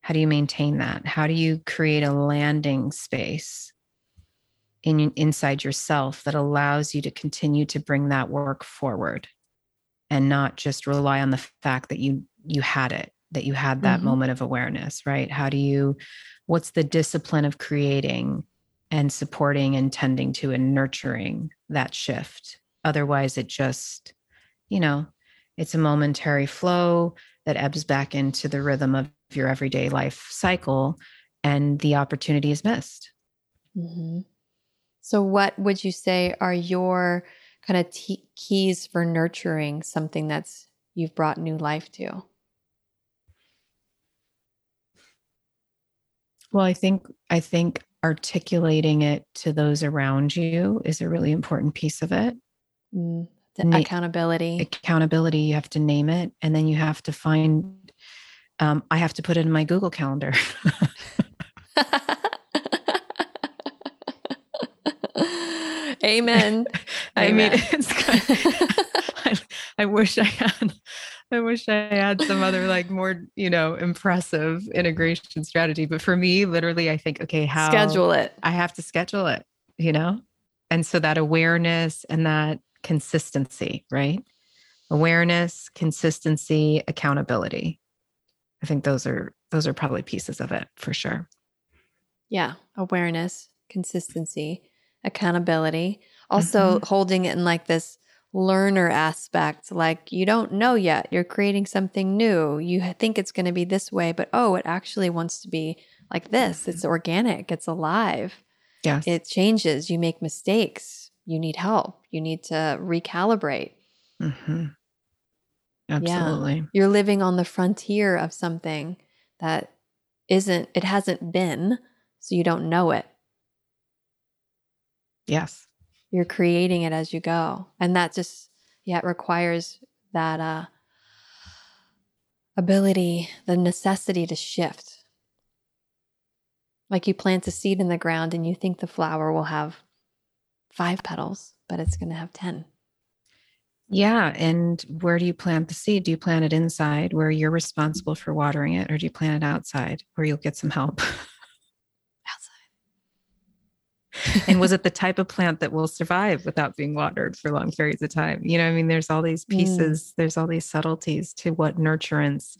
how 0.00 0.14
do 0.14 0.20
you 0.20 0.26
maintain 0.26 0.78
that 0.78 1.06
how 1.06 1.26
do 1.26 1.34
you 1.34 1.60
create 1.66 2.02
a 2.02 2.10
landing 2.10 2.90
space 2.90 3.70
in 4.82 5.12
inside 5.14 5.62
yourself 5.62 6.24
that 6.24 6.34
allows 6.34 6.94
you 6.94 7.02
to 7.02 7.10
continue 7.10 7.66
to 7.66 7.78
bring 7.78 8.08
that 8.08 8.30
work 8.30 8.64
forward 8.64 9.28
and 10.08 10.30
not 10.30 10.56
just 10.56 10.86
rely 10.86 11.20
on 11.20 11.28
the 11.28 11.46
fact 11.60 11.90
that 11.90 11.98
you 11.98 12.24
you 12.46 12.62
had 12.62 12.92
it 12.92 13.12
that 13.32 13.44
you 13.44 13.52
had 13.52 13.82
that 13.82 13.98
mm-hmm. 13.98 14.06
moment 14.06 14.30
of 14.30 14.40
awareness 14.40 15.06
right 15.06 15.30
how 15.30 15.48
do 15.48 15.56
you 15.56 15.96
what's 16.46 16.70
the 16.70 16.84
discipline 16.84 17.44
of 17.44 17.58
creating 17.58 18.42
and 18.90 19.12
supporting 19.12 19.76
and 19.76 19.92
tending 19.92 20.32
to 20.32 20.50
and 20.50 20.74
nurturing 20.74 21.50
that 21.68 21.94
shift 21.94 22.58
otherwise 22.84 23.38
it 23.38 23.46
just 23.46 24.14
you 24.70 24.80
know, 24.80 25.06
it's 25.58 25.74
a 25.74 25.78
momentary 25.78 26.46
flow 26.46 27.14
that 27.44 27.56
ebbs 27.56 27.84
back 27.84 28.14
into 28.14 28.48
the 28.48 28.62
rhythm 28.62 28.94
of 28.94 29.10
your 29.32 29.48
everyday 29.48 29.90
life 29.90 30.28
cycle 30.30 30.98
and 31.44 31.78
the 31.80 31.96
opportunity 31.96 32.50
is 32.50 32.64
missed. 32.64 33.10
Mm-hmm. 33.76 34.20
So, 35.02 35.22
what 35.22 35.58
would 35.58 35.84
you 35.84 35.92
say 35.92 36.34
are 36.40 36.54
your 36.54 37.24
kind 37.66 37.78
of 37.78 37.92
t- 37.92 38.28
keys 38.36 38.86
for 38.86 39.04
nurturing 39.04 39.82
something 39.82 40.28
that's 40.28 40.68
you've 40.94 41.14
brought 41.14 41.36
new 41.36 41.58
life 41.58 41.90
to? 41.92 42.22
Well, 46.52 46.64
I 46.64 46.72
think 46.72 47.06
I 47.28 47.40
think 47.40 47.82
articulating 48.02 49.02
it 49.02 49.24
to 49.36 49.52
those 49.52 49.82
around 49.82 50.34
you 50.34 50.80
is 50.84 51.00
a 51.00 51.08
really 51.08 51.32
important 51.32 51.74
piece 51.74 52.02
of 52.02 52.12
it. 52.12 52.36
Mm, 52.94 53.28
the 53.56 53.64
Na- 53.64 53.78
accountability. 53.78 54.60
Accountability. 54.60 55.38
You 55.38 55.54
have 55.54 55.70
to 55.70 55.78
name 55.78 56.08
it, 56.08 56.32
and 56.42 56.54
then 56.54 56.66
you 56.66 56.76
have 56.76 57.02
to 57.04 57.12
find. 57.12 57.92
Um, 58.58 58.82
I 58.90 58.98
have 58.98 59.14
to 59.14 59.22
put 59.22 59.36
it 59.36 59.46
in 59.46 59.52
my 59.52 59.64
Google 59.64 59.90
Calendar. 59.90 60.32
Amen. 66.04 66.66
I 67.16 67.26
Amen. 67.26 67.52
mean, 67.52 67.60
it's 67.72 67.92
kind 67.92 68.20
of, 68.20 68.78
I, 69.24 69.82
I 69.82 69.84
wish 69.86 70.18
I 70.18 70.24
had 70.24 70.74
I 71.32 71.40
wish 71.40 71.68
I 71.68 71.74
had 71.74 72.20
some 72.22 72.42
other 72.42 72.66
like 72.66 72.90
more, 72.90 73.22
you 73.36 73.50
know, 73.50 73.74
impressive 73.74 74.66
integration 74.74 75.44
strategy. 75.44 75.86
But 75.86 76.02
for 76.02 76.16
me, 76.16 76.44
literally, 76.44 76.90
I 76.90 76.96
think, 76.96 77.20
okay, 77.20 77.46
how 77.46 77.68
schedule 77.68 78.10
it. 78.12 78.32
I 78.42 78.50
have 78.50 78.72
to 78.74 78.82
schedule 78.82 79.26
it, 79.26 79.44
you 79.78 79.92
know? 79.92 80.20
And 80.70 80.84
so 80.84 80.98
that 80.98 81.18
awareness 81.18 82.04
and 82.04 82.26
that 82.26 82.60
consistency, 82.82 83.84
right? 83.90 84.24
Awareness, 84.90 85.68
consistency, 85.74 86.82
accountability. 86.88 87.80
I 88.62 88.66
think 88.66 88.84
those 88.84 89.06
are 89.06 89.32
those 89.50 89.66
are 89.66 89.72
probably 89.72 90.02
pieces 90.02 90.40
of 90.40 90.52
it 90.52 90.68
for 90.76 90.92
sure. 90.92 91.28
Yeah. 92.28 92.54
Awareness, 92.76 93.48
consistency, 93.68 94.62
accountability. 95.04 96.00
Also 96.28 96.76
mm-hmm. 96.76 96.86
holding 96.86 97.24
it 97.24 97.36
in 97.36 97.44
like 97.44 97.66
this 97.66 97.98
learner 98.32 98.88
aspect. 98.88 99.72
Like 99.72 100.12
you 100.12 100.24
don't 100.24 100.52
know 100.52 100.74
yet. 100.74 101.08
You're 101.10 101.24
creating 101.24 101.66
something 101.66 102.16
new. 102.16 102.58
You 102.58 102.94
think 102.98 103.18
it's 103.18 103.32
going 103.32 103.46
to 103.46 103.52
be 103.52 103.64
this 103.64 103.90
way, 103.90 104.12
but 104.12 104.28
oh, 104.32 104.54
it 104.54 104.62
actually 104.64 105.10
wants 105.10 105.40
to 105.42 105.48
be 105.48 105.76
like 106.12 106.30
this. 106.30 106.68
It's 106.68 106.84
organic, 106.84 107.50
it's 107.50 107.66
alive. 107.66 108.34
Yes. 108.84 109.06
It 109.06 109.26
changes. 109.26 109.90
You 109.90 109.98
make 109.98 110.22
mistakes. 110.22 111.10
You 111.26 111.38
need 111.38 111.56
help. 111.56 112.00
You 112.10 112.20
need 112.20 112.44
to 112.44 112.78
recalibrate. 112.80 113.72
Mm-hmm. 114.22 114.66
Absolutely. 115.88 116.56
Yeah. 116.56 116.62
You're 116.72 116.88
living 116.88 117.20
on 117.20 117.36
the 117.36 117.44
frontier 117.44 118.16
of 118.16 118.32
something 118.32 118.96
that 119.40 119.72
isn't, 120.28 120.68
it 120.74 120.84
hasn't 120.84 121.32
been, 121.32 121.78
so 122.20 122.34
you 122.34 122.44
don't 122.44 122.68
know 122.68 122.92
it. 122.92 123.06
Yes 125.26 125.66
you're 126.10 126.24
creating 126.24 126.82
it 126.82 126.92
as 126.92 127.12
you 127.12 127.20
go. 127.20 127.66
And 127.78 127.94
that 127.96 128.14
just 128.14 128.50
yeah 128.84 128.98
it 128.98 129.04
requires 129.04 129.78
that 130.12 130.40
uh 130.40 130.64
ability 132.56 133.30
the 133.46 133.56
necessity 133.56 134.26
to 134.26 134.34
shift. 134.34 135.04
Like 136.88 137.06
you 137.06 137.14
plant 137.14 137.46
a 137.46 137.50
seed 137.50 137.80
in 137.80 137.88
the 137.88 137.98
ground 137.98 138.34
and 138.34 138.46
you 138.46 138.54
think 138.54 138.78
the 138.78 138.86
flower 138.86 139.32
will 139.32 139.44
have 139.44 139.76
five 140.72 141.02
petals 141.02 141.54
but 141.68 141.80
it's 141.80 141.96
going 141.96 142.08
to 142.08 142.14
have 142.14 142.32
10 142.32 142.64
yeah 143.88 144.32
and 144.36 144.82
where 145.00 145.18
do 145.18 145.26
you 145.26 145.34
plant 145.34 145.66
the 145.66 145.74
seed? 145.74 146.04
Do 146.04 146.12
you 146.12 146.16
plant 146.16 146.44
it 146.44 146.52
inside 146.52 147.12
where 147.12 147.30
you're 147.30 147.50
responsible 147.50 148.14
for 148.14 148.32
watering 148.32 148.74
it 148.74 148.90
or 148.90 148.96
do 148.96 149.04
you 149.04 149.10
plant 149.10 149.42
it 149.42 149.46
outside 149.46 150.04
where 150.14 150.24
you'll 150.24 150.36
get 150.36 150.56
some 150.56 150.70
help 150.70 151.00
and 154.46 154.60
was 154.60 154.72
it 154.72 154.82
the 154.82 154.90
type 154.90 155.18
of 155.18 155.28
plant 155.28 155.60
that 155.60 155.72
will 155.72 155.88
survive 155.88 156.44
without 156.44 156.76
being 156.76 156.94
watered 156.94 157.36
for 157.36 157.50
long 157.50 157.70
periods 157.70 158.02
of 158.02 158.10
time 158.10 158.40
you 158.44 158.58
know 158.58 158.68
i 158.68 158.72
mean 158.72 158.88
there's 158.88 159.10
all 159.10 159.22
these 159.22 159.44
mm. 159.44 159.50
pieces 159.50 160.02
mm. 160.02 160.12
there's 160.16 160.36
all 160.36 160.46
these 160.46 160.64
subtleties 160.64 161.32
to 161.32 161.52
what 161.52 161.78
nurturance 161.78 162.56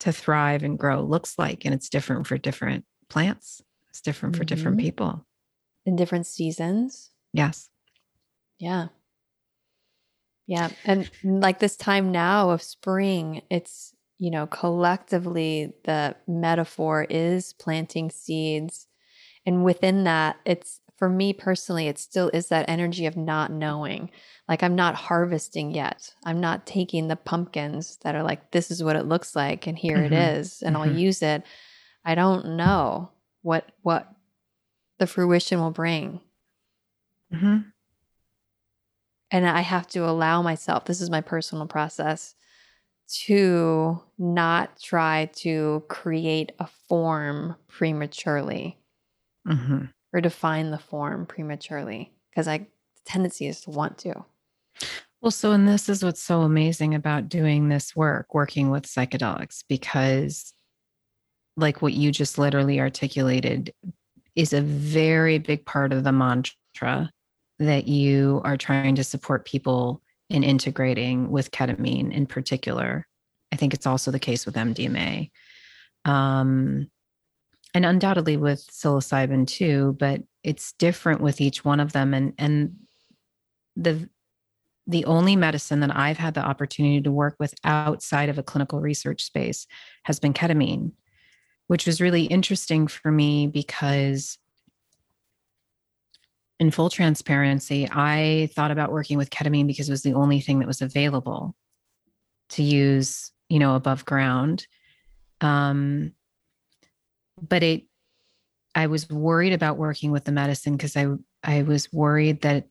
to 0.00 0.12
thrive 0.12 0.62
and 0.62 0.78
grow 0.78 1.00
looks 1.00 1.38
like 1.38 1.64
and 1.64 1.74
it's 1.74 1.88
different 1.88 2.26
for 2.26 2.38
different 2.38 2.84
plants 3.08 3.62
it's 3.90 4.00
different 4.00 4.36
for 4.36 4.44
mm-hmm. 4.44 4.54
different 4.54 4.78
people 4.78 5.24
in 5.86 5.96
different 5.96 6.26
seasons 6.26 7.10
yes 7.32 7.68
yeah 8.58 8.88
yeah 10.46 10.70
and 10.84 11.10
like 11.22 11.58
this 11.58 11.76
time 11.76 12.12
now 12.12 12.50
of 12.50 12.62
spring 12.62 13.42
it's 13.50 13.94
you 14.18 14.30
know 14.30 14.46
collectively 14.46 15.72
the 15.84 16.14
metaphor 16.26 17.06
is 17.08 17.52
planting 17.54 18.10
seeds 18.10 18.86
and 19.46 19.64
within 19.64 20.04
that, 20.04 20.36
it's 20.44 20.80
for 20.96 21.08
me 21.08 21.32
personally, 21.32 21.88
it 21.88 21.98
still 21.98 22.30
is 22.32 22.48
that 22.48 22.68
energy 22.68 23.06
of 23.06 23.16
not 23.16 23.50
knowing. 23.50 24.10
Like 24.48 24.62
I'm 24.62 24.76
not 24.76 24.94
harvesting 24.94 25.72
yet. 25.72 26.14
I'm 26.24 26.40
not 26.40 26.66
taking 26.66 27.08
the 27.08 27.16
pumpkins 27.16 27.98
that 28.02 28.14
are 28.14 28.22
like, 28.22 28.52
this 28.52 28.70
is 28.70 28.82
what 28.82 28.96
it 28.96 29.06
looks 29.06 29.34
like, 29.34 29.66
and 29.66 29.76
here 29.76 29.98
mm-hmm. 29.98 30.12
it 30.12 30.38
is, 30.38 30.62
and 30.62 30.76
mm-hmm. 30.76 30.90
I'll 30.90 30.98
use 30.98 31.22
it. 31.22 31.42
I 32.04 32.14
don't 32.14 32.56
know 32.56 33.10
what 33.42 33.70
what 33.82 34.08
the 34.98 35.06
fruition 35.06 35.60
will 35.60 35.70
bring. 35.70 36.20
Mm-hmm. 37.32 37.58
And 39.30 39.48
I 39.48 39.60
have 39.62 39.88
to 39.88 40.08
allow 40.08 40.42
myself, 40.42 40.84
this 40.84 41.00
is 41.00 41.10
my 41.10 41.20
personal 41.20 41.66
process, 41.66 42.36
to 43.26 44.00
not 44.16 44.80
try 44.80 45.30
to 45.36 45.82
create 45.88 46.52
a 46.60 46.68
form 46.88 47.56
prematurely 47.66 48.78
mm-hmm. 49.46 49.84
or 50.12 50.20
define 50.20 50.70
the 50.70 50.78
form 50.78 51.26
prematurely 51.26 52.12
because 52.30 52.48
I 52.48 52.58
the 52.58 52.66
tendency 53.04 53.46
is 53.46 53.60
to 53.62 53.70
want 53.70 53.98
to. 53.98 54.24
Well, 55.20 55.30
so 55.30 55.52
and 55.52 55.66
this 55.66 55.88
is 55.88 56.04
what's 56.04 56.22
so 56.22 56.42
amazing 56.42 56.94
about 56.94 57.28
doing 57.28 57.68
this 57.68 57.96
work, 57.96 58.34
working 58.34 58.70
with 58.70 58.84
psychedelics, 58.84 59.64
because 59.68 60.52
like 61.56 61.80
what 61.80 61.92
you 61.92 62.10
just 62.10 62.36
literally 62.36 62.80
articulated 62.80 63.72
is 64.34 64.52
a 64.52 64.60
very 64.60 65.38
big 65.38 65.64
part 65.64 65.92
of 65.92 66.04
the 66.04 66.12
mantra 66.12 67.10
that 67.58 67.86
you 67.86 68.40
are 68.44 68.56
trying 68.56 68.96
to 68.96 69.04
support 69.04 69.46
people 69.46 70.02
in 70.28 70.42
integrating 70.42 71.30
with 71.30 71.52
ketamine 71.52 72.12
in 72.12 72.26
particular. 72.26 73.06
I 73.52 73.56
think 73.56 73.72
it's 73.72 73.86
also 73.86 74.10
the 74.10 74.18
case 74.18 74.44
with 74.44 74.56
MDMA. 74.56 75.30
Um, 76.04 76.90
and 77.74 77.84
undoubtedly 77.84 78.36
with 78.36 78.66
psilocybin 78.70 79.46
too 79.46 79.96
but 79.98 80.22
it's 80.42 80.72
different 80.74 81.20
with 81.20 81.40
each 81.40 81.64
one 81.64 81.80
of 81.80 81.92
them 81.92 82.14
and 82.14 82.32
and 82.38 82.76
the 83.76 84.08
the 84.86 85.04
only 85.06 85.36
medicine 85.36 85.80
that 85.80 85.96
I've 85.96 86.18
had 86.18 86.34
the 86.34 86.44
opportunity 86.44 87.00
to 87.00 87.10
work 87.10 87.36
with 87.38 87.54
outside 87.64 88.28
of 88.28 88.38
a 88.38 88.42
clinical 88.42 88.80
research 88.80 89.22
space 89.22 89.66
has 90.02 90.20
been 90.20 90.34
ketamine, 90.34 90.92
which 91.68 91.86
was 91.86 92.00
really 92.00 92.24
interesting 92.24 92.86
for 92.86 93.10
me 93.10 93.46
because, 93.46 94.38
in 96.60 96.70
full 96.70 96.90
transparency, 96.90 97.88
I 97.90 98.50
thought 98.54 98.70
about 98.70 98.92
working 98.92 99.16
with 99.16 99.30
ketamine 99.30 99.66
because 99.66 99.88
it 99.88 99.92
was 99.92 100.02
the 100.02 100.14
only 100.14 100.40
thing 100.40 100.58
that 100.58 100.68
was 100.68 100.82
available 100.82 101.56
to 102.50 102.62
use, 102.62 103.32
you 103.48 103.58
know, 103.58 103.74
above 103.74 104.04
ground. 104.04 104.66
Um, 105.40 106.12
but 107.40 107.62
it 107.62 107.84
I 108.74 108.88
was 108.88 109.08
worried 109.08 109.52
about 109.52 109.76
working 109.76 110.10
with 110.10 110.24
the 110.24 110.32
medicine 110.32 110.76
because 110.76 110.96
I 110.96 111.06
I 111.42 111.62
was 111.62 111.92
worried 111.92 112.42
that 112.42 112.66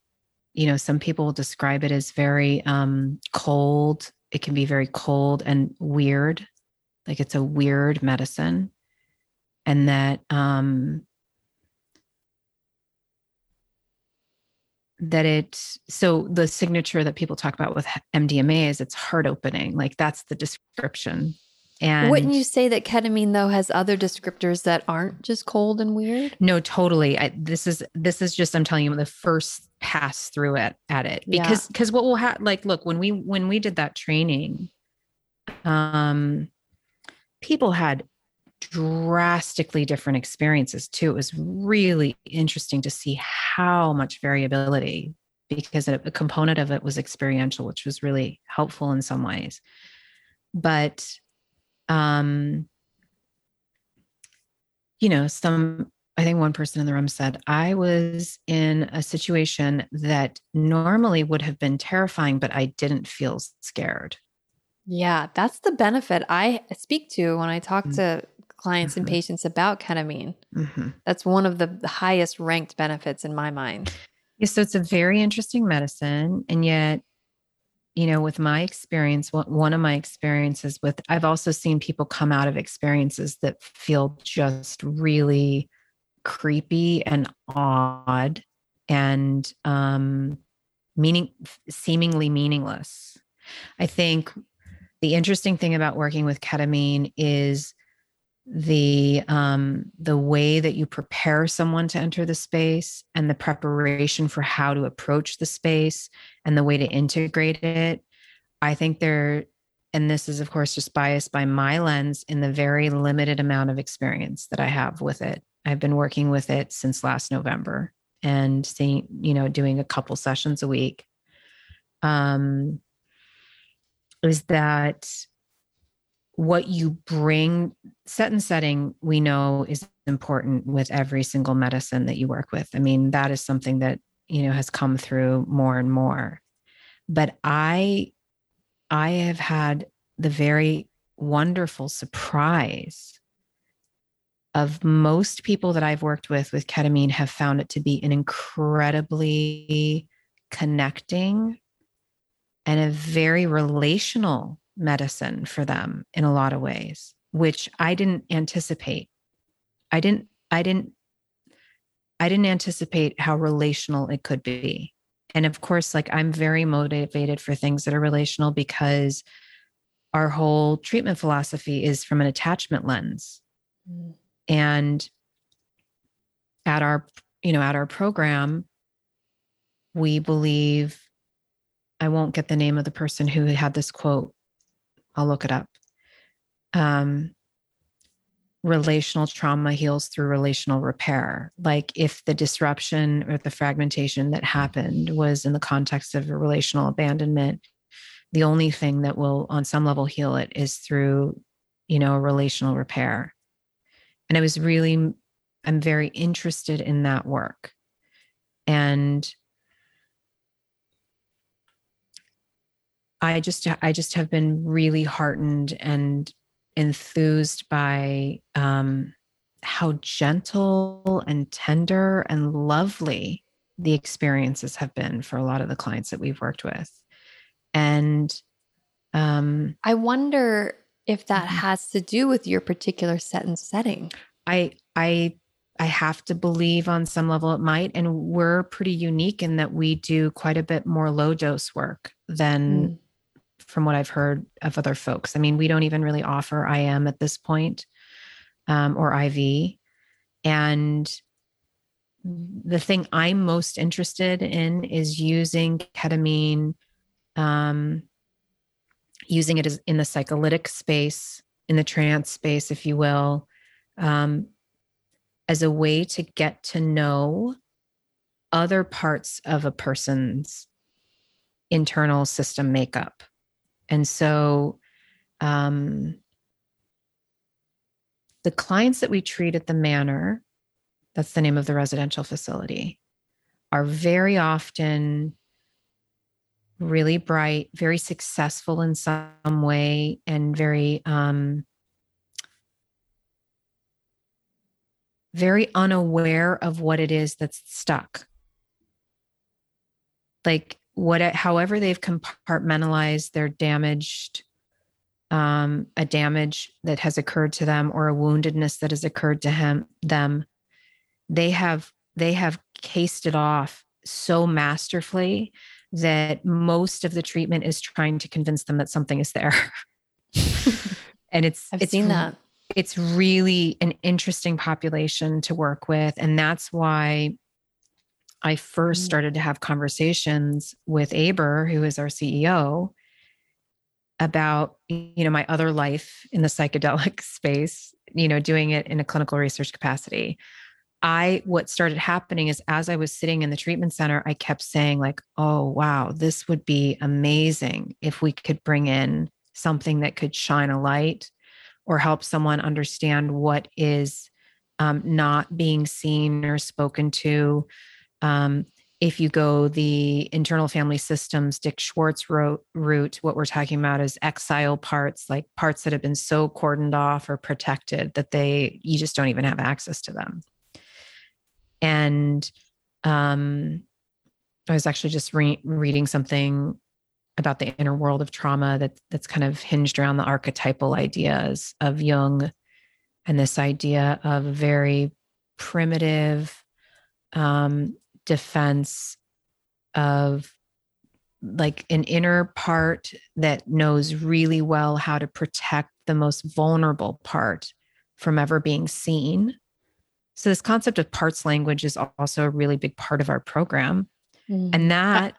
you 0.53 0.67
know 0.67 0.77
some 0.77 0.99
people 0.99 1.31
describe 1.31 1.83
it 1.83 1.91
as 1.91 2.11
very 2.11 2.65
um, 2.65 3.19
cold. 3.33 4.11
It 4.31 4.41
can 4.41 4.53
be 4.53 4.65
very 4.65 4.87
cold 4.87 5.43
and 5.45 5.75
weird, 5.79 6.45
like 7.07 7.19
it's 7.19 7.35
a 7.35 7.43
weird 7.43 8.03
medicine, 8.03 8.71
and 9.65 9.87
that 9.89 10.21
um, 10.29 11.05
that 14.99 15.25
it 15.25 15.77
so 15.89 16.27
the 16.29 16.47
signature 16.47 17.03
that 17.03 17.15
people 17.15 17.35
talk 17.35 17.53
about 17.53 17.75
with 17.75 17.87
MDMA 18.13 18.69
is 18.69 18.81
it's 18.81 18.95
heart 18.95 19.27
opening. 19.27 19.75
Like 19.75 19.97
that's 19.97 20.23
the 20.23 20.35
description 20.35 21.35
and 21.81 22.11
wouldn't 22.11 22.33
you 22.33 22.43
say 22.43 22.67
that 22.69 22.85
ketamine 22.85 23.33
though 23.33 23.49
has 23.49 23.71
other 23.71 23.97
descriptors 23.97 24.63
that 24.63 24.83
aren't 24.87 25.21
just 25.21 25.45
cold 25.45 25.81
and 25.81 25.95
weird? 25.95 26.35
No, 26.39 26.59
totally. 26.59 27.17
I, 27.17 27.33
this 27.35 27.67
is 27.67 27.83
this 27.93 28.21
is 28.21 28.35
just 28.35 28.55
I'm 28.55 28.63
telling 28.63 28.85
you 28.85 28.95
the 28.95 29.05
first 29.05 29.67
pass 29.79 30.29
through 30.29 30.55
it 30.55 30.75
at 30.89 31.05
it 31.05 31.25
because 31.27 31.67
because 31.67 31.89
yeah. 31.89 31.95
what 31.95 32.03
will 32.03 32.15
happen 32.15 32.45
like 32.45 32.63
look 32.63 32.85
when 32.85 32.99
we 32.99 33.11
when 33.11 33.47
we 33.47 33.59
did 33.59 33.75
that 33.77 33.95
training, 33.95 34.69
um, 35.65 36.47
people 37.41 37.71
had 37.71 38.03
drastically 38.61 39.83
different 39.83 40.17
experiences 40.17 40.87
too. 40.87 41.11
It 41.11 41.15
was 41.15 41.33
really 41.33 42.15
interesting 42.25 42.81
to 42.83 42.89
see 42.89 43.19
how 43.19 43.93
much 43.93 44.21
variability 44.21 45.15
because 45.49 45.87
a, 45.87 45.95
a 46.05 46.11
component 46.11 46.59
of 46.59 46.71
it 46.71 46.83
was 46.83 46.97
experiential, 46.97 47.65
which 47.65 47.85
was 47.85 48.03
really 48.03 48.39
helpful 48.47 48.91
in 48.91 49.01
some 49.01 49.23
ways. 49.23 49.59
But 50.53 51.05
um, 51.89 52.67
you 54.99 55.09
know, 55.09 55.27
some 55.27 55.91
I 56.17 56.23
think 56.23 56.39
one 56.39 56.53
person 56.53 56.79
in 56.79 56.85
the 56.85 56.93
room 56.93 57.07
said, 57.07 57.41
I 57.47 57.73
was 57.73 58.37
in 58.45 58.83
a 58.93 59.01
situation 59.01 59.87
that 59.91 60.39
normally 60.53 61.23
would 61.23 61.41
have 61.41 61.57
been 61.57 61.77
terrifying, 61.77 62.37
but 62.37 62.53
I 62.53 62.65
didn't 62.65 63.07
feel 63.07 63.39
scared. 63.61 64.17
Yeah, 64.85 65.27
that's 65.33 65.59
the 65.59 65.71
benefit 65.71 66.23
I 66.29 66.61
speak 66.77 67.09
to 67.11 67.37
when 67.37 67.49
I 67.49 67.59
talk 67.59 67.85
mm-hmm. 67.85 67.95
to 67.95 68.23
clients 68.57 68.93
mm-hmm. 68.93 69.01
and 69.01 69.07
patients 69.07 69.43
about 69.43 69.79
ketamine. 69.79 70.35
Mm-hmm. 70.55 70.89
That's 71.05 71.25
one 71.25 71.45
of 71.45 71.57
the 71.57 71.79
highest 71.85 72.39
ranked 72.39 72.77
benefits 72.77 73.25
in 73.25 73.33
my 73.33 73.49
mind. 73.49 73.91
Yeah, 74.37 74.47
so 74.47 74.61
it's 74.61 74.75
a 74.75 74.79
very 74.79 75.21
interesting 75.21 75.65
medicine. 75.65 76.45
And 76.47 76.63
yet, 76.63 77.01
you 77.95 78.07
know, 78.07 78.21
with 78.21 78.39
my 78.39 78.61
experience, 78.61 79.31
one 79.31 79.73
of 79.73 79.79
my 79.79 79.93
experiences 79.93 80.79
with, 80.81 80.99
I've 81.09 81.25
also 81.25 81.51
seen 81.51 81.79
people 81.79 82.05
come 82.05 82.31
out 82.31 82.47
of 82.47 82.57
experiences 82.57 83.37
that 83.41 83.61
feel 83.61 84.17
just 84.23 84.81
really 84.81 85.69
creepy 86.23 87.05
and 87.05 87.31
odd 87.47 88.43
and 88.89 89.53
um, 89.63 90.39
meaning 90.95 91.29
seemingly 91.69 92.29
meaningless. 92.29 93.17
I 93.77 93.85
think 93.85 94.33
the 95.01 95.15
interesting 95.15 95.57
thing 95.57 95.75
about 95.75 95.95
working 95.95 96.25
with 96.25 96.41
ketamine 96.41 97.13
is 97.17 97.73
the 98.45 99.23
um, 99.27 99.85
the 99.97 100.17
way 100.17 100.59
that 100.59 100.75
you 100.75 100.85
prepare 100.85 101.47
someone 101.47 101.87
to 101.89 101.97
enter 101.97 102.25
the 102.25 102.35
space 102.35 103.03
and 103.15 103.29
the 103.29 103.35
preparation 103.35 104.27
for 104.27 104.41
how 104.41 104.73
to 104.73 104.83
approach 104.83 105.37
the 105.37 105.45
space 105.45 106.09
and 106.43 106.57
the 106.57 106.63
way 106.63 106.77
to 106.77 106.85
integrate 106.85 107.63
it. 107.63 108.03
I 108.61 108.75
think 108.75 108.99
there 108.99 109.45
and 109.93 110.09
this 110.09 110.27
is 110.27 110.39
of 110.39 110.51
course 110.51 110.75
just 110.75 110.93
biased 110.93 111.31
by 111.31 111.45
my 111.45 111.79
lens 111.79 112.25
in 112.27 112.41
the 112.41 112.51
very 112.51 112.89
limited 112.89 113.39
amount 113.39 113.69
of 113.69 113.79
experience 113.79 114.47
that 114.47 114.59
i 114.59 114.67
have 114.67 115.01
with 115.01 115.21
it. 115.21 115.41
I've 115.65 115.79
been 115.79 115.95
working 115.95 116.29
with 116.29 116.49
it 116.49 116.73
since 116.73 117.03
last 117.03 117.31
november 117.31 117.93
and 118.23 118.65
seeing 118.65 119.07
you 119.21 119.33
know 119.33 119.47
doing 119.47 119.79
a 119.79 119.85
couple 119.85 120.15
sessions 120.15 120.63
a 120.63 120.67
week. 120.67 121.05
Um 122.01 122.81
is 124.21 124.43
that 124.43 125.09
what 126.35 126.67
you 126.67 126.91
bring 127.05 127.75
set 128.05 128.31
and 128.31 128.41
setting 128.41 128.95
we 129.01 129.19
know 129.19 129.65
is 129.69 129.87
important 130.07 130.65
with 130.65 130.89
every 130.91 131.23
single 131.23 131.53
medicine 131.53 132.07
that 132.07 132.17
you 132.17 132.27
work 132.27 132.51
with. 132.51 132.69
I 132.73 132.79
mean 132.79 133.11
that 133.11 133.31
is 133.31 133.41
something 133.41 133.79
that 133.79 133.99
you 134.27 134.43
know 134.43 134.51
has 134.51 134.69
come 134.69 134.97
through 134.97 135.45
more 135.47 135.77
and 135.77 135.91
more. 135.91 136.41
But 137.07 137.37
i 137.43 138.11
i 138.89 139.09
have 139.11 139.39
had 139.39 139.85
the 140.17 140.29
very 140.29 140.87
wonderful 141.17 141.89
surprise 141.89 143.19
of 144.55 144.83
most 144.83 145.43
people 145.43 145.73
that 145.73 145.83
i've 145.83 146.01
worked 146.01 146.29
with 146.29 146.51
with 146.51 146.67
ketamine 146.67 147.11
have 147.11 147.29
found 147.29 147.59
it 147.61 147.69
to 147.69 147.79
be 147.79 148.01
an 148.03 148.11
incredibly 148.11 150.07
connecting 150.51 151.59
and 152.65 152.79
a 152.79 152.89
very 152.89 153.45
relational 153.45 154.59
medicine 154.77 155.45
for 155.45 155.65
them 155.65 156.05
in 156.13 156.23
a 156.23 156.33
lot 156.33 156.53
of 156.53 156.61
ways, 156.61 157.13
which 157.31 157.69
I 157.79 157.95
didn't 157.95 158.25
anticipate. 158.29 159.09
I 159.91 159.99
didn't, 159.99 160.27
I 160.49 160.63
didn't, 160.63 160.91
I 162.19 162.29
didn't 162.29 162.45
anticipate 162.45 163.19
how 163.19 163.35
relational 163.35 164.09
it 164.09 164.23
could 164.23 164.43
be. 164.43 164.93
And 165.35 165.45
of 165.45 165.61
course, 165.61 165.93
like 165.93 166.09
I'm 166.13 166.31
very 166.31 166.65
motivated 166.65 167.41
for 167.41 167.55
things 167.55 167.85
that 167.85 167.93
are 167.93 167.99
relational 167.99 168.51
because 168.51 169.23
our 170.13 170.29
whole 170.29 170.77
treatment 170.77 171.17
philosophy 171.17 171.83
is 171.83 172.03
from 172.03 172.21
an 172.21 172.27
attachment 172.27 172.85
lens. 172.85 173.41
Mm. 173.91 174.13
And 174.47 175.09
at 176.65 176.81
our, 176.81 177.05
you 177.41 177.51
know, 177.51 177.61
at 177.61 177.75
our 177.75 177.87
program, 177.87 178.65
we 179.93 180.19
believe 180.19 181.01
I 181.99 182.09
won't 182.09 182.35
get 182.35 182.47
the 182.47 182.55
name 182.55 182.77
of 182.77 182.85
the 182.85 182.91
person 182.91 183.27
who 183.27 183.45
had 183.45 183.73
this 183.73 183.91
quote, 183.91 184.33
I'll 185.15 185.27
look 185.27 185.45
it 185.45 185.51
up. 185.51 185.67
Um, 186.73 187.35
relational 188.63 189.27
trauma 189.27 189.73
heals 189.73 190.07
through 190.07 190.27
relational 190.27 190.79
repair. 190.79 191.51
Like 191.57 191.91
if 191.95 192.23
the 192.25 192.33
disruption 192.33 193.29
or 193.29 193.37
the 193.37 193.51
fragmentation 193.51 194.31
that 194.31 194.43
happened 194.43 195.09
was 195.09 195.45
in 195.45 195.53
the 195.53 195.59
context 195.59 196.15
of 196.15 196.29
a 196.29 196.37
relational 196.37 196.87
abandonment, 196.87 197.67
the 198.31 198.43
only 198.43 198.71
thing 198.71 199.01
that 199.01 199.17
will, 199.17 199.45
on 199.49 199.65
some 199.65 199.85
level, 199.85 200.05
heal 200.05 200.37
it 200.37 200.53
is 200.55 200.77
through, 200.77 201.39
you 201.87 201.99
know, 201.99 202.17
relational 202.17 202.75
repair. 202.75 203.35
And 204.29 204.37
I 204.37 204.41
was 204.41 204.59
really, 204.59 205.13
I'm 205.65 205.81
very 205.81 206.07
interested 206.07 206.81
in 206.81 207.03
that 207.03 207.25
work. 207.25 207.73
And 208.65 209.29
I 213.23 213.39
just 213.39 213.67
I 213.81 213.91
just 213.91 214.13
have 214.15 214.29
been 214.29 214.65
really 214.65 215.03
heartened 215.03 215.77
and 215.79 216.31
enthused 216.75 217.69
by 217.69 218.41
um, 218.55 219.13
how 219.61 219.93
gentle 220.01 221.23
and 221.25 221.49
tender 221.51 222.25
and 222.29 222.53
lovely 222.53 223.43
the 223.77 223.93
experiences 223.93 224.75
have 224.75 224.93
been 224.93 225.21
for 225.21 225.37
a 225.37 225.43
lot 225.43 225.61
of 225.61 225.69
the 225.69 225.75
clients 225.75 226.09
that 226.09 226.19
we've 226.19 226.41
worked 226.41 226.63
with. 226.63 226.91
And 227.73 228.33
um, 229.13 229.77
I 229.83 229.93
wonder 229.93 230.75
if 231.07 231.27
that 231.27 231.45
mm-hmm. 231.45 231.55
has 231.55 231.89
to 231.89 232.01
do 232.01 232.27
with 232.27 232.45
your 232.45 232.61
particular 232.61 233.19
set 233.19 233.45
and 233.45 233.57
setting. 233.57 234.11
I 234.45 234.73
I 234.95 235.37
I 235.79 235.85
have 235.85 236.23
to 236.25 236.35
believe 236.35 236.87
on 236.87 237.05
some 237.05 237.29
level 237.29 237.53
it 237.53 237.59
might. 237.59 237.91
And 237.95 238.13
we're 238.13 238.63
pretty 238.63 238.91
unique 238.91 239.41
in 239.41 239.55
that 239.55 239.73
we 239.73 239.95
do 239.95 240.29
quite 240.31 240.57
a 240.57 240.63
bit 240.63 240.85
more 240.85 241.09
low 241.09 241.33
dose 241.33 241.73
work 241.73 242.11
than 242.27 242.89
mm 242.89 242.97
from 243.67 243.85
what 243.85 243.95
I've 243.95 244.09
heard 244.09 244.45
of 244.61 244.77
other 244.77 244.95
folks. 244.95 245.35
I 245.35 245.39
mean, 245.39 245.57
we 245.57 245.67
don't 245.67 245.83
even 245.83 246.03
really 246.03 246.23
offer 246.23 246.67
IM 246.67 247.07
at 247.07 247.19
this 247.19 247.37
point, 247.37 247.85
um, 248.67 248.97
or 248.97 249.13
IV. 249.13 249.73
And 250.43 251.21
the 252.23 252.79
thing 252.79 253.07
I'm 253.11 253.43
most 253.43 253.77
interested 253.77 254.41
in 254.41 254.83
is 254.83 255.19
using 255.19 255.79
ketamine, 255.93 256.75
um, 257.35 258.03
using 259.27 259.57
it 259.57 259.65
as 259.65 259.79
in 259.87 259.97
the 259.97 260.05
psycholytic 260.05 260.67
space, 260.67 261.41
in 261.67 261.75
the 261.75 261.83
trance 261.83 262.29
space, 262.29 262.71
if 262.71 262.85
you 262.85 262.97
will, 262.97 263.47
um, 263.97 264.47
as 265.47 265.63
a 265.63 265.71
way 265.71 266.03
to 266.03 266.23
get 266.23 266.63
to 266.63 266.79
know 266.79 267.55
other 268.51 268.83
parts 268.83 269.41
of 269.45 269.65
a 269.65 269.71
person's 269.71 270.67
internal 271.69 272.25
system 272.25 272.71
makeup. 272.71 273.23
And 273.89 274.07
so, 274.07 274.79
um, 275.41 276.19
the 278.43 278.51
clients 278.51 278.99
that 278.99 279.09
we 279.09 279.21
treat 279.21 279.55
at 279.55 279.67
the 279.67 279.73
manor, 279.73 280.43
that's 281.15 281.33
the 281.33 281.41
name 281.41 281.57
of 281.57 281.65
the 281.65 281.73
residential 281.73 282.23
facility, 282.23 282.99
are 283.71 283.83
very 283.85 284.37
often 284.37 285.35
really 286.79 287.17
bright, 287.17 287.69
very 287.73 287.97
successful 287.97 288.81
in 288.81 288.95
some 288.95 289.61
way, 289.61 290.19
and 290.27 290.55
very, 290.55 291.01
um, 291.05 291.65
very 295.33 295.73
unaware 295.73 296.61
of 296.61 296.79
what 296.79 296.99
it 296.99 297.11
is 297.11 297.35
that's 297.35 297.61
stuck. 297.65 298.27
Like 300.45 300.77
what 300.95 301.21
however 301.21 301.79
they've 301.79 302.01
compartmentalized 302.01 303.31
their 303.31 303.49
damaged 303.49 304.43
um, 305.31 305.87
a 305.97 306.05
damage 306.05 306.71
that 306.83 306.99
has 306.99 307.17
occurred 307.17 307.53
to 307.53 307.65
them 307.65 307.91
or 307.93 308.07
a 308.07 308.13
woundedness 308.13 308.79
that 308.79 308.91
has 308.91 309.03
occurred 309.03 309.41
to 309.41 309.51
him 309.51 309.85
them 310.03 310.45
they 311.29 311.49
have 311.49 311.91
they 312.15 312.33
have 312.33 312.59
cased 312.81 313.25
it 313.25 313.35
off 313.35 313.83
so 314.05 314.45
masterfully 314.45 315.51
that 315.91 316.43
most 316.43 317.05
of 317.05 317.13
the 317.13 317.21
treatment 317.21 317.63
is 317.63 317.79
trying 317.79 318.19
to 318.19 318.27
convince 318.27 318.63
them 318.63 318.77
that 318.77 318.89
something 318.89 319.19
is 319.19 319.31
there. 319.31 319.53
And 321.33 321.45
it's 321.45 321.67
i've 321.73 321.81
it's, 321.81 321.91
seen 321.91 322.07
that. 322.09 322.35
it's 322.75 322.97
really 322.97 323.75
an 323.81 323.93
interesting 324.03 324.55
population 324.55 325.41
to 325.41 325.55
work 325.55 325.89
with. 325.89 326.13
And 326.17 326.37
that's 326.37 326.71
why 326.71 327.37
I 328.43 328.55
first 328.55 329.03
mm. 329.03 329.05
started 329.05 329.33
to 329.35 329.39
have 329.39 329.59
conversations 329.59 330.75
with 330.85 331.13
Aber, 331.13 331.65
who 331.65 331.83
is 331.83 331.97
our 331.97 332.07
CEO, 332.07 332.89
about 334.19 334.77
you 334.87 335.23
know 335.23 335.29
my 335.29 335.45
other 335.49 335.71
life 335.71 336.25
in 336.31 336.41
the 336.41 336.47
psychedelic 336.47 337.21
space, 337.21 337.93
you 338.13 338.27
know, 338.27 338.39
doing 338.39 338.71
it 338.71 338.87
in 338.87 338.99
a 338.99 339.05
clinical 339.05 339.37
research 339.37 339.71
capacity. 339.71 340.37
I 341.01 341.41
what 341.45 341.69
started 341.69 341.97
happening 341.97 342.47
is 342.47 342.61
as 342.67 342.87
I 342.87 342.95
was 342.95 343.11
sitting 343.11 343.41
in 343.41 343.49
the 343.49 343.57
treatment 343.57 343.93
center, 343.93 344.23
I 344.25 344.33
kept 344.33 344.61
saying 344.61 344.99
like, 344.99 345.21
"Oh, 345.37 345.69
wow, 345.69 346.11
this 346.13 346.47
would 346.47 346.65
be 346.65 346.97
amazing 347.01 347.95
if 348.01 348.21
we 348.21 348.31
could 348.31 348.63
bring 348.63 348.87
in 348.87 349.29
something 349.53 349.99
that 350.01 350.15
could 350.15 350.35
shine 350.35 350.69
a 350.69 350.81
light 350.81 351.29
or 351.85 351.97
help 351.97 352.23
someone 352.23 352.59
understand 352.59 353.33
what 353.33 353.67
is 353.77 354.29
um, 354.79 355.01
not 355.05 355.55
being 355.55 355.85
seen 355.85 356.45
or 356.45 356.57
spoken 356.57 357.11
to. 357.11 357.67
Um, 358.23 358.65
if 359.01 359.19
you 359.19 359.27
go 359.27 359.67
the 359.67 360.29
internal 360.31 360.69
family 360.69 360.97
systems, 360.97 361.59
Dick 361.59 361.81
Schwartz 361.81 362.29
wrote, 362.29 362.63
route, 362.73 363.19
what 363.21 363.35
we're 363.35 363.43
talking 363.43 363.77
about 363.77 363.99
is 363.99 364.17
exile 364.21 364.77
parts, 364.77 365.29
like 365.29 365.45
parts 365.57 365.83
that 365.83 365.91
have 365.91 366.01
been 366.01 366.15
so 366.15 366.47
cordoned 366.47 366.95
off 366.95 367.29
or 367.29 367.35
protected 367.35 368.13
that 368.13 368.31
they 368.31 368.79
you 368.81 368.97
just 368.97 369.15
don't 369.15 369.27
even 369.27 369.43
have 369.43 369.59
access 369.59 370.01
to 370.03 370.13
them. 370.13 370.41
And 371.81 372.49
um, 373.03 373.83
I 374.69 374.73
was 374.73 374.87
actually 374.87 375.09
just 375.09 375.33
re- 375.33 375.59
reading 375.65 376.07
something 376.07 376.79
about 377.37 377.59
the 377.59 377.75
inner 377.77 377.95
world 377.95 378.21
of 378.21 378.31
trauma 378.31 378.77
that 378.79 378.97
that's 379.11 379.27
kind 379.27 379.43
of 379.43 379.59
hinged 379.59 379.99
around 379.99 380.15
the 380.15 380.23
archetypal 380.23 380.93
ideas 380.93 381.75
of 381.81 382.01
Jung 382.01 382.53
and 383.25 383.37
this 383.37 383.59
idea 383.59 384.21
of 384.23 384.43
very 384.43 385.11
primitive 385.57 386.63
um, 387.33 387.97
defense 388.25 389.17
of 389.95 390.53
like 391.41 391.85
an 391.89 392.03
inner 392.05 392.45
part 392.55 393.11
that 393.35 393.67
knows 393.67 394.15
really 394.15 394.61
well 394.61 394.95
how 394.97 395.19
to 395.19 395.27
protect 395.27 395.89
the 396.07 396.15
most 396.15 396.41
vulnerable 396.43 397.19
part 397.23 397.73
from 398.15 398.39
ever 398.39 398.59
being 398.59 398.87
seen. 398.87 399.55
So, 400.35 400.49
this 400.49 400.61
concept 400.61 400.97
of 400.99 401.11
parts 401.11 401.45
language 401.45 401.83
is 401.83 401.97
also 401.97 402.43
a 402.43 402.49
really 402.49 402.77
big 402.77 402.95
part 402.97 403.21
of 403.21 403.29
our 403.29 403.39
program. 403.39 404.07
Mm. 404.49 404.71
And 404.73 404.91
that 404.91 405.35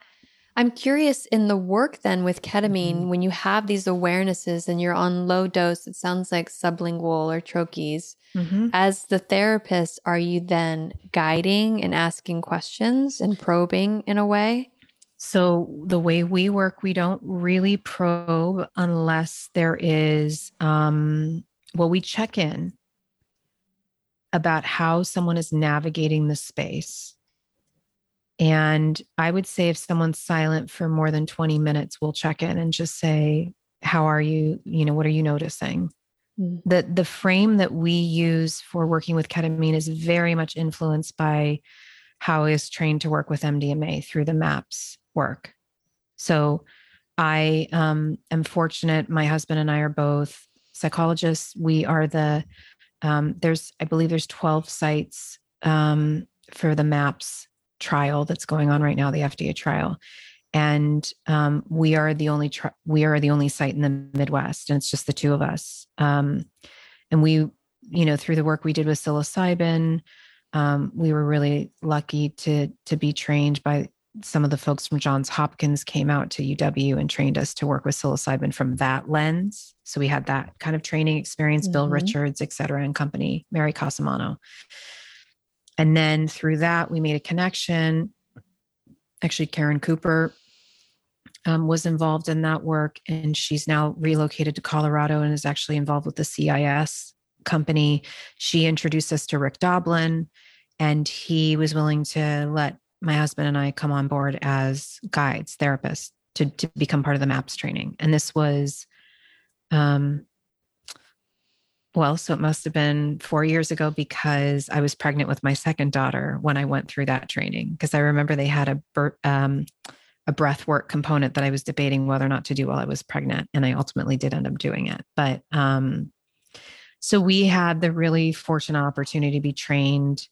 I'm 0.57 0.71
curious 0.71 1.27
in 1.27 1.49
the 1.49 1.57
work 1.57 2.03
then 2.03 2.23
with 2.23 2.43
ketamine, 2.43 2.95
mm-hmm. 2.95 3.09
when 3.09 3.23
you 3.23 3.31
have 3.31 3.67
these 3.67 3.87
awarenesses 3.87 4.69
and 4.69 4.81
you're 4.81 4.95
on 4.95 5.27
low 5.27 5.49
dose, 5.49 5.87
it 5.87 5.97
sounds 5.97 6.31
like 6.31 6.49
sublingual 6.49 7.35
or 7.35 7.41
troches. 7.41 8.15
Mm-hmm. 8.37 8.69
As 8.73 9.07
the 9.07 9.19
therapist, 9.19 9.99
are 10.05 10.19
you 10.19 10.41
then 10.41 10.93
guiding 11.13 11.83
and 11.83 11.95
asking 11.95 12.43
questions 12.43 13.21
and 13.21 13.39
probing 13.39 14.03
in 14.07 14.19
a 14.19 14.27
way? 14.27 14.71
So, 15.17 15.83
the 15.87 15.99
way 15.99 16.23
we 16.23 16.51
work, 16.51 16.83
we 16.83 16.93
don't 16.93 17.23
really 17.25 17.77
probe 17.77 18.69
unless 18.77 19.49
there 19.55 19.77
is, 19.77 20.53
um, 20.61 21.45
well, 21.75 21.89
we 21.89 22.01
check 22.01 22.37
in 22.37 22.75
about 24.33 24.65
how 24.65 25.03
someone 25.05 25.37
is 25.37 25.53
navigating 25.53 26.27
the 26.27 26.37
space 26.37 27.14
and 28.39 29.01
I 29.17 29.31
would 29.31 29.47
say 29.47 29.69
if 29.69 29.77
someone's 29.77 30.19
silent 30.19 30.71
for 30.71 30.89
more 30.89 31.11
than 31.11 31.27
20 31.27 31.59
minutes, 31.59 32.01
we'll 32.01 32.13
check 32.13 32.43
in 32.43 32.59
and 32.59 32.73
just 32.73 32.99
say, 32.99 33.53
How 33.83 34.07
are 34.07 34.21
you? 34.21 34.61
You 34.65 34.85
know, 34.85 34.95
what 34.95 35.07
are 35.07 35.11
you 35.11 35.23
noticing? 35.23 35.91
Mm. 36.39 36.63
The, 36.65 36.83
the 36.83 37.05
frame 37.05 37.59
that 37.59 37.73
we 37.73 37.93
use 37.93 38.61
for 38.61 38.87
working 38.87 39.15
with 39.15 39.29
ketamine 39.29 39.75
is 39.75 39.89
very 39.89 40.35
much 40.35 40.57
influenced 40.57 41.17
by 41.17 41.61
how 42.19 42.45
I 42.45 42.53
was 42.53 42.69
trained 42.69 43.03
to 43.03 43.11
work 43.11 43.31
with 43.31 43.43
MDMA 43.43 44.05
through 44.05 44.25
the 44.25 44.35
MAPS 44.35 44.99
work. 45.15 45.55
So 46.17 46.65
I 47.19 47.69
um, 47.73 48.19
am 48.31 48.43
fortunate. 48.43 49.09
My 49.09 49.27
husband 49.27 49.61
and 49.61 49.71
I 49.71 49.81
are 49.81 49.89
both 49.89 50.49
psychologists. 50.73 51.55
We 51.55 51.85
are 51.85 52.07
the, 52.07 52.45
um, 53.03 53.37
there's, 53.39 53.73
I 53.79 53.85
believe 53.85 54.11
there's 54.11 54.27
12 54.27 54.69
sites 54.69 55.39
um, 55.63 56.27
for 56.51 56.75
the 56.75 56.83
MAPS 56.83 57.47
trial 57.85 58.25
that's 58.25 58.47
going 58.47 58.71
on 58.71 58.83
right 58.83 58.97
now, 58.97 59.11
the 59.11 59.21
FDA 59.21 59.55
trial. 59.55 59.99
And 60.53 61.13
um, 61.27 61.65
we 61.69 61.97
are 61.97 62.15
the 62.15 62.29
only 62.29 62.49
tri- 62.49 62.71
we 62.87 63.05
are 63.05 63.21
the 63.21 63.31
only 63.31 63.49
site 63.49 63.75
in 63.75 63.83
the 63.83 64.19
Midwest, 64.19 64.71
and 64.71 64.77
it's 64.77 64.91
just 64.91 65.07
the 65.07 65.13
two 65.13 65.35
of 65.35 65.43
us. 65.43 65.87
Um, 65.99 66.47
and 67.11 67.23
we, 67.23 67.33
you 67.33 68.05
know, 68.05 68.17
through 68.17 68.37
the 68.37 68.45
work 68.45 68.65
we 68.65 68.73
did 68.73 68.87
with 68.87 68.99
psilocybin, 68.99 70.01
um, 70.53 70.93
we 70.95 71.13
were 71.13 71.25
really 71.25 71.73
lucky 71.83 72.31
to 72.31 72.69
to 72.87 72.97
be 72.97 73.13
trained 73.13 73.63
by 73.65 73.89
some 74.23 74.45
of 74.45 74.51
the 74.51 74.57
folks 74.57 74.87
from 74.87 75.01
Johns 75.01 75.29
Hopkins 75.29 75.83
came 75.83 76.09
out 76.09 76.31
to 76.31 76.43
UW 76.43 76.99
and 76.99 77.11
trained 77.11 77.37
us 77.37 77.53
to 77.55 77.67
work 77.67 77.85
with 77.85 77.97
psilocybin 77.97 78.55
from 78.55 78.77
that 78.77 79.11
lens. 79.11 79.75
So 79.83 79.99
we 79.99 80.07
had 80.07 80.27
that 80.27 80.53
kind 80.61 80.77
of 80.77 80.83
training 80.83 81.17
experience, 81.17 81.67
mm-hmm. 81.67 81.73
Bill 81.73 81.89
Richards, 81.89 82.41
et 82.41 82.53
cetera, 82.53 82.85
and 82.85 82.95
company, 82.95 83.45
Mary 83.51 83.73
Cosimano. 83.73 84.37
And 85.77 85.97
then 85.97 86.29
through 86.29 86.59
that, 86.59 86.91
we 86.91 87.01
made 87.01 87.17
a 87.17 87.21
connection. 87.21 88.13
Actually, 89.23 89.47
Karen 89.47 89.81
Cooper 89.81 90.33
um, 91.47 91.67
was 91.67 91.87
involved 91.87 92.29
in 92.29 92.43
that 92.43 92.63
work, 92.63 93.01
and 93.09 93.37
she's 93.37 93.67
now 93.67 93.95
relocated 93.99 94.55
to 94.55 94.61
Colorado 94.61 95.21
and 95.21 95.33
is 95.33 95.45
actually 95.45 95.77
involved 95.77 96.07
with 96.07 96.17
the 96.17 96.25
CIS 96.25 97.15
company. 97.45 98.03
She 98.37 98.67
introduced 98.67 99.13
us 99.13 99.27
to 99.27 99.39
Rick 99.39 99.59
Doblin, 99.59 100.29
and 100.79 101.07
he 101.07 101.57
was 101.57 101.75
willing 101.75 102.05
to 102.05 102.49
let 102.51 102.77
my 103.01 103.15
husband 103.15 103.49
and 103.49 103.59
I 103.59 103.71
come 103.71 103.93
on 103.93 104.09
board 104.09 104.39
as 104.43 104.99
guides, 105.11 105.57
therapists 105.57 106.11
to, 106.37 106.47
to 106.47 106.69
become 106.77 107.03
part 107.03 107.17
of 107.17 107.21
the 107.21 107.27
MAPS 107.27 107.57
training. 107.57 107.97
And 108.01 108.13
this 108.13 108.35
was 108.35 108.87
um, 109.71 110.27
well, 111.95 112.17
so 112.17 112.35
it 112.35 112.41
must 112.41 112.65
have 112.65 112.73
been 112.73 113.19
four 113.21 113.45
years 113.45 113.71
ago 113.71 113.91
because 113.91 114.69
I 114.69 114.81
was 114.81 114.95
pregnant 114.95 115.29
with 115.29 115.43
my 115.45 115.55
second 115.55 115.93
daughter 115.93 116.39
when 116.43 116.57
I 116.57 116.65
went 116.65 116.89
through 116.89 117.07
that 117.07 117.29
training. 117.29 117.71
Because 117.71 117.95
I 117.95 117.99
remember 117.99 118.35
they 118.35 118.47
had 118.47 118.69
a 118.69 119.13
um, 119.23 119.67
a 120.27 120.33
breath 120.33 120.67
work 120.67 120.89
component 120.89 121.35
that 121.35 121.45
I 121.45 121.51
was 121.51 121.63
debating 121.63 122.07
whether 122.07 122.25
or 122.25 122.29
not 122.29 122.47
to 122.47 122.55
do 122.55 122.67
while 122.67 122.79
I 122.79 122.85
was 122.85 123.03
pregnant, 123.03 123.49
and 123.55 123.65
I 123.65 123.73
ultimately 123.73 124.17
did 124.17 124.35
end 124.35 124.47
up 124.47 124.59
doing 124.59 124.89
it. 124.89 125.05
But 125.15 125.43
um, 125.53 126.13
so 126.99 127.21
we 127.21 127.45
had 127.45 127.81
the 127.81 127.93
really 127.93 128.33
fortunate 128.33 128.83
opportunity 128.83 129.37
to 129.37 129.43
be 129.43 129.53
trained 129.53 130.27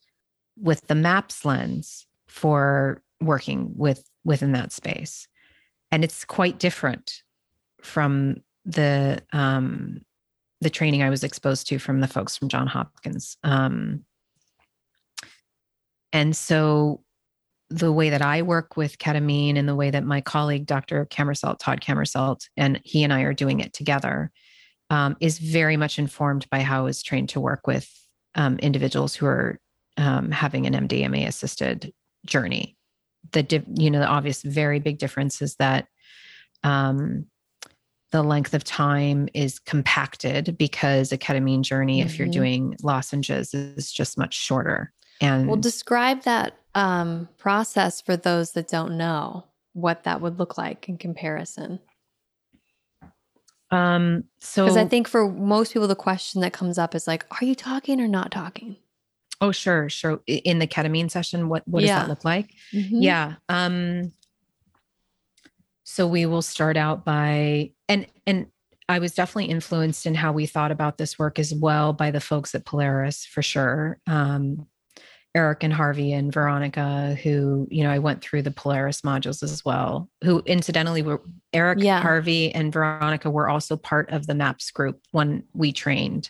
with 0.59 0.85
the 0.87 0.95
MAPS 0.95 1.45
lens 1.45 2.07
for 2.27 3.01
working 3.21 3.71
with 3.75 4.09
within 4.25 4.51
that 4.53 4.71
space, 4.71 5.27
and 5.91 6.03
it's 6.03 6.25
quite 6.25 6.59
different 6.59 7.23
from 7.81 8.41
the 8.65 9.21
um, 9.31 10.01
the 10.63 10.69
training 10.69 11.03
I 11.03 11.09
was 11.09 11.23
exposed 11.23 11.67
to 11.67 11.79
from 11.79 11.99
the 11.99 12.07
folks 12.07 12.37
from 12.37 12.49
John 12.49 12.67
Hopkins. 12.67 13.37
Um, 13.43 14.05
and 16.11 16.35
so 16.35 17.01
the 17.69 17.91
way 17.91 18.11
that 18.11 18.21
I 18.21 18.43
work 18.43 18.77
with 18.77 18.99
ketamine 18.99 19.57
and 19.57 19.67
the 19.67 19.75
way 19.75 19.89
that 19.89 20.03
my 20.03 20.21
colleague, 20.21 20.65
Dr. 20.65 21.05
Kammersalt, 21.05 21.57
Todd 21.59 21.81
Kammersalt, 21.81 22.47
and 22.55 22.79
he 22.83 23.03
and 23.03 23.11
I 23.11 23.21
are 23.21 23.33
doing 23.33 23.59
it 23.59 23.73
together 23.73 24.31
um, 24.89 25.17
is 25.19 25.39
very 25.39 25.75
much 25.75 25.97
informed 25.97 26.47
by 26.49 26.61
how 26.61 26.79
I 26.79 26.83
was 26.83 27.01
trained 27.01 27.29
to 27.29 27.39
work 27.39 27.65
with 27.65 27.89
um, 28.35 28.59
individuals 28.59 29.15
who 29.15 29.25
are 29.25 29.59
um, 29.97 30.29
having 30.31 30.67
an 30.67 30.87
MDMA 30.87 31.27
assisted 31.27 31.91
journey. 32.25 32.77
The, 33.31 33.63
you 33.75 33.89
know, 33.89 33.99
the 33.99 34.07
obvious 34.07 34.43
very 34.43 34.79
big 34.79 34.99
difference 34.99 35.41
is 35.41 35.55
that 35.55 35.87
um, 36.63 37.25
the 38.13 38.21
length 38.21 38.53
of 38.53 38.63
time 38.63 39.27
is 39.33 39.57
compacted 39.57 40.55
because 40.55 41.11
a 41.11 41.17
ketamine 41.17 41.63
journey, 41.63 41.97
mm-hmm. 41.97 42.05
if 42.05 42.19
you're 42.19 42.27
mm-hmm. 42.27 42.39
doing 42.39 42.77
lozenges, 42.83 43.55
is 43.55 43.91
just 43.91 44.19
much 44.19 44.35
shorter. 44.35 44.93
And 45.19 45.47
well, 45.47 45.57
describe 45.57 46.21
that 46.23 46.53
um, 46.75 47.27
process 47.39 48.01
for 48.01 48.15
those 48.15 48.51
that 48.51 48.67
don't 48.67 48.97
know 48.97 49.45
what 49.73 50.03
that 50.03 50.21
would 50.21 50.37
look 50.37 50.59
like 50.59 50.87
in 50.87 50.99
comparison. 50.99 51.79
Um, 53.71 54.25
so, 54.39 54.65
because 54.65 54.77
I 54.77 54.85
think 54.85 55.07
for 55.07 55.27
most 55.27 55.73
people, 55.73 55.87
the 55.87 55.95
question 55.95 56.41
that 56.41 56.53
comes 56.53 56.77
up 56.77 56.93
is 56.93 57.07
like, 57.07 57.25
are 57.31 57.45
you 57.45 57.55
talking 57.55 57.99
or 57.99 58.07
not 58.07 58.31
talking? 58.31 58.77
Oh, 59.41 59.51
sure, 59.51 59.89
sure. 59.89 60.21
In 60.27 60.59
the 60.59 60.67
ketamine 60.67 61.09
session, 61.09 61.49
what 61.49 61.67
what 61.67 61.81
yeah. 61.81 61.95
does 61.95 62.03
that 62.03 62.09
look 62.09 62.23
like? 62.23 62.53
Mm-hmm. 62.73 63.01
Yeah. 63.01 63.33
Um, 63.49 64.11
so 65.83 66.07
we 66.07 66.25
will 66.25 66.41
start 66.41 66.77
out 66.77 67.05
by 67.05 67.71
and 67.87 68.07
and 68.25 68.47
I 68.89 68.99
was 68.99 69.13
definitely 69.13 69.45
influenced 69.45 70.05
in 70.05 70.15
how 70.15 70.33
we 70.33 70.45
thought 70.45 70.71
about 70.71 70.97
this 70.97 71.17
work 71.17 71.39
as 71.39 71.53
well 71.53 71.93
by 71.93 72.11
the 72.11 72.19
folks 72.19 72.53
at 72.53 72.65
Polaris 72.65 73.25
for 73.25 73.41
sure. 73.41 73.97
Um, 74.07 74.67
Eric 75.35 75.63
and 75.63 75.73
Harvey 75.73 76.13
and 76.13 76.31
Veronica, 76.31 77.17
who, 77.23 77.67
you 77.71 77.83
know, 77.83 77.89
I 77.89 77.97
went 77.99 78.21
through 78.21 78.43
the 78.43 78.51
Polaris 78.51 79.01
modules 79.01 79.41
as 79.41 79.65
well, 79.65 80.09
who 80.23 80.43
incidentally 80.45 81.01
were 81.01 81.21
Eric, 81.53 81.79
yeah. 81.81 82.01
Harvey, 82.01 82.53
and 82.53 82.71
Veronica 82.71 83.31
were 83.31 83.49
also 83.49 83.75
part 83.75 84.11
of 84.11 84.27
the 84.27 84.35
MAPS 84.35 84.69
group 84.69 85.01
when 85.11 85.43
we 85.53 85.71
trained, 85.71 86.29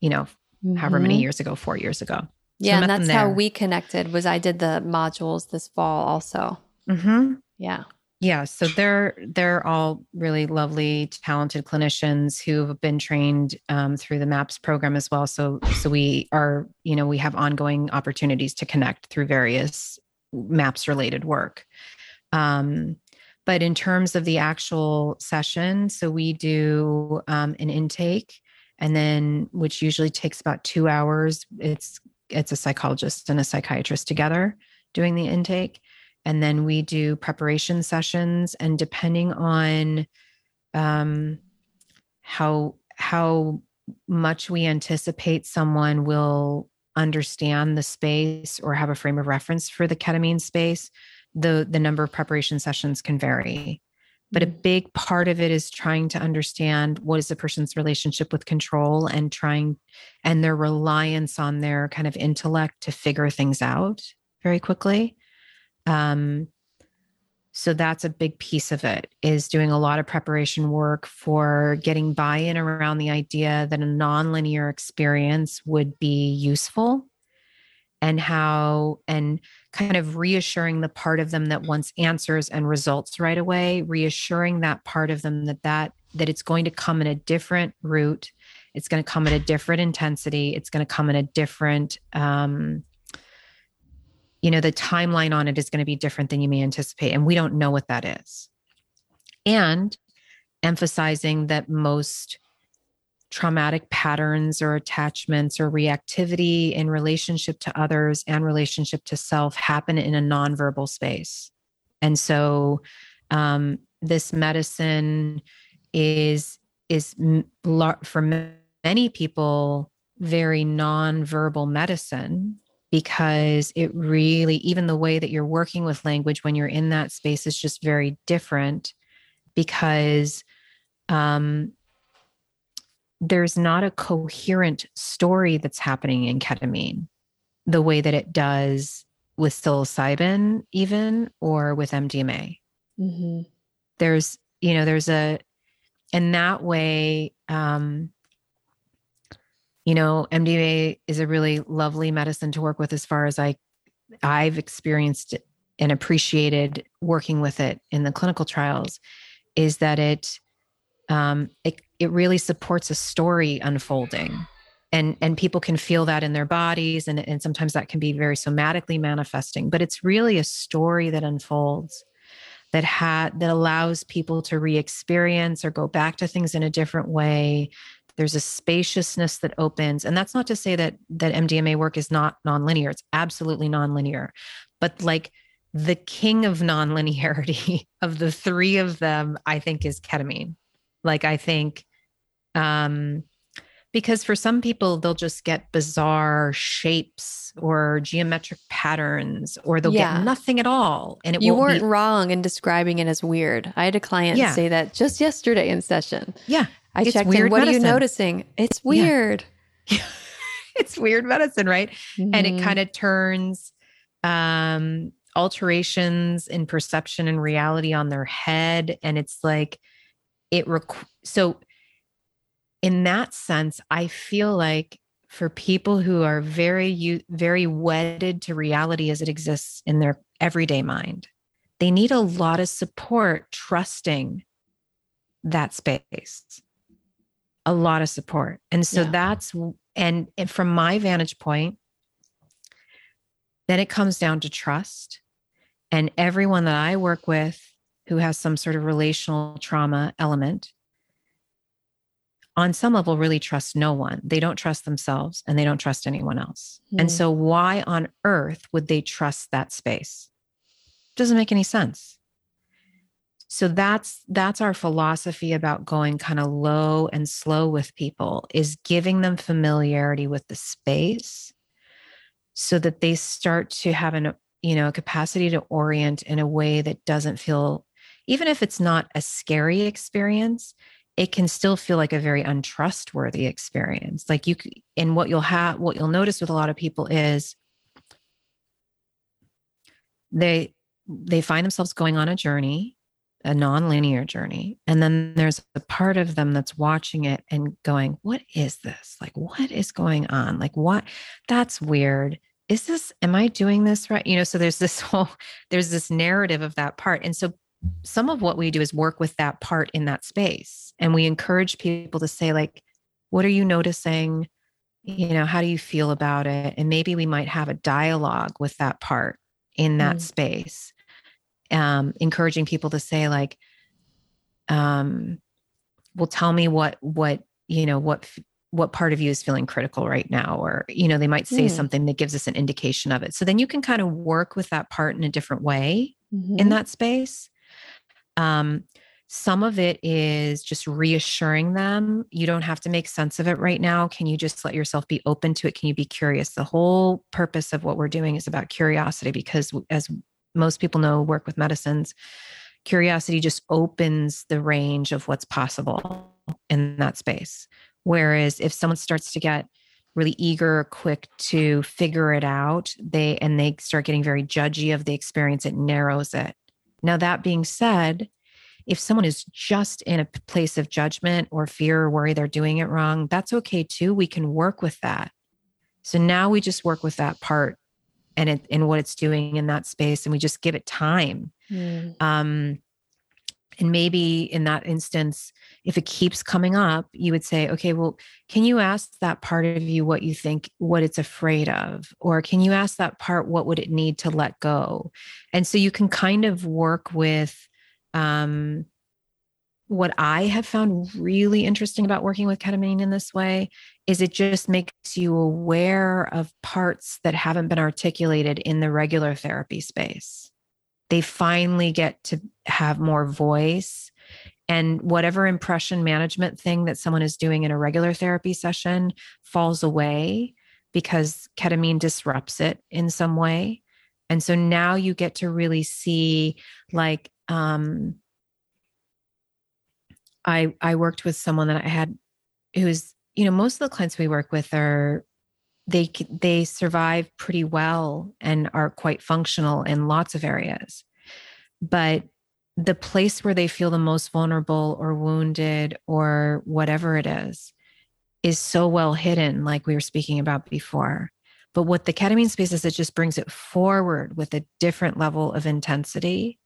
you 0.00 0.10
know, 0.10 0.24
mm-hmm. 0.64 0.76
however 0.76 1.00
many 1.00 1.14
mm-hmm. 1.14 1.22
years 1.22 1.40
ago, 1.40 1.56
four 1.56 1.76
years 1.76 2.02
ago. 2.02 2.20
So 2.20 2.28
yeah, 2.60 2.80
and 2.80 2.88
that's 2.88 3.10
how 3.10 3.30
we 3.30 3.50
connected 3.50 4.12
was 4.12 4.26
I 4.26 4.38
did 4.38 4.60
the 4.60 4.80
modules 4.86 5.50
this 5.50 5.68
fall 5.68 6.06
also. 6.06 6.58
Mm-hmm. 6.88 7.34
Yeah 7.58 7.84
yeah 8.20 8.44
so 8.44 8.66
they're 8.68 9.16
they're 9.28 9.66
all 9.66 10.04
really 10.14 10.46
lovely 10.46 11.08
talented 11.22 11.64
clinicians 11.64 12.42
who 12.42 12.66
have 12.66 12.80
been 12.80 12.98
trained 12.98 13.56
um, 13.68 13.96
through 13.96 14.18
the 14.18 14.26
maps 14.26 14.58
program 14.58 14.96
as 14.96 15.10
well. 15.10 15.26
So 15.26 15.60
so 15.80 15.90
we 15.90 16.28
are 16.32 16.66
you 16.84 16.96
know 16.96 17.06
we 17.06 17.18
have 17.18 17.34
ongoing 17.34 17.90
opportunities 17.90 18.54
to 18.54 18.66
connect 18.66 19.06
through 19.06 19.26
various 19.26 19.98
maps 20.32 20.88
related 20.88 21.24
work. 21.24 21.66
Um, 22.32 22.96
but 23.44 23.62
in 23.62 23.74
terms 23.74 24.16
of 24.16 24.24
the 24.24 24.38
actual 24.38 25.16
session 25.20 25.88
so 25.88 26.10
we 26.10 26.32
do 26.32 27.20
um, 27.28 27.54
an 27.58 27.70
intake 27.70 28.40
and 28.78 28.94
then 28.96 29.48
which 29.52 29.80
usually 29.82 30.10
takes 30.10 30.40
about 30.40 30.64
two 30.64 30.88
hours 30.88 31.46
it's 31.58 32.00
it's 32.28 32.50
a 32.50 32.56
psychologist 32.56 33.30
and 33.30 33.38
a 33.38 33.44
psychiatrist 33.44 34.08
together 34.08 34.56
doing 34.92 35.14
the 35.14 35.28
intake 35.28 35.80
and 36.26 36.42
then 36.42 36.64
we 36.64 36.82
do 36.82 37.14
preparation 37.14 37.84
sessions 37.84 38.54
and 38.56 38.76
depending 38.78 39.32
on 39.32 40.06
um, 40.74 41.38
how 42.20 42.74
how 42.96 43.62
much 44.08 44.50
we 44.50 44.66
anticipate 44.66 45.46
someone 45.46 46.04
will 46.04 46.68
understand 46.96 47.78
the 47.78 47.82
space 47.82 48.58
or 48.58 48.74
have 48.74 48.90
a 48.90 48.94
frame 48.94 49.18
of 49.18 49.28
reference 49.28 49.68
for 49.68 49.86
the 49.86 49.96
ketamine 49.96 50.40
space 50.40 50.90
the 51.34 51.66
the 51.70 51.78
number 51.78 52.02
of 52.02 52.12
preparation 52.12 52.58
sessions 52.58 53.00
can 53.00 53.18
vary 53.18 53.80
but 54.32 54.42
a 54.42 54.46
mm. 54.46 54.62
big 54.62 54.92
part 54.94 55.28
of 55.28 55.40
it 55.40 55.52
is 55.52 55.70
trying 55.70 56.08
to 56.08 56.18
understand 56.18 56.98
what 56.98 57.20
is 57.20 57.28
the 57.28 57.36
person's 57.36 57.76
relationship 57.76 58.32
with 58.32 58.46
control 58.46 59.06
and 59.06 59.30
trying 59.30 59.76
and 60.24 60.42
their 60.42 60.56
reliance 60.56 61.38
on 61.38 61.60
their 61.60 61.88
kind 61.88 62.08
of 62.08 62.16
intellect 62.16 62.80
to 62.80 62.90
figure 62.90 63.30
things 63.30 63.62
out 63.62 64.02
very 64.42 64.58
quickly 64.58 65.16
um, 65.86 66.48
so 67.52 67.72
that's 67.72 68.04
a 68.04 68.10
big 68.10 68.38
piece 68.38 68.70
of 68.70 68.84
it 68.84 69.10
is 69.22 69.48
doing 69.48 69.70
a 69.70 69.78
lot 69.78 69.98
of 69.98 70.06
preparation 70.06 70.70
work 70.70 71.06
for 71.06 71.78
getting 71.82 72.12
buy-in 72.12 72.58
around 72.58 72.98
the 72.98 73.08
idea 73.08 73.66
that 73.70 73.80
a 73.80 73.84
nonlinear 73.84 74.70
experience 74.70 75.62
would 75.64 75.98
be 75.98 76.32
useful 76.32 77.06
and 78.02 78.20
how 78.20 78.98
and 79.08 79.40
kind 79.72 79.96
of 79.96 80.16
reassuring 80.16 80.82
the 80.82 80.88
part 80.88 81.18
of 81.18 81.30
them 81.30 81.46
that 81.46 81.62
wants 81.62 81.94
answers 81.96 82.50
and 82.50 82.68
results 82.68 83.18
right 83.18 83.38
away 83.38 83.80
reassuring 83.80 84.60
that 84.60 84.84
part 84.84 85.10
of 85.10 85.22
them 85.22 85.46
that 85.46 85.62
that 85.62 85.92
that 86.16 86.28
it's 86.28 86.42
going 86.42 86.64
to 86.64 86.70
come 86.70 87.00
in 87.00 87.06
a 87.06 87.14
different 87.14 87.74
route. 87.82 88.32
It's 88.74 88.88
going 88.88 89.02
to 89.02 89.10
come 89.10 89.26
at 89.26 89.32
a 89.32 89.38
different 89.38 89.80
intensity. 89.80 90.54
It's 90.54 90.70
going 90.70 90.84
to 90.84 90.94
come 90.94 91.10
in 91.10 91.16
a 91.16 91.22
different 91.22 91.98
um 92.12 92.84
you 94.46 94.52
know 94.52 94.60
the 94.60 94.72
timeline 94.72 95.34
on 95.34 95.48
it 95.48 95.58
is 95.58 95.68
going 95.68 95.80
to 95.80 95.84
be 95.84 95.96
different 95.96 96.30
than 96.30 96.40
you 96.40 96.48
may 96.48 96.62
anticipate 96.62 97.12
and 97.12 97.26
we 97.26 97.34
don't 97.34 97.54
know 97.54 97.70
what 97.72 97.88
that 97.88 98.04
is 98.04 98.48
and 99.44 99.98
emphasizing 100.62 101.48
that 101.48 101.68
most 101.68 102.38
traumatic 103.30 103.90
patterns 103.90 104.62
or 104.62 104.74
attachments 104.74 105.58
or 105.58 105.70
reactivity 105.70 106.72
in 106.72 106.88
relationship 106.88 107.58
to 107.58 107.78
others 107.78 108.22
and 108.26 108.44
relationship 108.44 109.04
to 109.04 109.16
self 109.16 109.56
happen 109.56 109.98
in 109.98 110.14
a 110.14 110.20
nonverbal 110.20 110.88
space. 110.88 111.50
And 112.00 112.18
so 112.18 112.82
um, 113.30 113.78
this 114.00 114.32
medicine 114.32 115.42
is 115.92 116.58
is 116.88 117.16
for 118.04 118.22
many 118.22 119.08
people 119.08 119.90
very 120.18 120.64
nonverbal 120.64 121.68
medicine 121.68 122.60
because 122.96 123.74
it 123.76 123.94
really 123.94 124.56
even 124.56 124.86
the 124.86 124.96
way 124.96 125.18
that 125.18 125.28
you're 125.28 125.44
working 125.44 125.84
with 125.84 126.02
language 126.06 126.42
when 126.42 126.54
you're 126.54 126.66
in 126.66 126.88
that 126.88 127.12
space 127.12 127.46
is 127.46 127.54
just 127.54 127.82
very 127.82 128.16
different 128.26 128.94
because 129.54 130.42
um, 131.10 131.72
there's 133.20 133.58
not 133.58 133.84
a 133.84 133.90
coherent 133.90 134.86
story 134.94 135.58
that's 135.58 135.78
happening 135.78 136.24
in 136.24 136.38
ketamine 136.38 137.06
the 137.66 137.82
way 137.82 138.00
that 138.00 138.14
it 138.14 138.32
does 138.32 139.04
with 139.36 139.52
psilocybin, 139.52 140.64
even 140.72 141.28
or 141.42 141.74
with 141.74 141.90
MDMA. 141.90 142.58
Mm-hmm. 142.98 143.42
There's, 143.98 144.38
you 144.62 144.72
know, 144.72 144.86
there's 144.86 145.10
a, 145.10 145.38
in 146.14 146.32
that 146.32 146.62
way, 146.62 147.34
um, 147.50 148.10
you 149.86 149.94
know, 149.94 150.26
MDMA 150.30 150.98
is 151.06 151.20
a 151.20 151.26
really 151.26 151.60
lovely 151.60 152.10
medicine 152.10 152.52
to 152.52 152.60
work 152.60 152.78
with 152.78 152.92
as 152.92 153.06
far 153.06 153.24
as 153.24 153.38
I, 153.38 153.56
I've 154.22 154.58
experienced 154.58 155.34
and 155.78 155.92
appreciated 155.92 156.84
working 157.00 157.40
with 157.40 157.60
it 157.60 157.80
in 157.90 158.02
the 158.02 158.12
clinical 158.12 158.44
trials 158.44 159.00
is 159.54 159.78
that 159.78 159.98
it, 159.98 160.38
um, 161.08 161.48
it 161.64 161.80
it 161.98 162.10
really 162.10 162.36
supports 162.36 162.90
a 162.90 162.94
story 162.94 163.58
unfolding. 163.60 164.46
And 164.92 165.16
and 165.20 165.36
people 165.36 165.60
can 165.60 165.76
feel 165.76 166.04
that 166.06 166.22
in 166.22 166.32
their 166.32 166.44
bodies 166.44 167.08
and, 167.08 167.26
and 167.26 167.40
sometimes 167.40 167.72
that 167.72 167.88
can 167.88 168.00
be 168.00 168.12
very 168.12 168.36
somatically 168.36 169.00
manifesting 169.00 169.68
but 169.68 169.82
it's 169.82 170.04
really 170.04 170.38
a 170.38 170.44
story 170.44 171.10
that 171.10 171.24
unfolds 171.24 172.04
that 172.72 172.84
had 172.84 173.38
that 173.40 173.50
allows 173.50 174.04
people 174.04 174.42
to 174.42 174.58
re-experience 174.58 175.64
or 175.64 175.70
go 175.70 175.88
back 175.88 176.16
to 176.16 176.28
things 176.28 176.54
in 176.54 176.62
a 176.62 176.70
different 176.70 177.08
way 177.08 177.70
there's 178.16 178.34
a 178.34 178.40
spaciousness 178.40 179.38
that 179.38 179.54
opens 179.58 180.04
and 180.04 180.16
that's 180.16 180.34
not 180.34 180.46
to 180.46 180.56
say 180.56 180.76
that 180.76 180.96
that 181.08 181.34
mdma 181.34 181.76
work 181.76 181.96
is 181.96 182.10
not 182.10 182.36
nonlinear 182.46 182.90
it's 182.90 183.02
absolutely 183.12 183.68
nonlinear 183.68 184.28
but 184.80 185.02
like 185.02 185.30
the 185.74 185.94
king 185.94 186.44
of 186.44 186.58
nonlinearity 186.58 187.86
of 188.02 188.18
the 188.18 188.32
three 188.32 188.76
of 188.76 188.98
them 188.98 189.38
i 189.46 189.58
think 189.58 189.84
is 189.84 190.00
ketamine 190.00 190.54
like 191.06 191.24
I 191.24 191.38
think 191.38 191.86
um 192.54 193.22
because 193.92 194.24
for 194.24 194.34
some 194.34 194.60
people 194.60 194.98
they'll 194.98 195.14
just 195.14 195.44
get 195.44 195.72
bizarre 195.72 196.52
shapes 196.52 197.52
or 197.56 198.00
geometric 198.02 198.60
patterns 198.68 199.56
or 199.64 199.80
they'll 199.80 199.94
yeah. 199.94 200.18
get 200.18 200.24
nothing 200.24 200.60
at 200.60 200.66
all 200.66 201.18
and 201.24 201.36
it 201.36 201.42
you 201.42 201.54
weren't 201.54 201.80
be- 201.80 201.86
wrong 201.86 202.30
in 202.30 202.42
describing 202.42 202.98
it 202.98 203.06
as 203.06 203.22
weird 203.22 203.72
i 203.76 203.84
had 203.84 203.94
a 203.94 204.00
client 204.00 204.36
yeah. 204.36 204.52
say 204.52 204.68
that 204.68 204.92
just 204.92 205.20
yesterday 205.20 205.68
in 205.68 205.80
session 205.80 206.34
yeah 206.46 206.66
i 206.96 207.02
it's 207.02 207.12
checked 207.12 207.32
in 207.32 207.50
what 207.50 207.60
medicine. 207.60 207.84
are 207.84 207.86
you 207.86 207.92
noticing 207.92 208.44
it's 208.56 208.82
weird 208.82 209.44
yeah. 209.86 209.98
it's 210.76 210.98
weird 210.98 211.24
medicine 211.24 211.68
right 211.68 211.90
mm-hmm. 211.90 212.34
and 212.34 212.46
it 212.46 212.54
mm-hmm. 212.54 212.64
kind 212.64 212.78
of 212.78 212.90
turns 212.92 213.72
um 214.24 215.12
alterations 215.34 216.48
in 216.48 216.66
perception 216.66 217.28
and 217.28 217.40
reality 217.40 217.92
on 217.92 218.08
their 218.08 218.24
head 218.24 218.98
and 219.02 219.18
it's 219.18 219.38
like 219.42 219.78
it 220.50 220.66
requ- 220.66 221.04
so 221.24 221.58
in 222.82 223.04
that 223.04 223.34
sense 223.34 223.80
i 223.90 224.06
feel 224.06 224.56
like 224.56 224.98
for 225.28 225.50
people 225.50 225.98
who 225.98 226.22
are 226.22 226.40
very 226.40 227.22
very 227.28 227.66
wedded 227.66 228.40
to 228.40 228.54
reality 228.54 229.10
as 229.10 229.20
it 229.20 229.28
exists 229.28 229.82
in 229.84 230.00
their 230.00 230.18
everyday 230.40 230.82
mind 230.82 231.28
they 231.78 231.90
need 231.90 232.10
a 232.10 232.20
lot 232.20 232.58
of 232.58 232.68
support 232.68 233.50
trusting 233.52 234.42
that 235.44 235.74
space 235.74 236.62
a 237.66 237.74
lot 237.74 238.00
of 238.00 238.08
support 238.08 238.60
and 238.70 238.86
so 238.86 239.02
yeah. 239.02 239.10
that's 239.10 239.52
and, 239.94 240.28
and 240.38 240.50
from 240.50 240.68
my 240.68 240.98
vantage 240.98 241.38
point 241.38 241.76
then 243.68 243.78
it 243.78 243.88
comes 243.88 244.18
down 244.18 244.40
to 244.40 244.48
trust 244.48 245.20
and 245.90 246.10
everyone 246.16 246.64
that 246.64 246.76
i 246.76 246.96
work 246.96 247.28
with 247.28 247.72
who 248.08 248.16
has 248.16 248.38
some 248.38 248.56
sort 248.56 248.76
of 248.76 248.84
relational 248.84 249.58
trauma 249.58 250.14
element 250.18 250.72
on 252.56 252.72
some 252.72 252.94
level 252.94 253.18
really 253.18 253.38
trust 253.38 253.76
no 253.76 253.92
one. 253.92 254.20
They 254.24 254.40
don't 254.40 254.56
trust 254.56 254.84
themselves 254.84 255.42
and 255.46 255.58
they 255.58 255.64
don't 255.64 255.78
trust 255.78 256.06
anyone 256.06 256.38
else. 256.38 256.80
Mm. 256.92 257.00
And 257.00 257.10
hmm. 257.10 257.14
so 257.14 257.30
why 257.30 257.84
on 257.86 258.08
earth 258.24 258.62
would 258.72 258.88
they 258.88 259.02
trust 259.02 259.50
that 259.52 259.72
space? 259.72 260.30
Doesn't 261.16 261.36
make 261.36 261.52
any 261.52 261.62
sense. 261.62 262.15
So 263.48 263.68
that's 263.68 264.22
that's 264.28 264.60
our 264.60 264.74
philosophy 264.74 265.52
about 265.52 265.84
going 265.84 266.18
kind 266.18 266.40
of 266.40 266.48
low 266.48 267.08
and 267.12 267.28
slow 267.28 267.68
with 267.68 267.94
people 267.94 268.46
is 268.52 268.76
giving 268.84 269.20
them 269.20 269.36
familiarity 269.36 270.26
with 270.26 270.46
the 270.48 270.56
space 270.56 271.52
so 272.54 272.78
that 272.78 273.00
they 273.00 273.14
start 273.14 273.70
to 273.70 273.92
have 273.92 274.14
an 274.14 274.34
you 274.62 274.74
know 274.74 274.88
a 274.88 274.92
capacity 274.92 275.50
to 275.50 275.58
orient 275.68 276.22
in 276.22 276.38
a 276.38 276.46
way 276.46 276.82
that 276.82 277.04
doesn't 277.04 277.38
feel 277.38 277.86
even 278.26 278.48
if 278.48 278.62
it's 278.62 278.80
not 278.80 279.10
a 279.14 279.22
scary 279.22 279.82
experience, 279.82 280.74
it 281.16 281.32
can 281.32 281.48
still 281.48 281.76
feel 281.76 281.96
like 281.96 282.12
a 282.12 282.18
very 282.18 282.42
untrustworthy 282.42 283.46
experience. 283.46 284.28
Like 284.28 284.46
you, 284.46 284.56
and 284.96 285.16
what 285.16 285.28
you'll 285.28 285.40
have, 285.40 285.78
what 285.78 285.96
you'll 285.96 286.08
notice 286.08 286.40
with 286.40 286.50
a 286.50 286.54
lot 286.54 286.68
of 286.68 286.76
people 286.76 287.06
is 287.06 287.56
they 290.32 290.74
they 291.08 291.40
find 291.40 291.64
themselves 291.64 291.92
going 291.92 292.16
on 292.16 292.28
a 292.28 292.34
journey, 292.34 292.95
a 293.46 293.54
non-linear 293.54 294.24
journey, 294.24 294.78
and 294.86 295.02
then 295.02 295.34
there's 295.34 295.62
a 295.74 295.80
part 295.80 296.16
of 296.16 296.34
them 296.34 296.52
that's 296.52 296.76
watching 296.76 297.24
it 297.24 297.44
and 297.50 297.76
going, 297.82 298.18
"What 298.22 298.42
is 298.54 298.78
this? 298.78 299.16
Like, 299.20 299.36
what 299.36 299.70
is 299.70 299.92
going 299.92 300.26
on? 300.26 300.58
Like, 300.58 300.76
what? 300.76 301.04
That's 301.48 301.80
weird." 301.80 302.38
Is 302.68 302.86
this, 302.86 303.12
am 303.22 303.36
I 303.36 303.46
doing 303.46 303.84
this 303.84 304.10
right? 304.10 304.26
You 304.26 304.34
know, 304.34 304.42
so 304.44 304.58
there's 304.58 304.78
this 304.78 305.00
whole, 305.00 305.28
there's 305.70 305.90
this 305.90 306.10
narrative 306.10 306.62
of 306.62 306.74
that 306.74 306.96
part. 306.96 307.24
And 307.24 307.36
so 307.36 307.52
some 308.02 308.28
of 308.28 308.42
what 308.42 308.56
we 308.56 308.70
do 308.70 308.80
is 308.80 308.94
work 308.94 309.20
with 309.20 309.36
that 309.36 309.60
part 309.60 309.90
in 309.92 310.06
that 310.06 310.24
space 310.24 310.92
and 310.98 311.14
we 311.14 311.26
encourage 311.26 311.78
people 311.78 312.20
to 312.20 312.28
say 312.28 312.52
like 312.52 312.82
what 313.30 313.44
are 313.44 313.50
you 313.50 313.64
noticing 313.64 314.48
you 315.02 315.28
know 315.28 315.44
how 315.44 315.60
do 315.60 315.66
you 315.66 315.78
feel 315.78 316.10
about 316.10 316.46
it 316.46 316.74
and 316.76 316.88
maybe 316.88 317.14
we 317.14 317.26
might 317.26 317.48
have 317.48 317.68
a 317.68 317.74
dialogue 317.74 318.52
with 318.58 318.76
that 318.78 319.00
part 319.00 319.38
in 319.76 319.98
that 319.98 320.16
mm. 320.16 320.20
space 320.20 320.92
um 321.70 322.12
encouraging 322.20 322.66
people 322.66 322.90
to 322.90 323.00
say 323.00 323.28
like 323.28 323.56
um 324.68 325.38
well 326.14 326.26
tell 326.26 326.52
me 326.52 326.68
what 326.68 326.96
what 327.00 327.42
you 327.68 327.86
know 327.86 327.98
what 327.98 328.28
what 328.72 328.92
part 328.92 329.12
of 329.12 329.20
you 329.20 329.30
is 329.30 329.42
feeling 329.42 329.64
critical 329.64 330.08
right 330.08 330.30
now 330.30 330.56
or 330.60 330.84
you 330.88 331.08
know 331.08 331.18
they 331.18 331.28
might 331.28 331.46
say 331.46 331.66
Mm. 331.66 331.70
something 331.70 332.06
that 332.06 332.18
gives 332.18 332.34
us 332.34 332.46
an 332.46 332.56
indication 332.56 333.12
of 333.12 333.22
it. 333.22 333.32
So 333.32 333.44
then 333.44 333.58
you 333.58 333.66
can 333.66 333.80
kind 333.80 334.02
of 334.02 334.12
work 334.12 334.56
with 334.56 334.68
that 334.70 334.90
part 334.90 335.16
in 335.16 335.24
a 335.24 335.28
different 335.28 335.62
way 335.62 336.16
Mhm. 336.34 336.60
in 336.60 336.68
that 336.70 336.88
space. 336.88 337.48
Um 338.36 338.84
some 339.28 339.64
of 339.64 339.78
it 339.80 339.98
is 340.04 340.62
just 340.62 340.86
reassuring 340.86 341.72
them 341.74 342.24
you 342.30 342.46
don't 342.46 342.62
have 342.62 342.78
to 342.80 342.88
make 342.88 343.08
sense 343.08 343.40
of 343.40 343.48
it 343.48 343.58
right 343.58 343.80
now. 343.80 344.06
Can 344.08 344.26
you 344.26 344.36
just 344.36 344.64
let 344.64 344.74
yourself 344.74 345.08
be 345.08 345.20
open 345.26 345.52
to 345.54 345.68
it? 345.68 345.74
Can 345.74 345.88
you 345.88 345.94
be 345.94 346.04
curious? 346.04 346.50
The 346.50 346.62
whole 346.64 347.24
purpose 347.32 347.72
of 347.72 347.82
what 347.82 347.96
we're 347.96 348.06
doing 348.08 348.36
is 348.36 348.46
about 348.46 348.68
curiosity 348.68 349.32
because 349.32 349.72
as 349.90 350.08
most 350.56 350.80
people 350.80 351.00
know 351.00 351.22
work 351.22 351.46
with 351.46 351.58
medicines 351.58 352.14
curiosity 352.86 353.40
just 353.40 353.62
opens 353.68 354.46
the 354.48 354.62
range 354.62 355.12
of 355.12 355.28
what's 355.28 355.44
possible 355.44 356.32
in 356.70 356.96
that 356.96 357.18
space. 357.18 357.68
Whereas 358.04 358.60
if 358.60 358.72
someone 358.72 358.96
starts 358.96 359.32
to 359.32 359.40
get 359.40 359.66
really 360.14 360.36
eager 360.38 360.86
quick 360.90 361.28
to 361.36 361.82
figure 361.82 362.32
it 362.32 362.44
out 362.44 362.94
they 362.98 363.36
and 363.38 363.60
they 363.60 363.76
start 363.78 364.06
getting 364.06 364.22
very 364.22 364.42
judgy 364.42 364.94
of 364.94 365.04
the 365.04 365.12
experience 365.12 365.66
it 365.66 365.74
narrows 365.74 366.32
it. 366.32 366.54
Now 367.02 367.18
that 367.18 367.42
being 367.42 367.64
said 367.64 368.30
if 368.86 368.98
someone 368.98 369.26
is 369.26 369.44
just 369.52 370.00
in 370.02 370.20
a 370.20 370.28
place 370.46 370.78
of 370.78 370.88
judgment 370.88 371.48
or 371.50 371.66
fear 371.66 372.02
or 372.02 372.08
worry 372.08 372.32
they're 372.32 372.46
doing 372.46 372.78
it 372.78 372.88
wrong 372.88 373.26
that's 373.26 373.52
okay 373.52 373.84
too. 373.84 374.14
We 374.14 374.26
can 374.26 374.54
work 374.54 374.80
with 374.80 374.98
that. 375.00 375.32
So 376.02 376.18
now 376.18 376.48
we 376.48 376.62
just 376.62 376.84
work 376.84 377.02
with 377.02 377.16
that 377.16 377.40
part 377.40 377.78
and 378.36 378.48
it 378.48 378.66
and 378.70 378.88
what 378.88 378.98
it's 378.98 379.14
doing 379.14 379.56
in 379.56 379.66
that 379.66 379.86
space 379.86 380.26
and 380.26 380.32
we 380.32 380.38
just 380.38 380.60
give 380.60 380.74
it 380.74 380.86
time 380.86 381.52
Mm. 381.70 382.22
um, 382.22 382.78
and 383.78 383.92
maybe 383.92 384.42
in 384.42 384.64
that 384.64 384.86
instance, 384.86 385.52
if 385.84 385.98
it 385.98 386.06
keeps 386.06 386.42
coming 386.42 386.76
up, 386.76 387.08
you 387.12 387.32
would 387.32 387.44
say, 387.44 387.68
okay, 387.68 387.92
well, 387.92 388.18
can 388.48 388.64
you 388.64 388.78
ask 388.78 389.18
that 389.20 389.42
part 389.42 389.66
of 389.66 389.82
you 389.82 390.04
what 390.04 390.22
you 390.22 390.34
think, 390.34 390.70
what 390.78 391.02
it's 391.02 391.18
afraid 391.18 391.68
of? 391.68 392.10
Or 392.18 392.40
can 392.40 392.60
you 392.60 392.72
ask 392.72 392.96
that 392.96 393.18
part, 393.18 393.48
what 393.48 393.66
would 393.66 393.78
it 393.78 393.90
need 393.90 394.18
to 394.18 394.30
let 394.30 394.58
go? 394.60 395.12
And 395.52 395.66
so 395.66 395.76
you 395.76 395.90
can 395.90 396.08
kind 396.08 396.44
of 396.44 396.64
work 396.64 397.12
with 397.12 397.68
um, 398.14 398.86
what 399.88 400.12
I 400.18 400.46
have 400.46 400.66
found 400.66 401.14
really 401.14 401.64
interesting 401.64 402.04
about 402.04 402.22
working 402.22 402.46
with 402.46 402.58
ketamine 402.58 403.00
in 403.00 403.10
this 403.10 403.32
way 403.32 403.70
is 404.06 404.20
it 404.20 404.32
just 404.32 404.68
makes 404.68 404.92
you 405.16 405.36
aware 405.36 406.28
of 406.32 406.52
parts 406.62 407.20
that 407.22 407.34
haven't 407.34 407.68
been 407.68 407.78
articulated 407.78 408.58
in 408.58 408.80
the 408.80 408.90
regular 408.90 409.34
therapy 409.34 409.80
space. 409.80 410.50
They 411.08 411.20
finally 411.20 411.92
get 411.92 412.22
to 412.24 412.40
have 412.66 412.98
more 412.98 413.26
voice 413.26 414.10
and 414.68 415.00
whatever 415.02 415.46
impression 415.46 416.02
management 416.02 416.58
thing 416.58 416.86
that 416.86 416.98
someone 416.98 417.22
is 417.22 417.36
doing 417.36 417.62
in 417.62 417.70
a 417.70 417.78
regular 417.78 418.12
therapy 418.12 418.52
session 418.52 419.12
falls 419.42 419.84
away 419.84 420.54
because 420.92 421.48
ketamine 421.56 422.00
disrupts 422.00 422.60
it 422.60 422.82
in 422.90 423.08
some 423.10 423.36
way. 423.36 423.82
And 424.28 424.42
so 424.42 424.56
now 424.56 424.96
you 424.96 425.14
get 425.14 425.36
to 425.36 425.50
really 425.50 425.84
see 425.84 426.56
like 426.92 427.30
um 427.48 428.16
i 430.46 430.74
i 430.80 430.94
worked 430.94 431.24
with 431.24 431.36
someone 431.36 431.68
that 431.68 431.84
i 431.84 431.88
had 431.88 432.16
who's 432.74 433.14
you 433.34 433.44
know 433.44 433.50
most 433.50 433.74
of 433.74 433.90
the 433.90 433.94
clients 433.94 434.18
we 434.18 434.28
work 434.28 434.52
with 434.52 434.72
are 434.72 435.24
they 435.86 436.10
they 436.30 436.64
survive 436.64 437.30
pretty 437.36 437.64
well 437.64 438.34
and 438.40 438.68
are 438.74 438.90
quite 438.90 439.22
functional 439.22 439.82
in 439.82 440.08
lots 440.08 440.34
of 440.34 440.44
areas. 440.44 441.04
But 441.80 442.24
the 442.76 442.94
place 442.94 443.44
where 443.44 443.54
they 443.54 443.68
feel 443.68 443.90
the 443.90 443.98
most 443.98 444.30
vulnerable 444.32 444.96
or 445.00 445.14
wounded 445.14 445.96
or 446.06 446.62
whatever 446.64 447.16
it 447.16 447.26
is 447.26 447.72
is 448.42 448.58
so 448.58 448.86
well 448.88 449.14
hidden 449.14 449.64
like 449.64 449.86
we 449.86 449.94
were 449.94 450.00
speaking 450.00 450.38
about 450.38 450.68
before. 450.68 451.30
But 451.72 451.84
what 451.84 452.04
the 452.04 452.12
ketamine 452.12 452.50
space 452.50 452.72
is 452.72 452.84
it 452.84 452.92
just 452.92 453.14
brings 453.14 453.38
it 453.38 453.50
forward 453.50 454.36
with 454.36 454.52
a 454.54 454.64
different 454.80 455.18
level 455.18 455.52
of 455.52 455.66
intensity. 455.66 456.58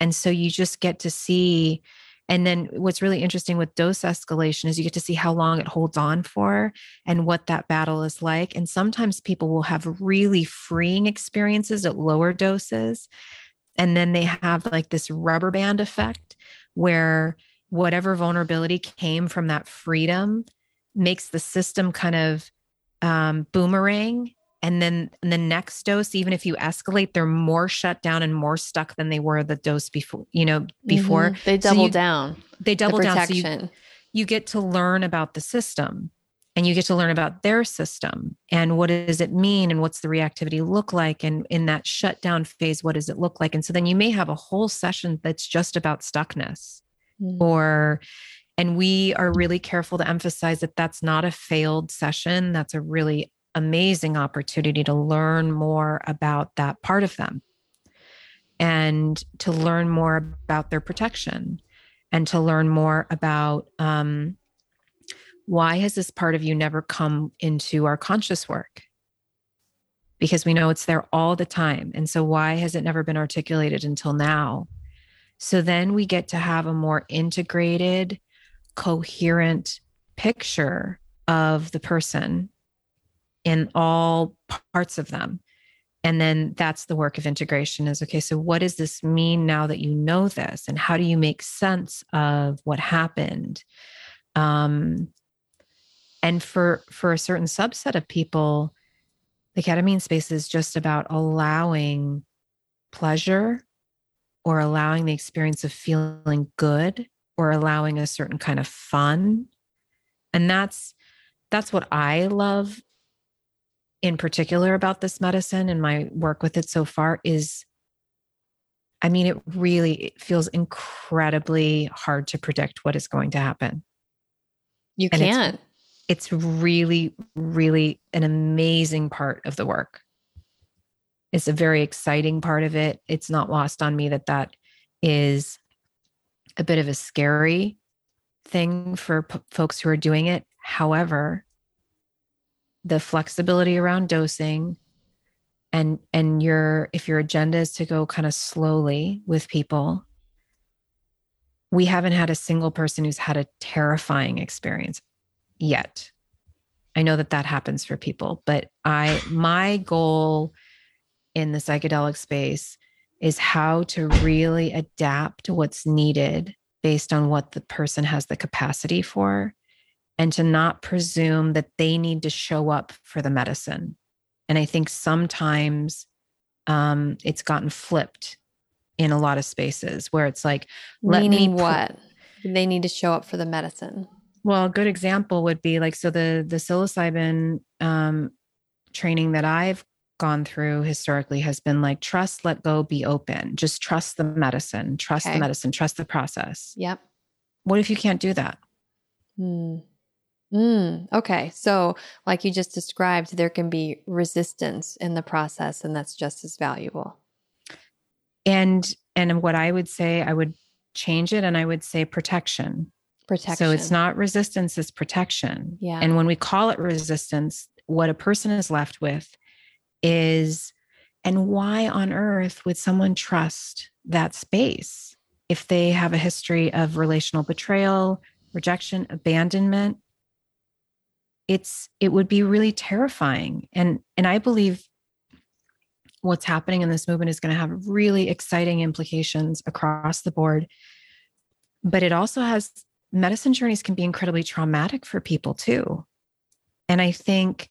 And 0.00 0.14
so 0.14 0.30
you 0.30 0.50
just 0.50 0.80
get 0.80 0.98
to 1.00 1.10
see 1.10 1.82
and 2.28 2.46
then 2.46 2.68
what's 2.72 3.02
really 3.02 3.22
interesting 3.22 3.58
with 3.58 3.74
dose 3.74 4.00
escalation 4.00 4.66
is 4.66 4.78
you 4.78 4.84
get 4.84 4.94
to 4.94 5.00
see 5.00 5.14
how 5.14 5.32
long 5.32 5.60
it 5.60 5.68
holds 5.68 5.96
on 5.96 6.22
for 6.22 6.72
and 7.06 7.26
what 7.26 7.46
that 7.46 7.68
battle 7.68 8.02
is 8.02 8.22
like. 8.22 8.56
And 8.56 8.68
sometimes 8.68 9.20
people 9.20 9.48
will 9.48 9.64
have 9.64 10.00
really 10.00 10.44
freeing 10.44 11.06
experiences 11.06 11.84
at 11.84 11.98
lower 11.98 12.32
doses. 12.32 13.08
And 13.76 13.96
then 13.96 14.12
they 14.12 14.22
have 14.24 14.66
like 14.72 14.88
this 14.88 15.10
rubber 15.10 15.50
band 15.50 15.80
effect 15.80 16.36
where 16.74 17.36
whatever 17.68 18.14
vulnerability 18.14 18.78
came 18.78 19.28
from 19.28 19.48
that 19.48 19.68
freedom 19.68 20.46
makes 20.94 21.28
the 21.28 21.40
system 21.40 21.92
kind 21.92 22.14
of 22.14 22.50
um, 23.02 23.46
boomerang. 23.52 24.32
And 24.64 24.80
then 24.80 25.10
the 25.20 25.36
next 25.36 25.84
dose, 25.84 26.14
even 26.14 26.32
if 26.32 26.46
you 26.46 26.54
escalate, 26.56 27.12
they're 27.12 27.26
more 27.26 27.68
shut 27.68 28.00
down 28.00 28.22
and 28.22 28.34
more 28.34 28.56
stuck 28.56 28.96
than 28.96 29.10
they 29.10 29.20
were 29.20 29.44
the 29.44 29.56
dose 29.56 29.90
before, 29.90 30.26
you 30.32 30.46
know, 30.46 30.66
before 30.86 31.32
Mhm. 31.32 31.44
they 31.44 31.60
So 31.60 31.68
double 31.68 31.84
you- 31.84 31.90
down. 31.90 32.42
they 32.60 32.74
double 32.74 32.96
the 32.96 33.04
down. 33.04 33.26
So 33.26 33.34
you, 33.34 33.68
you 34.14 34.24
get 34.24 34.46
to 34.48 34.60
learn 34.60 35.02
about 35.02 35.34
the 35.34 35.42
system 35.42 36.12
and 36.56 36.66
you 36.66 36.74
get 36.74 36.86
to 36.86 36.94
learn 36.94 37.10
about 37.10 37.42
their 37.42 37.62
system 37.62 38.38
and 38.50 38.78
what 38.78 38.86
does 38.86 39.20
it 39.20 39.32
mean 39.34 39.70
and 39.70 39.82
what's 39.82 40.00
the 40.00 40.08
reactivity 40.08 40.66
look 40.66 40.94
like 40.94 41.22
and 41.24 41.46
in 41.50 41.66
that 41.66 41.86
shutdown 41.86 42.44
phase 42.44 42.82
what 42.82 42.94
does 42.94 43.10
it 43.10 43.18
look 43.18 43.40
like 43.40 43.54
and 43.54 43.64
so 43.66 43.72
then 43.74 43.84
you 43.84 43.94
may 43.96 44.08
have 44.10 44.30
a 44.30 44.34
whole 44.34 44.68
session 44.68 45.20
that's 45.22 45.46
just 45.46 45.76
about 45.76 46.00
stuckness 46.00 46.80
Mm. 47.20 47.40
or 47.40 48.00
and 48.56 48.76
we 48.76 49.12
are 49.14 49.32
really 49.32 49.58
careful 49.58 49.98
to 49.98 50.08
emphasize 50.08 50.60
that 50.60 50.76
that's 50.76 51.02
not 51.02 51.24
a 51.24 51.30
failed 51.32 51.90
session 51.90 52.52
that's 52.52 52.72
a 52.74 52.80
really 52.80 53.32
amazing 53.54 54.16
opportunity 54.16 54.84
to 54.84 54.94
learn 54.94 55.52
more 55.52 56.00
about 56.06 56.56
that 56.56 56.82
part 56.82 57.02
of 57.02 57.16
them 57.16 57.42
and 58.58 59.22
to 59.38 59.52
learn 59.52 59.88
more 59.88 60.16
about 60.44 60.70
their 60.70 60.80
protection 60.80 61.60
and 62.12 62.26
to 62.28 62.40
learn 62.40 62.68
more 62.68 63.06
about 63.10 63.66
um, 63.78 64.36
why 65.46 65.78
has 65.78 65.94
this 65.94 66.10
part 66.10 66.34
of 66.34 66.42
you 66.42 66.54
never 66.54 66.80
come 66.80 67.32
into 67.40 67.84
our 67.86 67.96
conscious 67.96 68.48
work? 68.48 68.82
Because 70.18 70.44
we 70.44 70.54
know 70.54 70.70
it's 70.70 70.86
there 70.86 71.06
all 71.12 71.36
the 71.36 71.44
time. 71.44 71.92
And 71.94 72.08
so 72.08 72.24
why 72.24 72.54
has 72.54 72.74
it 72.74 72.84
never 72.84 73.02
been 73.02 73.16
articulated 73.16 73.84
until 73.84 74.12
now? 74.12 74.68
So 75.38 75.60
then 75.60 75.92
we 75.92 76.06
get 76.06 76.28
to 76.28 76.36
have 76.36 76.66
a 76.66 76.72
more 76.72 77.04
integrated 77.08 78.20
coherent 78.74 79.80
picture 80.16 81.00
of 81.26 81.72
the 81.72 81.80
person 81.80 82.48
in 83.44 83.70
all 83.74 84.34
parts 84.72 84.98
of 84.98 85.08
them. 85.08 85.40
And 86.02 86.20
then 86.20 86.54
that's 86.56 86.84
the 86.84 86.96
work 86.96 87.16
of 87.16 87.26
integration 87.26 87.88
is 87.88 88.02
okay 88.02 88.20
so 88.20 88.36
what 88.36 88.58
does 88.58 88.76
this 88.76 89.02
mean 89.02 89.46
now 89.46 89.66
that 89.66 89.80
you 89.80 89.94
know 89.94 90.28
this? 90.28 90.64
And 90.68 90.78
how 90.78 90.96
do 90.96 91.02
you 91.02 91.16
make 91.16 91.42
sense 91.42 92.04
of 92.12 92.60
what 92.64 92.78
happened? 92.78 93.64
Um 94.34 95.08
and 96.22 96.42
for 96.42 96.82
for 96.90 97.12
a 97.12 97.18
certain 97.18 97.46
subset 97.46 97.94
of 97.94 98.08
people 98.08 98.74
the 99.54 99.62
ketamine 99.62 100.02
space 100.02 100.32
is 100.32 100.48
just 100.48 100.74
about 100.76 101.06
allowing 101.10 102.24
pleasure 102.90 103.64
or 104.44 104.58
allowing 104.58 105.04
the 105.04 105.12
experience 105.12 105.64
of 105.64 105.72
feeling 105.72 106.50
good 106.56 107.08
or 107.38 107.50
allowing 107.50 107.98
a 107.98 108.06
certain 108.06 108.38
kind 108.38 108.58
of 108.58 108.66
fun. 108.66 109.46
And 110.32 110.50
that's 110.50 110.94
that's 111.50 111.72
what 111.72 111.86
i 111.92 112.26
love 112.26 112.82
in 114.04 114.18
particular 114.18 114.74
about 114.74 115.00
this 115.00 115.18
medicine 115.18 115.70
and 115.70 115.80
my 115.80 116.10
work 116.12 116.42
with 116.42 116.58
it 116.58 116.68
so 116.68 116.84
far 116.84 117.20
is 117.24 117.64
i 119.00 119.08
mean 119.08 119.26
it 119.26 119.38
really 119.54 119.94
it 119.94 120.20
feels 120.20 120.46
incredibly 120.48 121.86
hard 121.86 122.26
to 122.26 122.36
predict 122.36 122.84
what 122.84 122.94
is 122.94 123.08
going 123.08 123.30
to 123.30 123.38
happen. 123.38 123.82
You 124.98 125.08
and 125.10 125.22
can't. 125.22 125.60
it's 126.06 126.30
really 126.30 127.14
really 127.34 127.98
an 128.12 128.24
amazing 128.24 129.08
part 129.08 129.40
of 129.46 129.56
the 129.56 129.64
work. 129.64 130.02
It's 131.32 131.48
a 131.48 131.52
very 131.54 131.80
exciting 131.80 132.42
part 132.42 132.62
of 132.62 132.76
it. 132.76 133.00
It's 133.08 133.30
not 133.30 133.50
lost 133.50 133.82
on 133.82 133.96
me 133.96 134.10
that 134.10 134.26
that 134.26 134.54
is 135.00 135.58
a 136.58 136.62
bit 136.62 136.78
of 136.78 136.88
a 136.88 136.94
scary 136.94 137.78
thing 138.44 138.96
for 138.96 139.22
p- 139.22 139.40
folks 139.50 139.80
who 139.80 139.88
are 139.88 139.96
doing 139.96 140.26
it. 140.26 140.44
However 140.62 141.46
the 142.84 143.00
flexibility 143.00 143.78
around 143.78 144.08
dosing 144.08 144.76
and 145.72 145.98
and 146.12 146.42
your 146.42 146.88
if 146.92 147.08
your 147.08 147.18
agenda 147.18 147.58
is 147.58 147.72
to 147.72 147.84
go 147.84 148.06
kind 148.06 148.26
of 148.26 148.34
slowly 148.34 149.22
with 149.26 149.48
people 149.48 150.04
we 151.70 151.86
haven't 151.86 152.12
had 152.12 152.30
a 152.30 152.34
single 152.36 152.70
person 152.70 153.04
who's 153.04 153.18
had 153.18 153.36
a 153.36 153.48
terrifying 153.58 154.38
experience 154.38 155.00
yet. 155.58 156.12
I 156.94 157.02
know 157.02 157.16
that 157.16 157.30
that 157.30 157.46
happens 157.46 157.84
for 157.84 157.96
people 157.96 158.42
but 158.46 158.68
i 158.84 159.20
my 159.28 159.78
goal 159.78 160.52
in 161.34 161.50
the 161.50 161.58
psychedelic 161.58 162.16
space 162.16 162.78
is 163.20 163.38
how 163.38 163.82
to 163.84 164.08
really 164.22 164.72
adapt 164.72 165.48
what's 165.48 165.86
needed 165.86 166.54
based 166.82 167.12
on 167.12 167.28
what 167.30 167.52
the 167.52 167.60
person 167.62 168.04
has 168.04 168.26
the 168.26 168.36
capacity 168.36 169.02
for 169.02 169.54
and 170.18 170.32
to 170.32 170.42
not 170.42 170.82
presume 170.82 171.52
that 171.54 171.70
they 171.78 171.98
need 171.98 172.22
to 172.22 172.30
show 172.30 172.70
up 172.70 172.92
for 173.02 173.20
the 173.20 173.30
medicine. 173.30 173.96
And 174.48 174.58
I 174.58 174.64
think 174.64 174.88
sometimes 174.88 176.06
um, 176.66 177.16
it's 177.24 177.42
gotten 177.42 177.70
flipped 177.70 178.38
in 178.96 179.10
a 179.10 179.18
lot 179.18 179.38
of 179.38 179.44
spaces 179.44 180.12
where 180.12 180.26
it's 180.26 180.44
like, 180.44 180.68
let 181.02 181.22
Meaning 181.22 181.54
me 181.54 181.62
what? 181.62 181.98
They 182.44 182.66
need 182.66 182.82
to 182.82 182.88
show 182.88 183.12
up 183.12 183.24
for 183.24 183.36
the 183.36 183.46
medicine. 183.46 184.06
Well, 184.44 184.66
a 184.66 184.68
good 184.68 184.86
example 184.86 185.42
would 185.44 185.62
be 185.62 185.80
like 185.80 185.94
so 185.94 186.10
the 186.10 186.44
the 186.46 186.56
psilocybin 186.56 187.60
um, 187.80 188.30
training 188.92 189.32
that 189.32 189.46
I've 189.46 189.84
gone 190.18 190.44
through 190.44 190.82
historically 190.82 191.40
has 191.40 191.60
been 191.60 191.80
like 191.80 192.00
trust, 192.00 192.44
let 192.44 192.62
go, 192.62 192.82
be 192.82 193.04
open. 193.04 193.56
Just 193.56 193.80
trust 193.80 194.18
the 194.18 194.24
medicine, 194.24 194.96
trust 194.98 195.26
okay. 195.26 195.34
the 195.34 195.40
medicine, 195.40 195.72
trust 195.72 195.96
the 195.96 196.04
process. 196.04 196.74
Yep. 196.76 197.00
What 197.64 197.80
if 197.80 197.88
you 197.88 197.96
can't 197.96 198.20
do 198.20 198.34
that? 198.34 198.58
Hmm. 199.38 199.78
Mm, 200.54 201.08
okay. 201.12 201.50
So, 201.52 201.96
like 202.26 202.44
you 202.44 202.52
just 202.52 202.72
described, 202.72 203.36
there 203.36 203.50
can 203.50 203.70
be 203.70 204.02
resistance 204.06 204.96
in 204.96 205.14
the 205.14 205.22
process, 205.22 205.84
and 205.84 205.96
that's 205.96 206.14
just 206.14 206.44
as 206.44 206.56
valuable. 206.56 207.18
And 208.46 208.94
and 209.16 209.42
what 209.42 209.54
I 209.54 209.72
would 209.72 209.88
say, 209.88 210.22
I 210.22 210.32
would 210.32 210.54
change 210.94 211.32
it 211.32 211.44
and 211.44 211.56
I 211.56 211.64
would 211.64 211.82
say 211.82 212.04
protection. 212.04 212.92
Protection. 213.26 213.56
So 213.56 213.72
it's 213.72 213.90
not 213.90 214.16
resistance, 214.16 214.78
it's 214.78 214.90
protection. 214.90 215.78
Yeah. 215.80 215.98
And 216.00 216.16
when 216.16 216.26
we 216.26 216.36
call 216.36 216.70
it 216.70 216.78
resistance, 216.78 217.68
what 217.86 218.10
a 218.10 218.14
person 218.14 218.50
is 218.50 218.70
left 218.70 219.00
with 219.00 219.36
is 220.02 220.72
and 221.24 221.48
why 221.48 221.88
on 221.88 222.12
earth 222.12 222.64
would 222.64 222.76
someone 222.76 223.14
trust 223.14 223.90
that 224.04 224.34
space 224.34 225.16
if 225.48 225.66
they 225.66 225.90
have 225.90 226.12
a 226.12 226.18
history 226.18 226.72
of 226.72 226.98
relational 226.98 227.42
betrayal, 227.42 228.20
rejection, 228.52 229.06
abandonment? 229.08 229.96
It's 231.48 231.88
it 232.00 232.10
would 232.10 232.28
be 232.28 232.42
really 232.42 232.72
terrifying. 232.72 233.68
And 233.72 234.00
and 234.16 234.26
I 234.26 234.38
believe 234.38 234.86
what's 236.22 236.44
happening 236.44 236.80
in 236.80 236.88
this 236.88 237.06
movement 237.06 237.28
is 237.28 237.38
going 237.38 237.54
to 237.54 237.60
have 237.60 237.86
really 237.86 238.30
exciting 238.30 238.80
implications 238.80 239.62
across 239.66 240.22
the 240.22 240.32
board. 240.32 240.66
But 241.82 242.02
it 242.02 242.12
also 242.12 242.40
has 242.40 242.70
medicine 243.12 243.52
journeys 243.52 243.82
can 243.82 243.94
be 243.94 244.04
incredibly 244.04 244.42
traumatic 244.42 245.04
for 245.04 245.20
people 245.20 245.52
too. 245.54 246.04
And 246.88 247.00
I 247.00 247.12
think 247.12 247.68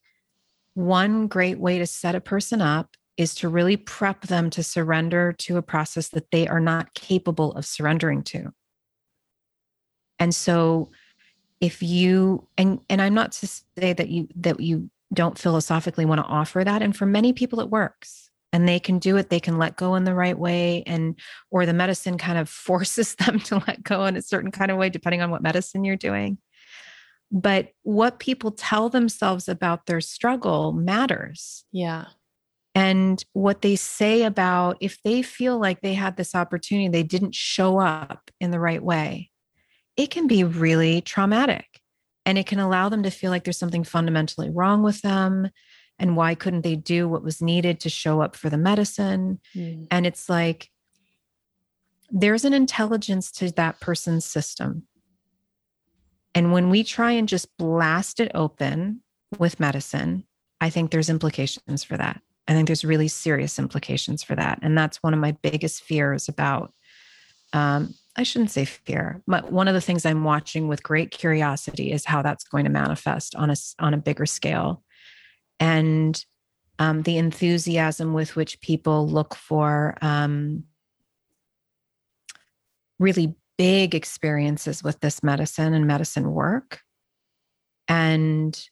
one 0.74 1.26
great 1.26 1.58
way 1.58 1.78
to 1.78 1.86
set 1.86 2.14
a 2.14 2.20
person 2.20 2.60
up 2.60 2.96
is 3.16 3.34
to 3.36 3.48
really 3.48 3.76
prep 3.76 4.22
them 4.22 4.50
to 4.50 4.62
surrender 4.62 5.32
to 5.32 5.56
a 5.56 5.62
process 5.62 6.08
that 6.08 6.30
they 6.30 6.48
are 6.48 6.60
not 6.60 6.94
capable 6.94 7.52
of 7.52 7.64
surrendering 7.64 8.22
to. 8.22 8.52
And 10.18 10.34
so 10.34 10.90
if 11.64 11.82
you 11.82 12.46
and 12.58 12.78
and 12.90 13.00
I'm 13.00 13.14
not 13.14 13.32
to 13.32 13.46
say 13.46 13.94
that 13.94 14.08
you 14.08 14.28
that 14.36 14.60
you 14.60 14.90
don't 15.14 15.38
philosophically 15.38 16.04
want 16.04 16.20
to 16.20 16.26
offer 16.26 16.62
that 16.62 16.82
and 16.82 16.94
for 16.94 17.06
many 17.06 17.32
people 17.32 17.60
it 17.60 17.70
works 17.70 18.30
and 18.52 18.68
they 18.68 18.78
can 18.78 18.98
do 18.98 19.16
it 19.16 19.30
they 19.30 19.40
can 19.40 19.56
let 19.56 19.76
go 19.76 19.94
in 19.94 20.04
the 20.04 20.14
right 20.14 20.38
way 20.38 20.82
and 20.86 21.18
or 21.50 21.64
the 21.64 21.72
medicine 21.72 22.18
kind 22.18 22.36
of 22.36 22.48
forces 22.68 23.14
them 23.14 23.40
to 23.40 23.62
let 23.66 23.82
go 23.82 24.04
in 24.04 24.16
a 24.16 24.22
certain 24.22 24.50
kind 24.50 24.70
of 24.70 24.76
way 24.76 24.90
depending 24.90 25.22
on 25.22 25.30
what 25.30 25.42
medicine 25.42 25.84
you're 25.84 25.96
doing. 25.96 26.36
But 27.32 27.70
what 27.82 28.20
people 28.20 28.52
tell 28.52 28.90
themselves 28.90 29.48
about 29.48 29.86
their 29.86 30.00
struggle 30.00 30.72
matters. 30.72 31.64
Yeah. 31.72 32.04
And 32.76 33.24
what 33.32 33.62
they 33.62 33.74
say 33.74 34.22
about 34.22 34.76
if 34.80 35.02
they 35.02 35.22
feel 35.22 35.58
like 35.58 35.80
they 35.80 35.94
had 35.94 36.16
this 36.16 36.34
opportunity 36.34 36.88
they 36.88 37.02
didn't 37.02 37.34
show 37.34 37.78
up 37.78 38.30
in 38.40 38.50
the 38.50 38.60
right 38.60 38.82
way 38.82 39.30
it 39.96 40.10
can 40.10 40.26
be 40.26 40.44
really 40.44 41.00
traumatic 41.00 41.80
and 42.26 42.38
it 42.38 42.46
can 42.46 42.58
allow 42.58 42.88
them 42.88 43.02
to 43.02 43.10
feel 43.10 43.30
like 43.30 43.44
there's 43.44 43.58
something 43.58 43.84
fundamentally 43.84 44.50
wrong 44.50 44.82
with 44.82 45.00
them 45.02 45.50
and 45.98 46.16
why 46.16 46.34
couldn't 46.34 46.62
they 46.62 46.76
do 46.76 47.08
what 47.08 47.22
was 47.22 47.40
needed 47.40 47.80
to 47.80 47.88
show 47.88 48.20
up 48.20 48.34
for 48.34 48.50
the 48.50 48.56
medicine? 48.56 49.40
Mm. 49.54 49.86
and 49.90 50.06
it's 50.06 50.28
like 50.28 50.70
there's 52.10 52.44
an 52.44 52.52
intelligence 52.52 53.32
to 53.32 53.50
that 53.52 53.80
person's 53.80 54.24
system. 54.24 54.86
And 56.34 56.52
when 56.52 56.70
we 56.70 56.84
try 56.84 57.12
and 57.12 57.28
just 57.28 57.56
blast 57.56 58.20
it 58.20 58.30
open 58.34 59.02
with 59.38 59.58
medicine 59.58 60.24
i 60.60 60.70
think 60.70 60.90
there's 60.90 61.10
implications 61.10 61.84
for 61.84 61.96
that. 61.96 62.20
I 62.46 62.52
think 62.52 62.66
there's 62.66 62.84
really 62.84 63.08
serious 63.08 63.58
implications 63.58 64.22
for 64.22 64.34
that. 64.36 64.58
And 64.62 64.76
that's 64.76 65.02
one 65.02 65.14
of 65.14 65.20
my 65.20 65.32
biggest 65.42 65.82
fears 65.82 66.28
about 66.28 66.72
um, 67.52 67.94
I 68.16 68.22
shouldn't 68.22 68.50
say 68.50 68.64
fear, 68.64 69.22
but 69.26 69.50
one 69.50 69.66
of 69.66 69.74
the 69.74 69.80
things 69.80 70.06
I'm 70.06 70.24
watching 70.24 70.68
with 70.68 70.82
great 70.82 71.10
curiosity 71.10 71.90
is 71.90 72.04
how 72.04 72.22
that's 72.22 72.44
going 72.44 72.64
to 72.64 72.70
manifest 72.70 73.34
on 73.34 73.50
a 73.50 73.56
on 73.80 73.92
a 73.92 73.98
bigger 73.98 74.26
scale. 74.26 74.82
And 75.58 76.24
um, 76.78 77.02
the 77.02 77.18
enthusiasm 77.18 78.14
with 78.14 78.36
which 78.36 78.60
people 78.60 79.08
look 79.08 79.34
for 79.34 79.96
um, 80.00 80.64
really 82.98 83.34
big 83.56 83.94
experiences 83.94 84.82
with 84.82 85.00
this 85.00 85.22
medicine 85.22 85.74
and 85.74 85.86
medicine 85.86 86.32
work. 86.32 86.80
And 87.86 88.68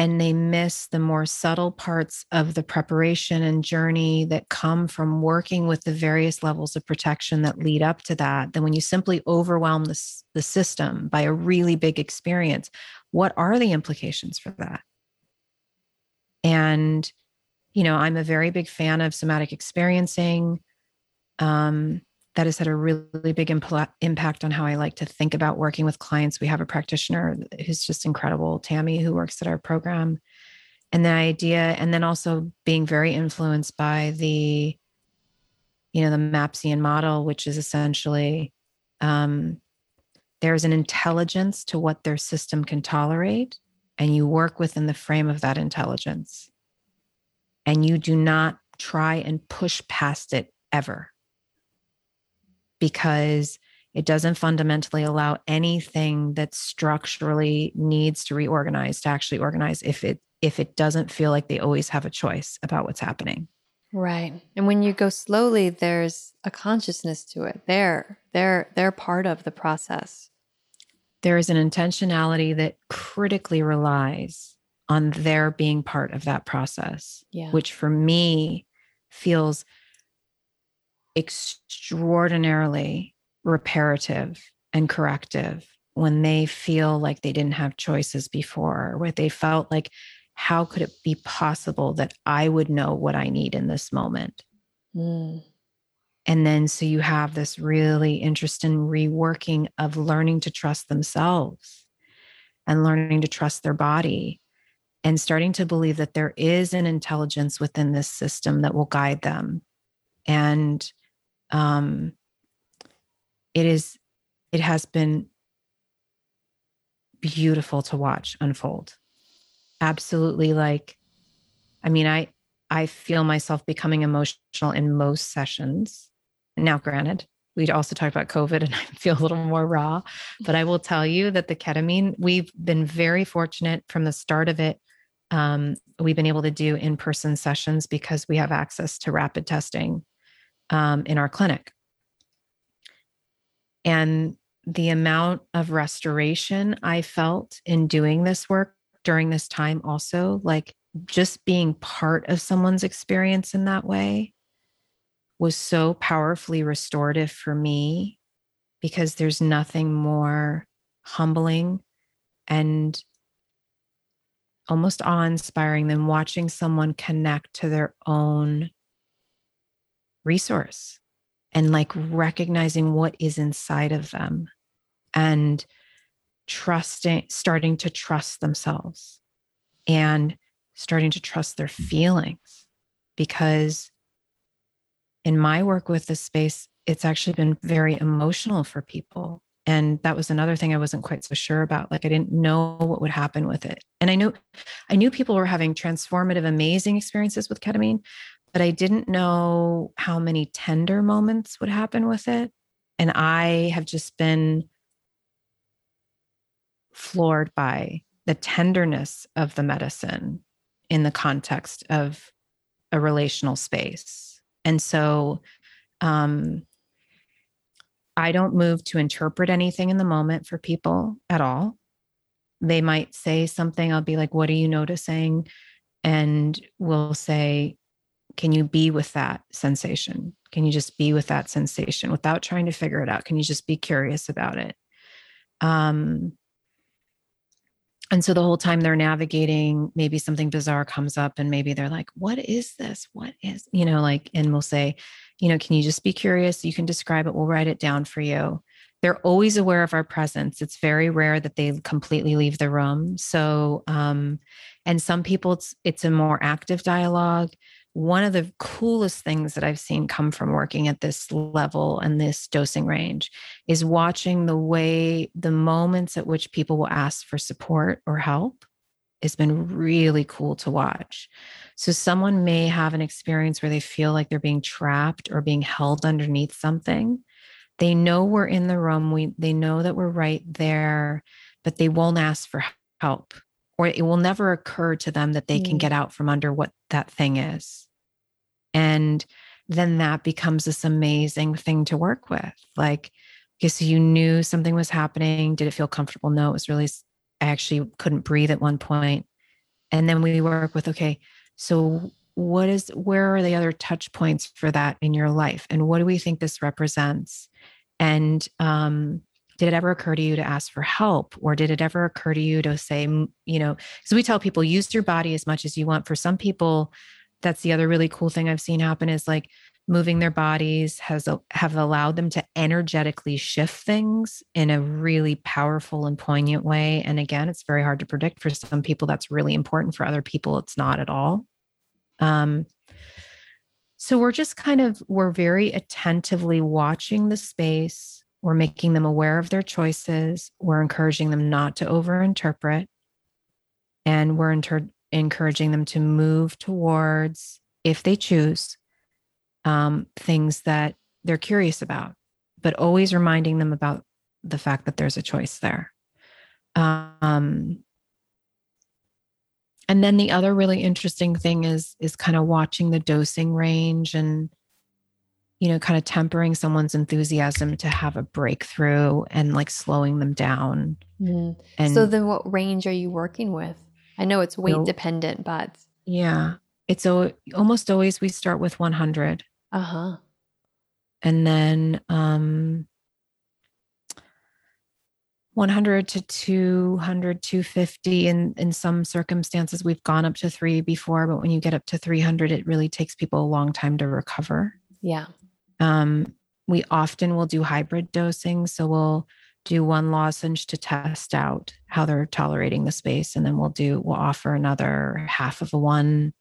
and 0.00 0.20
they 0.20 0.32
miss 0.32 0.88
the 0.88 0.98
more 0.98 1.26
subtle 1.26 1.70
parts 1.70 2.24
of 2.32 2.54
the 2.54 2.62
preparation 2.64 3.42
and 3.42 3.62
journey 3.62 4.24
that 4.24 4.48
come 4.48 4.88
from 4.88 5.22
working 5.22 5.68
with 5.68 5.84
the 5.84 5.92
various 5.92 6.42
levels 6.42 6.74
of 6.74 6.84
protection 6.86 7.42
that 7.42 7.58
lead 7.58 7.82
up 7.82 8.02
to 8.02 8.16
that 8.16 8.52
then 8.52 8.64
when 8.64 8.72
you 8.72 8.80
simply 8.80 9.22
overwhelm 9.28 9.84
the, 9.84 10.22
the 10.34 10.42
system 10.42 11.06
by 11.08 11.20
a 11.20 11.32
really 11.32 11.76
big 11.76 12.00
experience 12.00 12.70
what 13.12 13.32
are 13.36 13.58
the 13.58 13.70
implications 13.72 14.38
for 14.38 14.50
that 14.58 14.80
and, 16.42 17.10
you 17.72 17.84
know, 17.84 17.96
I'm 17.96 18.16
a 18.16 18.24
very 18.24 18.50
big 18.50 18.68
fan 18.68 19.00
of 19.00 19.14
somatic 19.14 19.52
experiencing. 19.52 20.60
Um, 21.38 22.02
that 22.36 22.46
has 22.46 22.58
had 22.58 22.68
a 22.68 22.74
really 22.74 23.32
big 23.32 23.48
impl- 23.48 23.88
impact 24.00 24.44
on 24.44 24.50
how 24.50 24.64
I 24.64 24.76
like 24.76 24.96
to 24.96 25.04
think 25.04 25.34
about 25.34 25.58
working 25.58 25.84
with 25.84 25.98
clients. 25.98 26.40
We 26.40 26.46
have 26.46 26.60
a 26.60 26.66
practitioner 26.66 27.36
who's 27.66 27.84
just 27.84 28.04
incredible, 28.04 28.60
Tammy, 28.60 28.98
who 28.98 29.12
works 29.12 29.42
at 29.42 29.48
our 29.48 29.58
program. 29.58 30.20
And 30.92 31.04
the 31.04 31.10
idea, 31.10 31.60
and 31.60 31.92
then 31.92 32.04
also 32.04 32.50
being 32.64 32.86
very 32.86 33.14
influenced 33.14 33.76
by 33.76 34.12
the, 34.16 34.76
you 35.92 36.02
know, 36.02 36.10
the 36.10 36.16
MAPSian 36.16 36.78
model, 36.78 37.24
which 37.24 37.46
is 37.46 37.58
essentially 37.58 38.52
um, 39.00 39.60
there's 40.40 40.64
an 40.64 40.72
intelligence 40.72 41.64
to 41.64 41.78
what 41.78 42.04
their 42.04 42.16
system 42.16 42.64
can 42.64 42.82
tolerate 42.82 43.58
and 43.98 44.14
you 44.14 44.26
work 44.26 44.58
within 44.58 44.86
the 44.86 44.94
frame 44.94 45.28
of 45.28 45.42
that 45.42 45.58
intelligence. 45.58 46.50
And 47.66 47.84
you 47.84 47.98
do 47.98 48.16
not 48.16 48.58
try 48.78 49.16
and 49.16 49.46
push 49.48 49.82
past 49.88 50.32
it 50.32 50.52
ever 50.72 51.10
because 52.80 53.58
it 53.94 54.04
doesn't 54.04 54.36
fundamentally 54.36 55.02
allow 55.02 55.38
anything 55.46 56.34
that 56.34 56.54
structurally 56.54 57.72
needs 57.74 58.24
to 58.24 58.34
reorganize 58.34 59.00
to 59.02 59.08
actually 59.08 59.38
organize 59.38 59.82
if 59.82 60.04
it 60.04 60.20
if 60.42 60.58
it 60.58 60.74
doesn't 60.74 61.10
feel 61.10 61.30
like 61.30 61.48
they 61.48 61.58
always 61.58 61.90
have 61.90 62.06
a 62.06 62.10
choice 62.10 62.58
about 62.62 62.86
what's 62.86 63.00
happening. 63.00 63.46
Right. 63.92 64.32
And 64.56 64.66
when 64.66 64.82
you 64.82 64.92
go 64.92 65.08
slowly 65.08 65.70
there's 65.70 66.32
a 66.44 66.50
consciousness 66.50 67.24
to 67.26 67.44
it. 67.44 67.60
They're 67.66 68.18
they're 68.32 68.70
they're 68.74 68.92
part 68.92 69.26
of 69.26 69.44
the 69.44 69.50
process. 69.50 70.30
There 71.22 71.36
is 71.36 71.50
an 71.50 71.56
intentionality 71.56 72.56
that 72.56 72.78
critically 72.88 73.62
relies 73.62 74.56
on 74.88 75.10
their 75.10 75.50
being 75.50 75.82
part 75.82 76.12
of 76.12 76.24
that 76.24 76.46
process, 76.46 77.24
yeah. 77.30 77.50
which 77.50 77.72
for 77.72 77.90
me 77.90 78.66
feels 79.10 79.64
extraordinarily 81.20 83.14
reparative 83.44 84.42
and 84.72 84.88
corrective 84.88 85.66
when 85.94 86.22
they 86.22 86.46
feel 86.46 86.98
like 86.98 87.20
they 87.20 87.32
didn't 87.32 87.54
have 87.54 87.76
choices 87.76 88.28
before, 88.28 88.94
where 88.96 89.12
they 89.12 89.28
felt 89.28 89.70
like, 89.70 89.90
how 90.34 90.64
could 90.64 90.82
it 90.82 90.92
be 91.04 91.14
possible 91.16 91.92
that 91.94 92.14
I 92.24 92.48
would 92.48 92.70
know 92.70 92.94
what 92.94 93.14
I 93.14 93.28
need 93.28 93.54
in 93.54 93.66
this 93.66 93.92
moment? 93.92 94.42
Mm. 94.96 95.42
And 96.26 96.46
then 96.46 96.68
so 96.68 96.84
you 96.84 97.00
have 97.00 97.34
this 97.34 97.58
really 97.58 98.16
interesting 98.16 98.78
reworking 98.78 99.68
of 99.78 99.96
learning 99.96 100.40
to 100.40 100.50
trust 100.50 100.88
themselves 100.88 101.84
and 102.66 102.84
learning 102.84 103.22
to 103.22 103.28
trust 103.28 103.62
their 103.62 103.74
body 103.74 104.40
and 105.02 105.20
starting 105.20 105.52
to 105.54 105.66
believe 105.66 105.96
that 105.96 106.14
there 106.14 106.34
is 106.36 106.74
an 106.74 106.86
intelligence 106.86 107.58
within 107.58 107.92
this 107.92 108.08
system 108.08 108.62
that 108.62 108.74
will 108.74 108.84
guide 108.84 109.22
them. 109.22 109.62
And 110.26 110.92
um, 111.50 112.12
it 113.54 113.66
is, 113.66 113.98
it 114.52 114.60
has 114.60 114.84
been 114.84 115.26
beautiful 117.20 117.82
to 117.82 117.96
watch 117.96 118.36
unfold. 118.40 118.96
Absolutely 119.80 120.52
like, 120.52 120.96
I 121.82 121.88
mean, 121.88 122.06
I, 122.06 122.28
I 122.70 122.86
feel 122.86 123.24
myself 123.24 123.66
becoming 123.66 124.02
emotional 124.02 124.70
in 124.72 124.92
most 124.92 125.32
sessions 125.32 126.10
now, 126.56 126.78
granted, 126.78 127.26
we 127.56 127.68
also 127.68 127.94
talked 127.94 128.14
about 128.14 128.28
COVID 128.28 128.62
and 128.64 128.74
I 128.74 128.84
feel 128.94 129.18
a 129.18 129.20
little 129.20 129.36
more 129.36 129.66
raw, 129.66 130.02
but 130.40 130.54
I 130.54 130.64
will 130.64 130.78
tell 130.78 131.06
you 131.06 131.30
that 131.30 131.48
the 131.48 131.56
ketamine, 131.56 132.14
we've 132.18 132.50
been 132.62 132.84
very 132.84 133.24
fortunate 133.24 133.84
from 133.88 134.04
the 134.04 134.12
start 134.12 134.48
of 134.48 134.60
it. 134.60 134.78
Um, 135.30 135.76
we've 135.98 136.16
been 136.16 136.26
able 136.26 136.42
to 136.42 136.50
do 136.50 136.74
in 136.76 136.96
person 136.96 137.36
sessions 137.36 137.86
because 137.86 138.26
we 138.28 138.36
have 138.36 138.50
access 138.50 138.98
to 139.00 139.12
rapid 139.12 139.46
testing 139.46 140.04
um, 140.70 141.04
in 141.06 141.18
our 141.18 141.28
clinic. 141.28 141.72
And 143.84 144.36
the 144.66 144.90
amount 144.90 145.42
of 145.54 145.70
restoration 145.70 146.76
I 146.82 147.02
felt 147.02 147.60
in 147.64 147.86
doing 147.86 148.24
this 148.24 148.48
work 148.48 148.74
during 149.04 149.30
this 149.30 149.48
time, 149.48 149.80
also, 149.84 150.40
like 150.44 150.74
just 151.06 151.44
being 151.44 151.74
part 151.74 152.28
of 152.28 152.40
someone's 152.40 152.84
experience 152.84 153.54
in 153.54 153.64
that 153.64 153.84
way 153.84 154.34
was 155.38 155.56
so 155.56 155.94
powerfully 155.94 156.62
restorative 156.62 157.30
for 157.30 157.54
me 157.54 158.18
because 158.82 159.14
there's 159.14 159.40
nothing 159.40 159.92
more 159.92 160.66
humbling 161.02 161.80
and 162.46 163.02
almost 164.68 165.02
awe 165.02 165.22
inspiring 165.22 165.88
than 165.88 166.06
watching 166.06 166.48
someone 166.48 166.92
connect 166.94 167.52
to 167.54 167.68
their 167.68 167.94
own 168.06 168.70
resource 170.24 170.98
and 171.52 171.72
like 171.72 171.92
recognizing 171.94 172.92
what 172.92 173.16
is 173.18 173.38
inside 173.38 173.92
of 173.92 174.10
them 174.10 174.48
and 175.12 175.64
trusting, 176.46 177.26
starting 177.28 177.76
to 177.78 177.90
trust 177.90 178.40
themselves 178.40 179.20
and 179.86 180.36
starting 180.74 181.10
to 181.10 181.20
trust 181.20 181.56
their 181.56 181.66
mm. 181.66 181.86
feelings. 181.86 182.66
Because 183.16 183.90
in 185.24 185.38
my 185.38 185.62
work 185.62 185.88
with 185.88 186.06
this 186.06 186.20
space, 186.20 186.68
it's 186.86 187.04
actually 187.04 187.34
been 187.34 187.58
very 187.62 187.98
emotional 188.00 188.64
for 188.64 188.80
people. 188.80 189.42
And 189.66 190.00
that 190.02 190.16
was 190.16 190.30
another 190.30 190.56
thing 190.56 190.74
I 190.74 190.78
wasn't 190.78 191.04
quite 191.04 191.22
so 191.22 191.34
sure 191.34 191.62
about. 191.62 191.90
Like 191.90 192.04
I 192.04 192.08
didn't 192.08 192.32
know 192.32 192.76
what 192.80 193.00
would 193.02 193.10
happen 193.10 193.46
with 193.46 193.66
it. 193.66 193.84
And 194.00 194.10
I 194.10 194.14
knew 194.14 194.32
I 194.88 194.96
knew 194.96 195.10
people 195.10 195.34
were 195.34 195.46
having 195.46 195.74
transformative, 195.74 196.46
amazing 196.46 196.96
experiences 196.96 197.48
with 197.48 197.60
ketamine, 197.60 198.00
but 198.52 198.62
I 198.62 198.70
didn't 198.70 199.08
know 199.08 199.92
how 199.96 200.18
many 200.18 200.46
tender 200.46 201.02
moments 201.02 201.60
would 201.60 201.68
happen 201.68 202.08
with 202.08 202.28
it. 202.28 202.52
And 202.98 203.10
I 203.12 203.70
have 203.74 203.84
just 203.84 204.16
been 204.16 204.68
floored 206.92 207.54
by 207.54 208.02
the 208.26 208.34
tenderness 208.34 209.26
of 209.36 209.54
the 209.54 209.62
medicine 209.62 210.40
in 210.88 211.02
the 211.02 211.10
context 211.10 211.84
of 211.88 212.30
a 212.92 213.00
relational 213.00 213.56
space. 213.56 214.40
And 214.64 214.82
so 214.82 215.40
um, 216.00 216.62
I 218.16 218.32
don't 218.32 218.54
move 218.54 218.82
to 218.84 218.98
interpret 218.98 219.48
anything 219.48 219.90
in 219.90 219.96
the 219.96 220.04
moment 220.04 220.46
for 220.46 220.58
people 220.58 221.16
at 221.30 221.40
all. 221.40 221.76
They 222.60 222.82
might 222.82 223.14
say 223.14 223.46
something, 223.46 223.92
I'll 223.92 224.02
be 224.02 224.16
like, 224.16 224.34
What 224.34 224.50
are 224.50 224.54
you 224.54 224.68
noticing? 224.68 225.48
And 226.04 226.60
we'll 226.78 227.14
say, 227.14 227.76
can 228.40 228.52
you 228.52 228.64
be 228.64 228.90
with 228.90 229.12
that 229.12 229.42
sensation? 229.52 230.34
Can 230.50 230.64
you 230.64 230.72
just 230.72 230.96
be 230.96 231.12
with 231.12 231.26
that 231.26 231.50
sensation 231.50 232.10
without 232.10 232.40
trying 232.40 232.64
to 232.64 232.72
figure 232.72 233.02
it 233.02 233.08
out? 233.10 233.26
Can 233.26 233.36
you 233.36 233.44
just 233.44 233.66
be 233.66 233.76
curious 233.76 234.30
about 234.30 234.56
it? 234.56 234.76
Um, 235.60 236.32
and 238.10 238.24
so 238.24 238.32
the 238.32 238.42
whole 238.42 238.56
time 238.56 238.80
they're 238.80 238.96
navigating, 238.96 239.92
maybe 239.94 240.16
something 240.16 240.48
bizarre 240.48 240.86
comes 240.86 241.18
up 241.18 241.34
and 241.38 241.50
maybe 241.50 241.74
they're 241.74 241.90
like, 241.90 242.08
what 242.14 242.38
is 242.38 242.76
this? 242.76 243.08
What 243.12 243.34
is, 243.42 243.68
you 243.72 243.84
know, 243.84 244.00
like, 244.00 244.30
and 244.32 244.52
we'll 244.52 244.62
say, 244.62 244.96
you 245.38 245.50
know, 245.50 245.58
can 245.58 245.76
you 245.76 245.82
just 245.82 246.02
be 246.02 246.14
curious? 246.14 246.64
You 246.64 246.72
can 246.72 246.86
describe 246.86 247.26
it. 247.26 247.34
We'll 247.34 247.44
write 247.44 247.68
it 247.68 247.78
down 247.78 248.06
for 248.06 248.22
you. 248.22 248.62
They're 249.02 249.18
always 249.18 249.58
aware 249.58 249.82
of 249.82 249.92
our 249.92 250.04
presence. 250.04 250.62
It's 250.62 250.78
very 250.78 251.10
rare 251.10 251.40
that 251.40 251.56
they 251.56 251.78
completely 251.84 252.36
leave 252.36 252.56
the 252.56 252.70
room. 252.70 253.18
So, 253.18 253.82
um, 253.86 254.40
and 254.86 255.00
some 255.00 255.22
people, 255.22 255.52
it's, 255.52 255.74
it's 255.84 256.06
a 256.06 256.10
more 256.10 256.38
active 256.42 256.82
dialogue 256.82 257.50
one 257.92 258.22
of 258.22 258.32
the 258.32 258.52
coolest 258.58 259.24
things 259.24 259.54
that 259.54 259.64
I've 259.64 259.80
seen 259.80 260.06
come 260.06 260.30
from 260.30 260.52
working 260.52 260.86
at 260.86 261.00
this 261.00 261.30
level 261.32 261.98
and 261.98 262.20
this 262.20 262.46
dosing 262.46 262.86
range 262.86 263.30
is 263.66 263.84
watching 263.84 264.46
the 264.46 264.56
way 264.56 265.30
the 265.34 265.50
moments 265.50 266.16
at 266.16 266.26
which 266.26 266.52
people 266.52 266.76
will 266.76 266.88
ask 266.88 267.26
for 267.26 267.36
support 267.36 268.00
or 268.06 268.18
help 268.18 268.64
has 269.22 269.34
been 269.34 269.68
really 269.68 270.24
cool 270.24 270.56
to 270.56 270.70
watch. 270.70 271.28
So, 271.76 271.92
someone 271.92 272.44
may 272.44 272.68
have 272.68 272.94
an 272.94 273.02
experience 273.02 273.60
where 273.60 273.70
they 273.70 273.80
feel 273.80 274.12
like 274.12 274.28
they're 274.28 274.38
being 274.38 274.62
trapped 274.62 275.28
or 275.30 275.40
being 275.40 275.62
held 275.62 276.06
underneath 276.06 276.54
something. 276.54 277.18
They 277.78 277.94
know 277.94 278.24
we're 278.24 278.46
in 278.46 278.66
the 278.66 278.78
room, 278.78 279.10
we, 279.10 279.32
they 279.36 279.52
know 279.52 279.82
that 279.82 279.96
we're 279.96 280.08
right 280.08 280.42
there, 280.46 281.22
but 281.64 281.76
they 281.76 281.88
won't 281.88 282.18
ask 282.18 282.48
for 282.48 282.64
help 283.00 283.34
or 283.80 283.86
it 283.86 284.02
will 284.02 284.18
never 284.18 284.52
occur 284.52 284.94
to 284.94 285.10
them 285.10 285.32
that 285.32 285.46
they 285.46 285.58
mm. 285.58 285.64
can 285.64 285.78
get 285.78 285.90
out 285.90 286.12
from 286.12 286.28
under 286.28 286.52
what 286.52 286.70
that 286.90 287.10
thing 287.10 287.38
is. 287.38 287.88
And 288.74 289.24
then 289.70 289.96
that 289.96 290.22
becomes 290.22 290.66
this 290.66 290.84
amazing 290.84 291.54
thing 291.54 291.86
to 291.86 291.96
work 291.96 292.28
with. 292.28 292.52
Like, 292.76 293.10
because 293.58 293.80
you 293.80 293.98
knew 293.98 294.42
something 294.42 294.74
was 294.74 294.90
happening. 294.90 295.54
Did 295.54 295.66
it 295.66 295.72
feel 295.72 295.88
comfortable? 295.88 296.28
No, 296.28 296.50
it 296.50 296.52
was 296.52 296.68
really, 296.68 296.90
I 297.40 297.46
actually 297.46 297.90
couldn't 297.96 298.20
breathe 298.20 298.50
at 298.50 298.60
one 298.60 298.76
point. 298.76 299.24
And 299.90 300.06
then 300.06 300.20
we 300.20 300.42
work 300.42 300.74
with, 300.74 300.86
okay, 300.88 301.18
so 301.56 302.12
what 302.34 302.68
is, 302.68 302.90
where 302.90 303.34
are 303.34 303.42
the 303.42 303.54
other 303.54 303.72
touch 303.72 304.12
points 304.12 304.44
for 304.44 304.70
that 304.72 304.98
in 305.00 305.14
your 305.14 305.30
life? 305.30 305.66
And 305.70 305.88
what 305.88 306.00
do 306.00 306.04
we 306.04 306.18
think 306.18 306.38
this 306.38 306.60
represents? 306.60 307.48
And 307.98 308.46
um, 308.58 309.22
did 309.60 309.68
it 309.68 309.74
ever 309.74 309.90
occur 309.90 310.14
to 310.14 310.22
you 310.22 310.36
to 310.36 310.42
ask 310.42 310.72
for 310.72 310.80
help? 310.80 311.34
Or 311.38 311.54
did 311.54 311.70
it 311.70 311.82
ever 311.82 312.06
occur 312.06 312.32
to 312.32 312.40
you 312.40 312.62
to 312.62 312.78
say 312.78 313.02
you 313.02 313.58
know 313.58 313.74
because 313.74 314.14
we 314.14 314.22
tell 314.22 314.40
people 314.40 314.64
use 314.64 314.94
your 314.94 315.02
body 315.02 315.34
as 315.34 315.46
much 315.46 315.66
as 315.66 315.76
you 315.76 315.84
want. 315.86 316.08
For 316.08 316.16
some 316.16 316.38
people 316.38 316.92
that's 317.42 317.60
the 317.60 317.72
other 317.72 317.88
really 317.88 318.08
cool 318.08 318.28
thing 318.28 318.50
i've 318.50 318.60
seen 318.60 318.80
happen 318.80 319.08
is 319.08 319.26
like 319.26 319.48
moving 319.88 320.18
their 320.18 320.30
bodies 320.30 320.98
has 321.00 321.28
have 321.50 321.76
allowed 321.76 322.16
them 322.16 322.30
to 322.30 322.44
energetically 322.54 323.36
shift 323.36 323.84
things 323.84 324.42
in 324.54 324.70
a 324.70 324.80
really 324.80 325.34
powerful 325.34 326.06
and 326.06 326.16
poignant 326.16 326.64
way. 326.64 327.02
And 327.04 327.18
again 327.18 327.48
it's 327.48 327.64
very 327.64 327.82
hard 327.82 327.98
to 328.00 328.06
predict. 328.06 328.40
For 328.40 328.50
some 328.50 328.82
people 328.82 329.06
that's 329.06 329.30
really 329.30 329.52
important. 329.52 329.94
For 329.94 330.06
other 330.06 330.22
people 330.22 330.58
it's 330.58 330.78
not 330.78 331.00
at 331.00 331.10
all. 331.10 331.44
Um, 332.18 332.66
so 333.96 334.16
we're 334.16 334.32
just 334.32 334.56
kind 334.56 334.80
of 334.80 335.02
we're 335.08 335.32
very 335.32 335.72
attentively 335.72 336.60
watching 336.60 337.28
the 337.28 337.36
space 337.36 338.19
we're 338.42 338.54
making 338.54 338.94
them 338.94 339.04
aware 339.04 339.38
of 339.38 339.50
their 339.50 339.62
choices. 339.62 340.50
We're 340.60 340.80
encouraging 340.80 341.30
them 341.30 341.50
not 341.50 341.76
to 341.76 341.86
overinterpret. 341.86 342.86
And 344.06 344.38
we're 344.38 344.52
inter- 344.52 344.88
encouraging 345.12 345.72
them 345.72 345.84
to 345.86 346.00
move 346.00 346.58
towards, 346.58 347.60
if 347.84 348.02
they 348.02 348.16
choose, 348.16 348.78
um, 349.64 350.06
things 350.16 350.62
that 350.62 350.96
they're 351.24 351.36
curious 351.36 351.82
about, 351.82 352.14
but 352.60 352.74
always 352.74 353.12
reminding 353.12 353.58
them 353.58 353.72
about 353.72 354.04
the 354.42 354.58
fact 354.58 354.86
that 354.86 354.96
there's 354.96 355.18
a 355.18 355.22
choice 355.22 355.58
there. 355.58 355.92
Um, 356.74 357.84
and 359.88 360.04
then 360.04 360.16
the 360.16 360.30
other 360.30 360.54
really 360.54 360.82
interesting 360.82 361.34
thing 361.34 361.64
is 361.64 361.96
is 361.98 362.14
kind 362.14 362.36
of 362.36 362.46
watching 362.46 362.90
the 362.90 363.00
dosing 363.00 363.52
range 363.52 364.14
and 364.14 364.48
you 365.60 365.68
know, 365.68 365.78
kind 365.78 365.98
of 365.98 366.04
tempering 366.04 366.54
someone's 366.54 366.94
enthusiasm 366.94 367.76
to 367.76 367.88
have 367.88 368.16
a 368.16 368.22
breakthrough 368.22 369.22
and 369.30 369.54
like 369.54 369.68
slowing 369.68 370.18
them 370.18 370.32
down. 370.32 370.96
Mm. 371.20 371.54
And 371.76 371.94
so 371.94 372.06
then 372.06 372.26
what 372.26 372.50
range 372.50 372.86
are 372.86 372.92
you 372.92 373.10
working 373.10 373.52
with? 373.52 373.76
I 374.18 374.24
know 374.24 374.40
it's 374.40 374.56
weight 374.56 374.84
dependent, 374.84 375.44
but 375.44 375.76
yeah, 376.06 376.54
it's 376.88 377.04
o- 377.04 377.32
almost 377.54 377.90
always 377.90 378.20
we 378.20 378.28
start 378.28 378.58
with 378.58 378.80
100. 378.80 379.44
Uh-huh. 379.70 380.16
And 381.22 381.46
then 381.46 382.00
um 382.08 382.86
100 385.54 386.08
to 386.08 386.22
200 386.22 387.42
250 387.42 388.28
in 388.28 388.54
in 388.56 388.72
some 388.72 389.04
circumstances 389.04 389.84
we've 389.84 390.02
gone 390.04 390.24
up 390.24 390.34
to 390.36 390.48
3 390.48 390.80
before 390.80 391.26
but 391.26 391.38
when 391.42 391.50
you 391.50 391.60
get 391.60 391.74
up 391.74 391.84
to 391.86 391.98
300 391.98 392.52
it 392.52 392.66
really 392.66 392.88
takes 392.88 393.14
people 393.14 393.44
a 393.44 393.44
long 393.44 393.72
time 393.72 393.98
to 393.98 394.06
recover 394.06 394.74
yeah 395.02 395.26
um, 395.80 396.34
we 396.68 396.84
often 396.90 397.34
will 397.34 397.46
do 397.46 397.62
hybrid 397.62 398.12
dosing. 398.12 398.66
So 398.66 398.86
we'll 398.86 399.26
do 399.64 399.82
one 399.84 400.10
lozenge 400.10 400.66
to 400.66 400.76
test 400.76 401.34
out 401.34 401.74
how 401.86 402.06
they're 402.06 402.26
tolerating 402.26 402.84
the 402.84 402.92
space. 402.92 403.34
And 403.34 403.44
then 403.44 403.58
we'll 403.58 403.70
do, 403.70 404.00
we'll 404.00 404.16
offer 404.16 404.54
another 404.54 405.26
half 405.28 405.60
of 405.62 405.74
a 405.74 405.78
one 405.78 406.32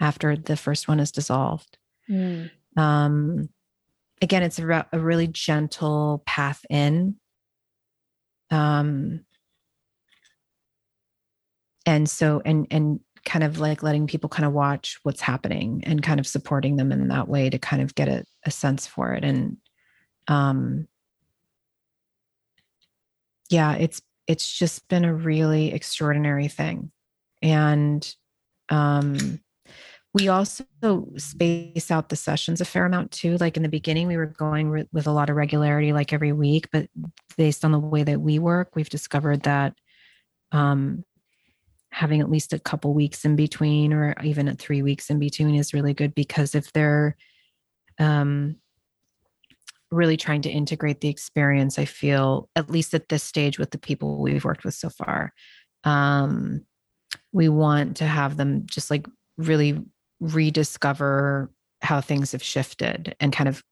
after 0.00 0.36
the 0.36 0.56
first 0.56 0.86
one 0.86 1.00
is 1.00 1.10
dissolved. 1.10 1.78
Mm. 2.10 2.50
Um, 2.76 3.48
again, 4.20 4.42
it's 4.42 4.58
a, 4.58 4.66
re- 4.66 4.84
a 4.92 4.98
really 4.98 5.28
gentle 5.28 6.22
path 6.26 6.64
in. 6.68 7.16
Um, 8.50 9.24
and 11.86 12.08
so, 12.08 12.42
and, 12.44 12.66
and 12.70 13.00
kind 13.24 13.44
of 13.44 13.58
like 13.58 13.82
letting 13.82 14.06
people 14.06 14.28
kind 14.28 14.46
of 14.46 14.52
watch 14.52 14.98
what's 15.02 15.20
happening 15.20 15.82
and 15.86 16.02
kind 16.02 16.20
of 16.20 16.26
supporting 16.26 16.76
them 16.76 16.92
in 16.92 17.08
that 17.08 17.28
way 17.28 17.48
to 17.50 17.58
kind 17.58 17.82
of 17.82 17.94
get 17.94 18.08
a, 18.08 18.24
a 18.44 18.50
sense 18.50 18.86
for 18.86 19.12
it. 19.14 19.24
And 19.24 19.56
um 20.28 20.88
yeah 23.50 23.74
it's 23.74 24.00
it's 24.26 24.50
just 24.50 24.88
been 24.88 25.04
a 25.04 25.14
really 25.14 25.72
extraordinary 25.72 26.48
thing. 26.48 26.90
And 27.42 28.14
um 28.68 29.40
we 30.12 30.28
also 30.28 30.64
space 31.16 31.90
out 31.90 32.08
the 32.08 32.16
sessions 32.16 32.60
a 32.60 32.64
fair 32.64 32.86
amount 32.86 33.10
too. 33.10 33.36
Like 33.38 33.56
in 33.56 33.64
the 33.64 33.68
beginning 33.68 34.06
we 34.06 34.16
were 34.16 34.26
going 34.26 34.70
re- 34.70 34.88
with 34.92 35.06
a 35.06 35.12
lot 35.12 35.28
of 35.28 35.36
regularity 35.36 35.92
like 35.92 36.12
every 36.12 36.32
week 36.32 36.68
but 36.72 36.88
based 37.36 37.64
on 37.64 37.72
the 37.72 37.80
way 37.80 38.02
that 38.04 38.20
we 38.20 38.38
work 38.38 38.76
we've 38.76 38.88
discovered 38.88 39.42
that 39.42 39.74
um 40.52 41.04
having 41.94 42.20
at 42.20 42.28
least 42.28 42.52
a 42.52 42.58
couple 42.58 42.92
weeks 42.92 43.24
in 43.24 43.36
between 43.36 43.92
or 43.92 44.16
even 44.24 44.48
at 44.48 44.58
three 44.58 44.82
weeks 44.82 45.10
in 45.10 45.20
between 45.20 45.54
is 45.54 45.72
really 45.72 45.94
good 45.94 46.12
because 46.12 46.56
if 46.56 46.72
they're 46.72 47.16
um 48.00 48.56
really 49.92 50.16
trying 50.16 50.42
to 50.42 50.50
integrate 50.50 51.00
the 51.00 51.08
experience 51.08 51.78
i 51.78 51.84
feel 51.84 52.48
at 52.56 52.68
least 52.68 52.94
at 52.94 53.08
this 53.10 53.22
stage 53.22 53.60
with 53.60 53.70
the 53.70 53.78
people 53.78 54.20
we've 54.20 54.44
worked 54.44 54.64
with 54.64 54.74
so 54.74 54.90
far 54.90 55.32
um 55.84 56.66
we 57.32 57.48
want 57.48 57.96
to 57.98 58.04
have 58.04 58.36
them 58.36 58.64
just 58.66 58.90
like 58.90 59.06
really 59.38 59.80
rediscover 60.18 61.48
how 61.80 62.00
things 62.00 62.32
have 62.32 62.42
shifted 62.42 63.14
and 63.20 63.32
kind 63.32 63.48
of 63.48 63.62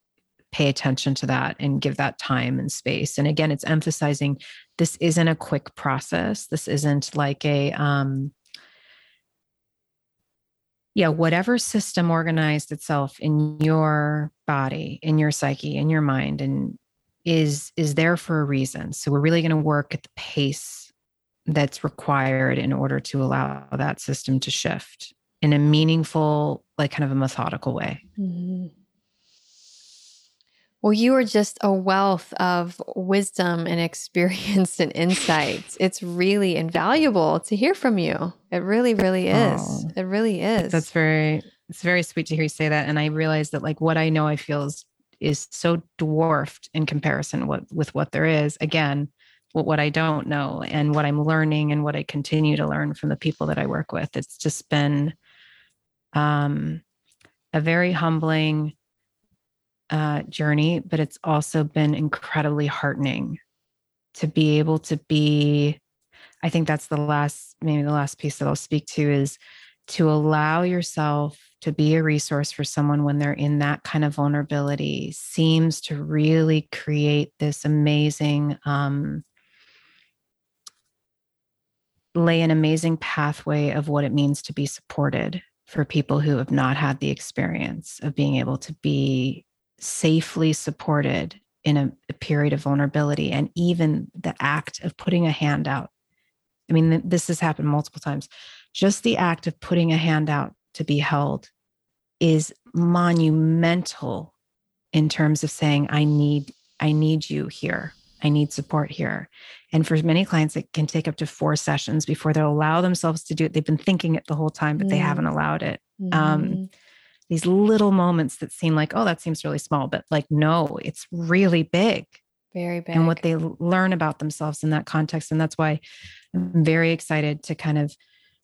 pay 0.53 0.69
attention 0.69 1.15
to 1.15 1.27
that 1.27 1.57
and 1.59 1.81
give 1.81 1.97
that 1.97 2.19
time 2.19 2.59
and 2.59 2.71
space 2.71 3.19
and 3.19 3.27
again 3.27 3.51
it's 3.51 3.65
emphasizing 3.65 4.39
this 4.79 4.97
isn't 4.97 5.29
a 5.29 5.35
quick 5.35 5.75
process 5.75 6.47
this 6.47 6.69
isn't 6.69 7.17
like 7.17 7.45
a 7.45 7.73
um 7.73 8.31
yeah 10.95 11.09
whatever 11.09 11.59
system 11.59 12.11
organized 12.11 12.71
itself 12.71 13.19
in 13.19 13.59
your 13.61 14.31
body 14.47 14.99
in 15.03 15.19
your 15.19 15.31
psyche 15.31 15.77
in 15.77 15.89
your 15.89 16.03
mind 16.03 16.41
and 16.41 16.79
is 17.25 17.73
is 17.77 17.95
there 17.95 18.17
for 18.17 18.41
a 18.41 18.45
reason 18.45 18.93
so 18.93 19.11
we're 19.11 19.21
really 19.21 19.43
going 19.43 19.51
to 19.51 19.57
work 19.57 19.95
at 19.95 20.03
the 20.03 20.09
pace 20.17 20.93
that's 21.47 21.83
required 21.83 22.59
in 22.59 22.73
order 22.73 23.01
to 23.01 23.23
allow 23.23 23.67
that 23.73 24.01
system 24.01 24.39
to 24.41 24.51
shift 24.51 25.13
in 25.41 25.53
a 25.53 25.59
meaningful, 25.59 26.65
like 26.79 26.93
kind 26.93 27.05
of 27.05 27.11
a 27.11 27.17
methodical 27.17 27.75
way. 27.75 28.01
Mm-hmm. 28.19 28.69
Well, 30.83 30.93
you 30.93 31.15
are 31.15 31.25
just 31.25 31.59
a 31.61 31.73
wealth 31.73 32.33
of 32.35 32.83
wisdom 32.97 33.67
and 33.69 33.81
experience 33.81 34.81
and 34.81 34.93
insights. 34.95 35.77
It's 35.81 36.03
really 36.03 36.57
invaluable 36.57 37.41
to 37.41 37.57
hear 37.57 37.75
from 37.75 37.99
you. 37.99 38.33
It 38.51 38.59
really, 38.59 38.95
really 38.95 39.29
is. 39.29 39.61
Oh, 39.63 39.91
it 39.97 40.03
really 40.03 40.43
is. 40.43 40.73
That's 40.73 40.91
very, 40.91 41.43
it's 41.69 41.83
very 41.83 42.03
sweet 42.03 42.27
to 42.27 42.35
hear 42.35 42.43
you 42.43 42.49
say 42.49 42.69
that. 42.69 42.89
And 42.89 42.99
I 42.99 43.07
realize 43.07 43.51
that 43.51 43.63
like 43.63 43.81
what 43.81 43.97
I 43.97 44.09
know 44.09 44.27
I 44.27 44.37
feel 44.37 44.65
is, 44.65 44.85
is 45.21 45.47
so 45.53 45.81
dwarfed 45.99 46.69
in 46.75 46.85
comparison 46.85 47.47
with, 47.47 47.71
with 47.73 47.95
what 47.95 48.11
there 48.11 48.27
is. 48.27 48.59
Again, 48.61 49.09
what, 49.53 49.67
what 49.67 49.79
I 49.79 49.89
don't 49.89 50.27
know 50.27 50.63
and 50.67 50.95
what 50.95 51.05
I'm 51.05 51.23
learning 51.23 51.71
and 51.71 51.85
what 51.85 51.95
I 51.95 52.03
continue 52.03 52.57
to 52.57 52.67
learn 52.67 52.95
from 52.95 53.09
the 53.09 53.17
people 53.17 53.47
that 53.47 53.59
I 53.59 53.67
work 53.67 53.93
with. 53.93 54.17
It's 54.17 54.37
just 54.37 54.69
been 54.69 55.15
um, 56.13 56.83
a 57.53 57.61
very 57.61 57.93
humbling 57.93 58.75
uh, 59.93 60.23
journey, 60.23 60.81
but 60.81 60.99
it's 60.99 61.19
also 61.23 61.63
been 61.63 61.95
incredibly 61.95 62.67
heartening 62.67 63.39
to 64.15 64.27
be 64.27 64.59
able 64.59 64.79
to 64.79 64.97
be. 65.09 65.79
I 66.43 66.49
think 66.49 66.67
that's 66.67 66.89
the 66.89 66.97
last, 66.97 67.55
maybe 67.61 67.83
the 67.83 67.93
last 67.93 68.19
piece 68.19 68.39
that 68.39 68.49
I'll 68.49 68.57
speak 68.57 68.87
to 68.87 69.03
is 69.03 69.39
to 69.89 70.11
allow 70.11 70.63
yourself 70.63 71.39
to 71.61 71.73
be 71.73 71.95
a 71.95 72.03
resource 72.03 72.51
for 72.51 72.65
someone 72.65 73.05
when 73.05 73.19
they're 73.19 73.33
in 73.33 73.59
that 73.59 73.85
kind 73.85 74.05
of 74.05 74.15
vulnerability 74.15 75.13
seems 75.13 75.81
to 75.83 76.03
really 76.03 76.69
create 76.73 77.33
this 77.39 77.65
amazing 77.65 78.59
um, 78.65 79.25
lay 82.15 82.43
an 82.43 82.51
amazing 82.51 82.97
pathway 82.97 83.71
of 83.71 83.89
what 83.89 84.05
it 84.05 84.13
means 84.13 84.43
to 84.43 84.53
be 84.53 84.67
supported 84.67 85.43
for 85.67 85.85
people 85.85 86.21
who 86.21 86.37
have 86.37 86.51
not 86.51 86.77
had 86.77 87.01
the 87.01 87.11
experience 87.11 88.01
of 88.03 88.15
being 88.15 88.37
able 88.37 88.59
to 88.59 88.75
be 88.83 89.45
safely 89.83 90.53
supported 90.53 91.41
in 91.65 91.77
a, 91.77 91.93
a, 92.09 92.13
period 92.15 92.53
of 92.53 92.61
vulnerability 92.61 93.31
and 93.31 93.51
even 93.55 94.11
the 94.15 94.35
act 94.41 94.83
of 94.85 94.97
putting 94.97 95.27
a 95.27 95.31
hand 95.31 95.67
out 95.67 95.91
i 96.71 96.73
mean 96.73 97.03
this 97.05 97.27
has 97.27 97.41
happened 97.41 97.69
multiple 97.69 98.01
times 98.01 98.29
just 98.73 99.03
the 99.03 99.17
act 99.17 99.47
of 99.47 99.59
putting 99.61 99.93
a 99.93 99.97
hand 99.97 100.31
out 100.31 100.55
to 100.75 100.85
be 100.85 100.99
held 100.99 101.51
is 102.21 102.53
monumental 102.75 104.35
in 104.93 105.09
terms 105.09 105.43
of 105.43 105.51
saying 105.51 105.87
i 105.91 106.05
need 106.05 106.53
i 106.81 106.93
need 106.93 107.29
you 107.29 107.47
here 107.49 107.93
I 108.25 108.29
need 108.29 108.53
support 108.53 108.91
here. 108.91 109.29
And 109.73 109.87
for 109.87 109.97
many 110.03 110.25
clients, 110.25 110.57
it 110.57 110.73
can 110.73 110.87
take 110.87 111.09
up 111.09 111.17
to 111.17 111.27
four 111.27 111.57
sessions 111.57 112.07
before 112.07 112.33
they'll 112.33 112.51
allow 112.51 112.81
themselves 112.81 113.25
to 113.25 113.35
do 113.35 113.47
it. 113.47 113.53
They've 113.53 113.65
been 113.65 113.77
thinking 113.77 114.15
it 114.15 114.27
the 114.27 114.37
whole 114.37 114.51
time, 114.51 114.79
but 114.79 114.87
mm. 114.87 114.91
they 114.91 114.99
haven't 114.99 115.27
allowed 115.27 115.63
it. 115.63 115.81
Um, 116.01 116.11
mm-hmm. 116.11 116.53
Um, 116.53 116.71
these 117.33 117.47
little 117.47 117.93
moments 117.93 118.37
that 118.37 118.53
seem 118.53 118.75
like, 118.75 118.93
oh, 118.95 119.07
that 119.07 119.23
seems 119.23 119.43
really 119.43 119.57
small, 119.57 119.87
but 119.87 120.05
like, 120.11 120.27
no, 120.31 120.79
it's 120.83 121.07
really 121.11 121.63
big. 121.63 122.05
Very 122.53 122.81
big. 122.81 122.95
And 122.95 123.07
what 123.07 123.23
they 123.23 123.37
learn 123.37 123.95
about 123.95 124.19
themselves 124.19 124.63
in 124.63 124.69
that 124.69 124.85
context. 124.85 125.33
And 125.33 125.41
that's 125.41 125.57
why 125.57 125.81
I'm 126.35 126.63
very 126.63 126.91
excited 126.91 127.43
to 127.45 127.55
kind 127.55 127.79
of, 127.79 127.97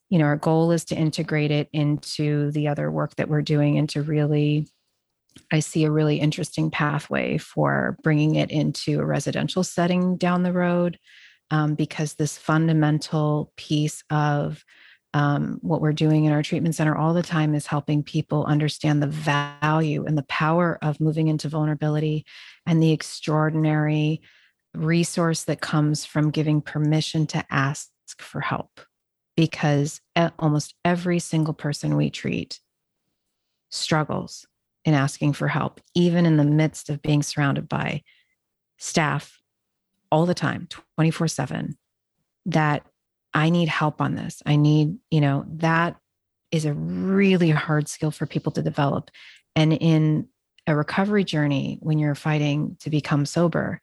you 0.09 0.19
know, 0.19 0.25
our 0.25 0.39
goal 0.39 0.73
is 0.73 0.87
to 0.87 0.97
integrate 0.97 1.51
it 1.51 1.69
into 1.71 2.51
the 2.53 2.69
other 2.69 2.91
work 2.91 3.15
that 3.17 3.29
we're 3.29 3.43
doing 3.43 3.77
and 3.77 3.91
to 3.91 4.01
really 4.01 4.67
I 5.53 5.61
see 5.61 5.85
a 5.85 5.91
really 5.91 6.19
interesting 6.19 6.71
pathway 6.71 7.37
for 7.37 7.99
bringing 8.03 8.37
it 8.37 8.51
into 8.51 9.01
a 9.01 9.05
residential 9.05 9.65
setting 9.65 10.17
down 10.17 10.45
the 10.45 10.53
road 10.55 10.99
um, 11.51 11.75
because 11.75 12.15
this 12.15 12.39
fundamental 12.39 13.53
piece 13.59 14.03
of 14.09 14.65
um, 15.15 15.59
what 15.63 15.81
we're 15.81 15.93
doing 15.93 16.25
in 16.25 16.33
our 16.33 16.43
treatment 16.43 16.75
center 16.75 16.95
all 16.95 17.15
the 17.15 17.23
time 17.23 17.55
is 17.55 17.67
helping 17.67 18.03
people 18.03 18.45
understand 18.45 19.03
the 19.03 19.07
value 19.07 20.05
and 20.05 20.19
the 20.19 20.25
power 20.25 20.79
of 20.83 21.01
moving 21.01 21.29
into 21.29 21.49
vulnerability 21.49 22.27
and 22.67 22.83
the 22.83 22.93
extraordinary 22.93 24.21
resource 24.75 25.45
that 25.45 25.61
comes 25.61 26.05
from 26.05 26.31
giving 26.31 26.61
permission 26.61 27.27
to 27.29 27.45
ask 27.51 27.89
for 28.19 28.41
help. 28.41 28.81
Because 29.37 30.01
almost 30.39 30.75
every 30.85 31.21
single 31.21 31.55
person 31.55 31.97
we 31.97 32.11
treat 32.11 32.61
struggles 33.71 34.47
in 34.85 34.95
asking 34.95 35.33
for 35.33 35.49
help, 35.49 35.81
even 35.95 36.27
in 36.27 36.37
the 36.37 36.45
midst 36.45 36.91
of 36.91 37.03
being 37.03 37.23
surrounded 37.23 37.69
by 37.69 38.03
staff 38.79 39.41
all 40.11 40.27
the 40.27 40.35
time, 40.35 40.69
24 40.97 41.29
7, 41.29 41.79
that 42.47 42.87
I 43.39 43.51
need 43.51 43.69
help 43.69 44.01
on 44.01 44.17
this. 44.17 44.43
I 44.45 44.57
need, 44.57 44.97
you 45.13 45.21
know, 45.21 45.45
that 45.59 45.95
is 46.51 46.65
a 46.65 46.73
really 46.73 47.51
hard 47.51 47.89
skill 47.89 48.11
for 48.11 48.27
people 48.27 48.51
to 48.53 48.63
develop. 48.63 49.13
And 49.55 49.73
in 49.73 50.27
a 50.67 50.75
recovery 50.75 51.23
journey, 51.23 51.79
when 51.81 52.01
you're 52.01 52.17
fighting 52.17 52.77
to 52.81 52.91
become 52.91 53.25
sober, 53.25 53.81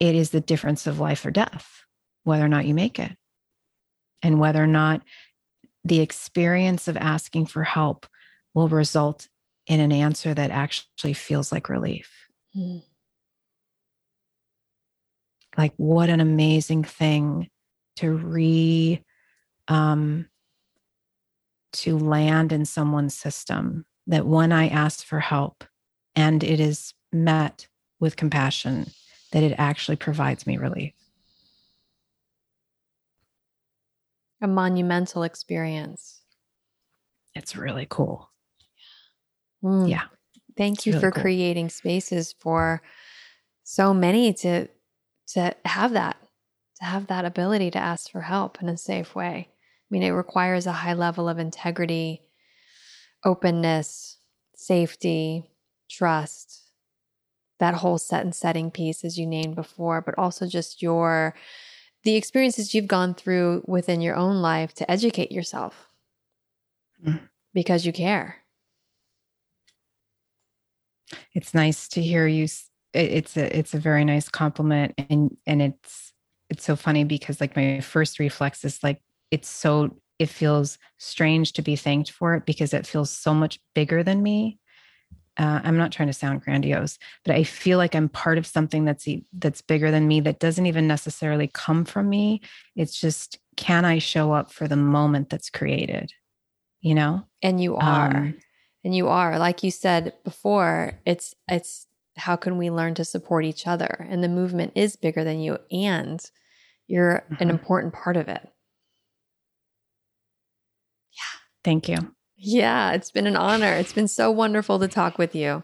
it 0.00 0.14
is 0.14 0.30
the 0.30 0.40
difference 0.40 0.86
of 0.86 0.98
life 0.98 1.26
or 1.26 1.30
death, 1.30 1.84
whether 2.24 2.42
or 2.42 2.48
not 2.48 2.64
you 2.64 2.72
make 2.72 2.98
it, 2.98 3.12
and 4.22 4.40
whether 4.40 4.62
or 4.62 4.66
not 4.66 5.02
the 5.84 6.00
experience 6.00 6.88
of 6.88 6.96
asking 6.96 7.46
for 7.46 7.64
help 7.64 8.06
will 8.54 8.68
result 8.68 9.28
in 9.66 9.78
an 9.78 9.92
answer 9.92 10.32
that 10.32 10.50
actually 10.50 11.12
feels 11.12 11.52
like 11.52 11.68
relief. 11.68 12.28
Mm. 12.56 12.82
Like, 15.58 15.74
what 15.76 16.08
an 16.08 16.20
amazing 16.20 16.84
thing 16.84 17.50
to 17.96 18.12
re, 18.12 19.02
um, 19.68 20.28
to 21.72 21.98
land 21.98 22.52
in 22.52 22.64
someone's 22.64 23.14
system 23.14 23.84
that 24.06 24.26
when 24.26 24.52
I 24.52 24.68
ask 24.68 25.04
for 25.04 25.20
help 25.20 25.64
and 26.14 26.42
it 26.42 26.60
is 26.60 26.94
met 27.12 27.66
with 28.00 28.16
compassion, 28.16 28.86
that 29.32 29.42
it 29.42 29.54
actually 29.58 29.96
provides 29.96 30.46
me 30.46 30.56
relief. 30.56 30.92
A 34.40 34.46
monumental 34.46 35.22
experience. 35.22 36.22
It's 37.34 37.56
really 37.56 37.86
cool. 37.88 38.30
Mm. 39.62 39.88
Yeah. 39.88 40.04
Thank 40.56 40.78
it's 40.78 40.86
you 40.86 40.92
really 40.92 41.00
for 41.00 41.10
cool. 41.10 41.22
creating 41.22 41.68
spaces 41.70 42.34
for 42.38 42.82
so 43.64 43.92
many 43.92 44.32
to 44.34 44.68
to 45.28 45.54
have 45.64 45.92
that 45.94 46.16
to 46.78 46.84
have 46.84 47.06
that 47.06 47.24
ability 47.24 47.70
to 47.72 47.78
ask 47.78 48.10
for 48.10 48.20
help 48.22 48.62
in 48.62 48.68
a 48.68 48.76
safe 48.76 49.14
way. 49.14 49.48
I 49.50 49.86
mean, 49.90 50.02
it 50.02 50.10
requires 50.10 50.66
a 50.66 50.72
high 50.72 50.94
level 50.94 51.28
of 51.28 51.38
integrity, 51.38 52.22
openness, 53.24 54.18
safety, 54.54 55.44
trust, 55.90 56.62
that 57.58 57.74
whole 57.74 57.98
set 57.98 58.24
and 58.24 58.34
setting 58.34 58.70
piece, 58.70 59.04
as 59.04 59.18
you 59.18 59.26
named 59.26 59.54
before, 59.54 60.00
but 60.00 60.14
also 60.18 60.46
just 60.46 60.82
your 60.82 61.34
the 62.06 62.14
experiences 62.14 62.72
you've 62.72 62.86
gone 62.86 63.14
through 63.14 63.64
within 63.66 64.00
your 64.00 64.14
own 64.14 64.40
life 64.40 64.72
to 64.74 64.88
educate 64.88 65.32
yourself 65.32 65.88
mm. 67.04 67.20
because 67.52 67.84
you 67.84 67.92
care 67.92 68.36
it's 71.32 71.52
nice 71.52 71.88
to 71.88 72.00
hear 72.00 72.28
you 72.28 72.46
it's 72.94 73.36
a 73.36 73.58
it's 73.58 73.74
a 73.74 73.78
very 73.78 74.04
nice 74.04 74.28
compliment 74.28 74.94
and 75.10 75.36
and 75.46 75.60
it's 75.60 76.12
it's 76.50 76.64
so 76.64 76.76
funny 76.76 77.04
because 77.04 77.40
like 77.40 77.56
my 77.56 77.80
first 77.80 78.18
reflex 78.18 78.64
is 78.64 78.82
like 78.82 79.00
it's 79.30 79.48
so 79.48 79.96
it 80.18 80.28
feels 80.28 80.78
strange 80.98 81.52
to 81.52 81.62
be 81.62 81.76
thanked 81.76 82.10
for 82.10 82.34
it 82.34 82.46
because 82.46 82.72
it 82.72 82.86
feels 82.86 83.10
so 83.10 83.34
much 83.34 83.58
bigger 83.74 84.02
than 84.02 84.22
me. 84.22 84.58
Uh, 85.38 85.60
i'm 85.64 85.76
not 85.76 85.92
trying 85.92 86.08
to 86.08 86.14
sound 86.14 86.40
grandiose 86.40 86.98
but 87.22 87.34
i 87.34 87.44
feel 87.44 87.76
like 87.76 87.94
i'm 87.94 88.08
part 88.08 88.38
of 88.38 88.46
something 88.46 88.86
that's 88.86 89.06
that's 89.34 89.60
bigger 89.60 89.90
than 89.90 90.08
me 90.08 90.18
that 90.18 90.38
doesn't 90.38 90.64
even 90.64 90.88
necessarily 90.88 91.50
come 91.52 91.84
from 91.84 92.08
me. 92.08 92.40
It's 92.74 92.98
just 92.98 93.38
can 93.56 93.84
i 93.84 93.98
show 93.98 94.32
up 94.32 94.50
for 94.50 94.66
the 94.66 94.76
moment 94.76 95.28
that's 95.28 95.50
created? 95.50 96.12
You 96.80 96.94
know? 96.94 97.26
And 97.42 97.60
you 97.60 97.76
are. 97.76 98.16
Um, 98.16 98.34
and 98.84 98.94
you 98.94 99.08
are. 99.08 99.38
Like 99.38 99.62
you 99.62 99.70
said 99.70 100.14
before 100.24 101.00
it's 101.04 101.34
it's 101.48 101.86
how 102.16 102.36
can 102.36 102.56
we 102.56 102.70
learn 102.70 102.94
to 102.94 103.04
support 103.04 103.44
each 103.44 103.66
other 103.66 104.06
and 104.08 104.22
the 104.22 104.28
movement 104.28 104.72
is 104.74 104.96
bigger 104.96 105.24
than 105.24 105.40
you 105.40 105.58
and 105.70 106.30
you're 106.86 107.24
mm-hmm. 107.30 107.42
an 107.42 107.50
important 107.50 107.92
part 107.92 108.16
of 108.16 108.28
it 108.28 108.48
yeah 111.12 111.40
thank 111.64 111.88
you 111.88 111.96
yeah 112.36 112.92
it's 112.92 113.10
been 113.10 113.26
an 113.26 113.36
honor 113.36 113.72
it's 113.72 113.92
been 113.92 114.08
so 114.08 114.30
wonderful 114.30 114.78
to 114.78 114.88
talk 114.88 115.18
with 115.18 115.34
you 115.34 115.62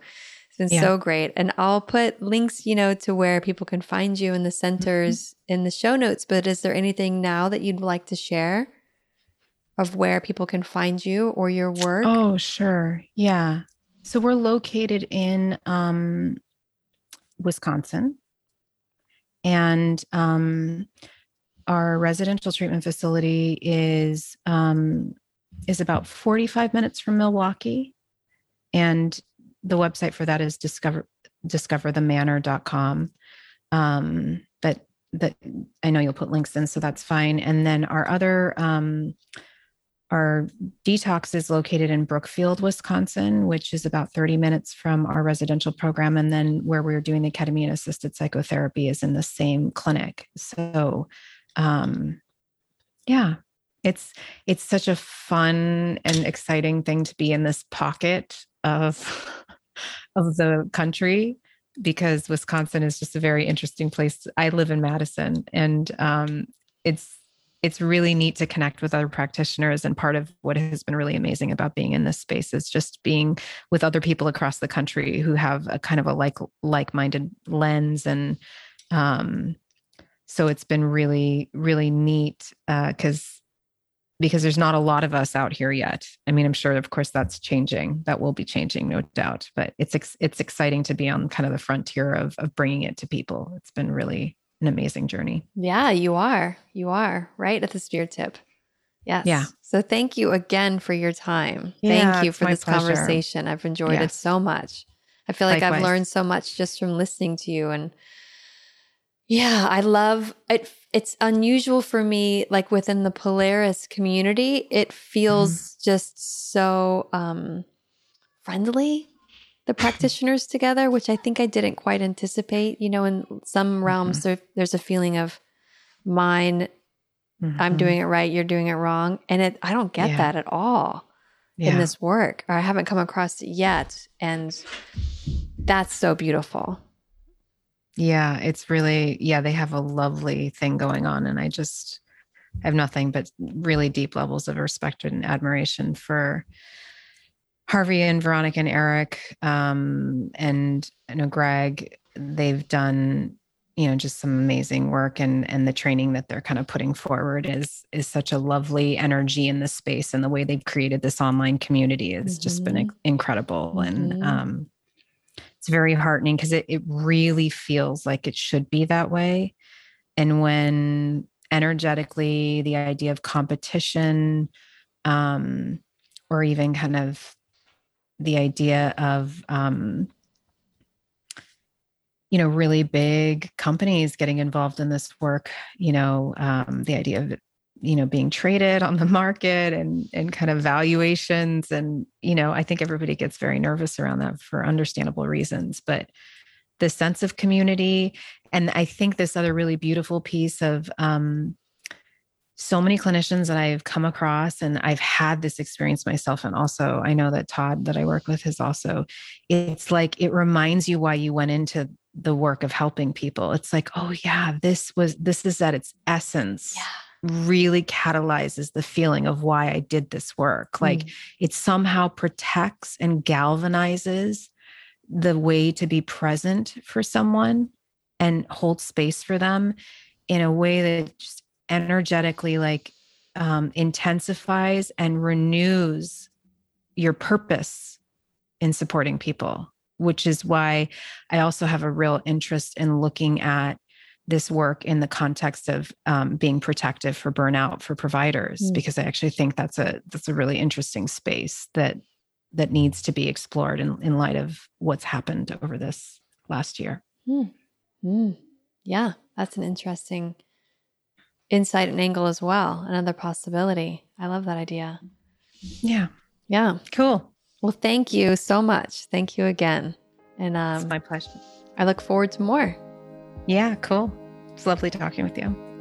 it's 0.48 0.58
been 0.58 0.68
yeah. 0.68 0.80
so 0.80 0.98
great 0.98 1.32
and 1.36 1.52
i'll 1.58 1.80
put 1.80 2.20
links 2.20 2.66
you 2.66 2.74
know 2.74 2.94
to 2.94 3.14
where 3.14 3.40
people 3.40 3.64
can 3.64 3.80
find 3.80 4.18
you 4.20 4.34
in 4.34 4.42
the 4.42 4.50
centers 4.50 5.30
mm-hmm. 5.30 5.54
in 5.54 5.64
the 5.64 5.70
show 5.70 5.96
notes 5.96 6.24
but 6.24 6.46
is 6.46 6.60
there 6.60 6.74
anything 6.74 7.20
now 7.20 7.48
that 7.48 7.62
you'd 7.62 7.80
like 7.80 8.06
to 8.06 8.16
share 8.16 8.68
of 9.78 9.96
where 9.96 10.20
people 10.20 10.46
can 10.46 10.62
find 10.62 11.04
you 11.04 11.30
or 11.30 11.48
your 11.48 11.72
work? 11.72 12.04
Oh, 12.06 12.36
sure. 12.36 13.04
Yeah. 13.14 13.62
So 14.02 14.18
we're 14.18 14.34
located 14.34 15.06
in 15.10 15.58
um, 15.64 16.38
Wisconsin, 17.38 18.18
and 19.44 20.02
um, 20.12 20.88
our 21.66 21.98
residential 21.98 22.52
treatment 22.52 22.82
facility 22.82 23.58
is 23.62 24.36
um, 24.44 25.14
is 25.68 25.80
about 25.80 26.06
45 26.06 26.74
minutes 26.74 26.98
from 26.98 27.16
Milwaukee, 27.16 27.94
and 28.72 29.18
the 29.62 29.78
website 29.78 30.14
for 30.14 30.26
that 30.26 30.40
is 30.40 30.58
discover 30.58 31.06
discoverthemanor.com. 31.46 33.10
Um, 33.70 34.46
but 34.60 34.86
that 35.12 35.36
I 35.82 35.90
know 35.90 36.00
you'll 36.00 36.12
put 36.12 36.30
links 36.30 36.56
in, 36.56 36.66
so 36.66 36.80
that's 36.80 37.02
fine. 37.02 37.38
And 37.38 37.64
then 37.66 37.84
our 37.84 38.08
other 38.08 38.54
um, 38.56 39.14
our 40.12 40.46
detox 40.84 41.34
is 41.34 41.48
located 41.48 41.90
in 41.90 42.04
Brookfield, 42.04 42.60
Wisconsin, 42.60 43.46
which 43.46 43.72
is 43.72 43.86
about 43.86 44.12
30 44.12 44.36
minutes 44.36 44.74
from 44.74 45.06
our 45.06 45.22
residential 45.22 45.72
program. 45.72 46.18
And 46.18 46.30
then 46.30 46.60
where 46.64 46.82
we're 46.82 47.00
doing 47.00 47.22
the 47.22 47.30
ketamine 47.30 47.72
assisted 47.72 48.14
psychotherapy 48.14 48.88
is 48.88 49.02
in 49.02 49.14
the 49.14 49.22
same 49.22 49.70
clinic. 49.70 50.28
So, 50.36 51.08
um, 51.56 52.20
yeah, 53.06 53.36
it's 53.82 54.12
it's 54.46 54.62
such 54.62 54.86
a 54.86 54.96
fun 54.96 55.98
and 56.04 56.26
exciting 56.26 56.82
thing 56.82 57.04
to 57.04 57.14
be 57.16 57.32
in 57.32 57.42
this 57.42 57.64
pocket 57.70 58.44
of 58.64 59.34
of 60.16 60.36
the 60.36 60.68
country 60.74 61.38
because 61.80 62.28
Wisconsin 62.28 62.82
is 62.82 62.98
just 62.98 63.16
a 63.16 63.20
very 63.20 63.46
interesting 63.46 63.88
place. 63.88 64.26
I 64.36 64.50
live 64.50 64.70
in 64.70 64.82
Madison, 64.82 65.44
and 65.54 65.90
um, 65.98 66.48
it's 66.84 67.16
it's 67.62 67.80
really 67.80 68.14
neat 68.14 68.36
to 68.36 68.46
connect 68.46 68.82
with 68.82 68.92
other 68.92 69.08
practitioners 69.08 69.84
and 69.84 69.96
part 69.96 70.16
of 70.16 70.32
what 70.42 70.56
has 70.56 70.82
been 70.82 70.96
really 70.96 71.14
amazing 71.14 71.52
about 71.52 71.74
being 71.74 71.92
in 71.92 72.04
this 72.04 72.18
space 72.18 72.52
is 72.52 72.68
just 72.68 73.02
being 73.02 73.38
with 73.70 73.84
other 73.84 74.00
people 74.00 74.26
across 74.26 74.58
the 74.58 74.68
country 74.68 75.20
who 75.20 75.34
have 75.34 75.66
a 75.68 75.78
kind 75.78 76.00
of 76.00 76.06
a 76.06 76.12
like 76.12 76.38
like-minded 76.62 77.30
lens 77.46 78.06
and 78.06 78.36
um 78.90 79.54
so 80.26 80.48
it's 80.48 80.64
been 80.64 80.84
really 80.84 81.48
really 81.52 81.90
neat 81.90 82.52
uh 82.68 82.88
because 82.88 83.42
because 84.20 84.42
there's 84.42 84.58
not 84.58 84.74
a 84.74 84.78
lot 84.78 85.02
of 85.02 85.14
us 85.14 85.34
out 85.34 85.52
here 85.52 85.72
yet. 85.72 86.06
I 86.28 86.30
mean, 86.30 86.46
I'm 86.46 86.52
sure, 86.52 86.72
of 86.72 86.90
course, 86.90 87.10
that's 87.10 87.40
changing. 87.40 88.04
That 88.06 88.20
will 88.20 88.32
be 88.32 88.44
changing, 88.44 88.88
no 88.88 89.00
doubt. 89.14 89.50
But 89.56 89.74
it's 89.78 89.96
it's 90.20 90.38
exciting 90.38 90.84
to 90.84 90.94
be 90.94 91.08
on 91.08 91.28
kind 91.28 91.44
of 91.44 91.52
the 91.52 91.58
frontier 91.58 92.14
of 92.14 92.36
of 92.38 92.54
bringing 92.54 92.82
it 92.82 92.96
to 92.98 93.08
people. 93.08 93.52
It's 93.56 93.72
been 93.72 93.90
really 93.90 94.36
an 94.62 94.68
amazing 94.68 95.08
journey. 95.08 95.44
Yeah, 95.54 95.90
you 95.90 96.14
are. 96.14 96.56
You 96.72 96.88
are 96.88 97.28
right 97.36 97.62
at 97.62 97.70
the 97.70 97.80
spear 97.80 98.06
tip. 98.06 98.38
Yes. 99.04 99.26
Yeah. 99.26 99.44
So 99.60 99.82
thank 99.82 100.16
you 100.16 100.32
again 100.32 100.78
for 100.78 100.92
your 100.92 101.12
time. 101.12 101.74
Yeah, 101.82 102.12
thank 102.12 102.24
you 102.24 102.32
for 102.32 102.46
this 102.46 102.64
pleasure. 102.64 102.86
conversation. 102.86 103.48
I've 103.48 103.64
enjoyed 103.64 103.94
yes. 103.94 104.12
it 104.12 104.14
so 104.14 104.38
much. 104.38 104.86
I 105.28 105.32
feel 105.32 105.48
like 105.48 105.62
Likewise. 105.62 105.78
I've 105.78 105.82
learned 105.82 106.06
so 106.06 106.22
much 106.22 106.56
just 106.56 106.78
from 106.78 106.96
listening 106.96 107.36
to 107.38 107.50
you 107.50 107.70
and 107.70 107.90
yeah, 109.28 109.66
I 109.70 109.80
love 109.80 110.34
it. 110.50 110.70
It's 110.92 111.16
unusual 111.20 111.80
for 111.80 112.04
me, 112.04 112.44
like 112.50 112.70
within 112.70 113.02
the 113.02 113.10
Polaris 113.10 113.86
community, 113.86 114.68
it 114.70 114.92
feels 114.92 115.52
mm. 115.52 115.82
just 115.82 116.52
so 116.52 117.08
um, 117.14 117.64
friendly 118.42 119.08
the 119.66 119.74
practitioners 119.74 120.46
together, 120.46 120.90
which 120.90 121.08
I 121.08 121.16
think 121.16 121.38
I 121.38 121.46
didn't 121.46 121.76
quite 121.76 122.02
anticipate. 122.02 122.80
You 122.80 122.90
know, 122.90 123.04
in 123.04 123.40
some 123.44 123.84
realms, 123.84 124.18
mm-hmm. 124.18 124.28
there, 124.28 124.38
there's 124.56 124.74
a 124.74 124.78
feeling 124.78 125.16
of 125.16 125.40
mine, 126.04 126.68
mm-hmm. 127.42 127.60
I'm 127.60 127.76
doing 127.76 127.98
it 128.00 128.04
right, 128.04 128.30
you're 128.30 128.44
doing 128.44 128.66
it 128.66 128.74
wrong. 128.74 129.18
And 129.28 129.40
it, 129.40 129.58
I 129.62 129.72
don't 129.72 129.92
get 129.92 130.10
yeah. 130.10 130.16
that 130.16 130.36
at 130.36 130.46
all 130.52 131.08
yeah. 131.56 131.72
in 131.72 131.78
this 131.78 132.00
work, 132.00 132.44
or 132.48 132.56
I 132.56 132.60
haven't 132.60 132.86
come 132.86 132.98
across 132.98 133.40
it 133.40 133.48
yet. 133.48 134.08
And 134.20 134.54
that's 135.58 135.94
so 135.94 136.14
beautiful. 136.14 136.80
Yeah, 137.96 138.38
it's 138.38 138.70
really, 138.70 139.18
yeah, 139.20 139.42
they 139.42 139.52
have 139.52 139.74
a 139.74 139.80
lovely 139.80 140.48
thing 140.50 140.76
going 140.76 141.06
on. 141.06 141.26
And 141.26 141.38
I 141.38 141.48
just 141.48 142.00
have 142.62 142.74
nothing 142.74 143.10
but 143.10 143.30
really 143.38 143.88
deep 143.88 144.16
levels 144.16 144.48
of 144.48 144.56
respect 144.56 145.04
and 145.04 145.24
admiration 145.24 145.94
for 145.94 146.46
Harvey 147.72 148.02
and 148.02 148.22
Veronica 148.22 148.58
and 148.58 148.68
Eric 148.68 149.34
um, 149.40 150.30
and 150.34 150.90
you 151.08 151.14
know 151.14 151.26
Greg, 151.26 151.96
they've 152.14 152.68
done 152.68 153.36
you 153.76 153.88
know 153.88 153.96
just 153.96 154.18
some 154.18 154.28
amazing 154.28 154.90
work 154.90 155.18
and 155.18 155.50
and 155.50 155.66
the 155.66 155.72
training 155.72 156.12
that 156.12 156.28
they're 156.28 156.42
kind 156.42 156.58
of 156.58 156.66
putting 156.66 156.92
forward 156.92 157.46
is 157.46 157.82
is 157.90 158.06
such 158.06 158.30
a 158.30 158.36
lovely 158.36 158.98
energy 158.98 159.48
in 159.48 159.60
the 159.60 159.68
space 159.68 160.12
and 160.12 160.22
the 160.22 160.28
way 160.28 160.44
they've 160.44 160.66
created 160.66 161.00
this 161.00 161.18
online 161.18 161.58
community 161.58 162.12
has 162.12 162.34
mm-hmm. 162.34 162.42
just 162.42 162.62
been 162.62 162.74
mm-hmm. 162.74 162.96
incredible 163.04 163.72
mm-hmm. 163.74 163.88
and 163.88 164.22
um, 164.22 164.66
it's 165.56 165.70
very 165.70 165.94
heartening 165.94 166.36
because 166.36 166.52
it, 166.52 166.66
it 166.68 166.82
really 166.86 167.48
feels 167.48 168.04
like 168.04 168.26
it 168.26 168.36
should 168.36 168.68
be 168.68 168.84
that 168.84 169.10
way 169.10 169.54
and 170.18 170.42
when 170.42 171.26
energetically 171.50 172.60
the 172.60 172.76
idea 172.76 173.10
of 173.10 173.22
competition 173.22 174.50
um, 175.06 175.78
or 176.28 176.44
even 176.44 176.74
kind 176.74 176.96
of 176.96 177.34
the 178.22 178.38
idea 178.38 178.94
of 178.98 179.44
um, 179.48 180.08
you 182.30 182.38
know 182.38 182.48
really 182.48 182.82
big 182.82 183.50
companies 183.58 184.16
getting 184.16 184.38
involved 184.38 184.80
in 184.80 184.88
this 184.88 185.10
work 185.20 185.50
you 185.76 185.92
know 185.92 186.34
um, 186.38 186.84
the 186.84 186.94
idea 186.94 187.20
of 187.20 187.38
you 187.82 187.96
know 187.96 188.06
being 188.06 188.30
traded 188.30 188.82
on 188.82 188.96
the 188.96 189.04
market 189.04 189.72
and 189.72 190.08
and 190.14 190.32
kind 190.32 190.50
of 190.50 190.60
valuations. 190.60 191.70
And 191.70 192.06
you 192.22 192.34
know 192.34 192.52
i 192.52 192.62
think 192.62 192.80
everybody 192.80 193.14
gets 193.14 193.36
very 193.36 193.58
nervous 193.58 193.98
around 193.98 194.20
that 194.20 194.40
for 194.40 194.64
understandable 194.64 195.26
reasons 195.26 195.80
but 195.80 196.08
the 196.78 196.88
sense 196.88 197.22
of 197.22 197.36
community. 197.36 198.14
And 198.52 198.70
i 198.70 198.84
think 198.84 199.16
this 199.16 199.36
other 199.36 199.52
really 199.52 199.76
beautiful 199.76 200.20
piece 200.20 200.62
of 200.62 200.90
um, 200.98 201.56
so 202.56 202.80
many 202.80 202.98
clinicians 202.98 203.48
that 203.48 203.56
I've 203.56 203.84
come 203.84 204.04
across, 204.04 204.62
and 204.62 204.78
I've 204.78 205.00
had 205.00 205.42
this 205.42 205.58
experience 205.58 206.06
myself. 206.06 206.44
And 206.44 206.54
also, 206.54 207.02
I 207.04 207.14
know 207.14 207.30
that 207.30 207.48
Todd, 207.48 207.86
that 207.86 207.96
I 207.96 208.04
work 208.04 208.28
with, 208.28 208.46
is 208.46 208.60
also, 208.60 209.06
it's 209.48 209.90
like 209.90 210.20
it 210.20 210.32
reminds 210.32 210.88
you 210.88 210.98
why 210.98 211.14
you 211.14 211.32
went 211.32 211.50
into 211.50 211.88
the 212.14 212.34
work 212.34 212.62
of 212.62 212.72
helping 212.72 213.12
people. 213.12 213.52
It's 213.52 213.72
like, 213.72 213.90
oh, 213.96 214.12
yeah, 214.24 214.58
this 214.60 214.94
was, 214.94 215.16
this 215.16 215.44
is 215.44 215.60
at 215.60 215.74
its 215.74 215.94
essence. 216.06 216.74
Yeah 216.76 216.82
really 217.22 217.82
catalyzes 217.84 218.72
the 218.72 218.82
feeling 218.82 219.26
of 219.26 219.42
why 219.42 219.70
I 219.70 219.78
did 219.80 220.10
this 220.10 220.36
work. 220.36 220.80
Like 220.80 221.04
mm. 221.04 221.12
it 221.38 221.52
somehow 221.52 222.08
protects 222.08 222.96
and 222.98 223.24
galvanizes 223.24 224.48
the 225.08 225.38
way 225.38 225.70
to 225.72 225.86
be 225.86 226.00
present 226.00 226.74
for 226.84 227.02
someone 227.02 227.68
and 228.18 228.46
hold 228.50 228.80
space 228.80 229.22
for 229.22 229.38
them 229.38 229.74
in 230.28 230.40
a 230.40 230.52
way 230.52 230.82
that 230.82 231.18
just 231.18 231.41
energetically 231.72 232.58
like 232.58 232.92
um, 233.34 233.72
intensifies 233.74 234.92
and 234.98 235.22
renews 235.22 236.28
your 236.94 237.14
purpose 237.14 237.98
in 238.60 238.72
supporting 238.72 239.18
people, 239.18 239.72
which 239.96 240.26
is 240.26 240.44
why 240.44 240.88
I 241.30 241.40
also 241.40 241.66
have 241.66 241.82
a 241.82 241.90
real 241.90 242.20
interest 242.24 242.76
in 242.76 243.00
looking 243.00 243.40
at 243.40 243.78
this 244.28 244.50
work 244.50 244.84
in 244.84 245.00
the 245.00 245.08
context 245.08 245.68
of 245.68 245.90
um, 246.06 246.36
being 246.36 246.60
protective 246.60 247.16
for 247.16 247.32
burnout 247.32 247.82
for 247.82 247.96
providers, 247.96 248.60
mm. 248.60 248.74
because 248.74 248.98
I 248.98 249.02
actually 249.02 249.30
think 249.30 249.56
that's 249.56 249.78
a 249.78 250.00
that's 250.10 250.28
a 250.28 250.34
really 250.34 250.58
interesting 250.58 251.08
space 251.08 251.68
that 251.74 251.96
that 252.52 252.70
needs 252.70 253.02
to 253.02 253.12
be 253.12 253.28
explored 253.28 253.80
in, 253.80 254.00
in 254.02 254.18
light 254.18 254.36
of 254.36 254.68
what's 254.78 255.04
happened 255.04 255.58
over 255.62 255.78
this 255.78 256.20
last 256.48 256.78
year. 256.78 257.02
Mm. 257.26 257.50
Mm. 258.04 258.36
Yeah, 258.84 259.12
that's 259.36 259.56
an 259.56 259.62
interesting 259.62 260.36
insight 261.52 261.88
and 261.88 262.00
angle 262.00 262.26
as 262.26 262.42
well. 262.42 262.84
Another 262.88 263.12
possibility. 263.12 264.04
I 264.18 264.26
love 264.26 264.46
that 264.46 264.56
idea. 264.56 265.00
Yeah. 265.60 266.08
Yeah. 266.48 266.78
Cool. 266.90 267.30
Well, 267.62 267.72
thank 267.72 268.12
you 268.12 268.34
so 268.34 268.60
much. 268.60 269.04
Thank 269.06 269.38
you 269.38 269.46
again. 269.46 269.94
And 270.38 270.56
um, 270.56 270.76
it's 270.76 270.90
my 270.90 270.98
pleasure. 270.98 271.30
I 271.78 271.84
look 271.84 272.00
forward 272.00 272.32
to 272.32 272.42
more. 272.42 272.76
Yeah, 273.46 273.76
cool. 273.76 274.12
It's 274.52 274.66
lovely 274.66 274.90
talking 274.90 275.24
with 275.24 275.38
you. 275.38 275.71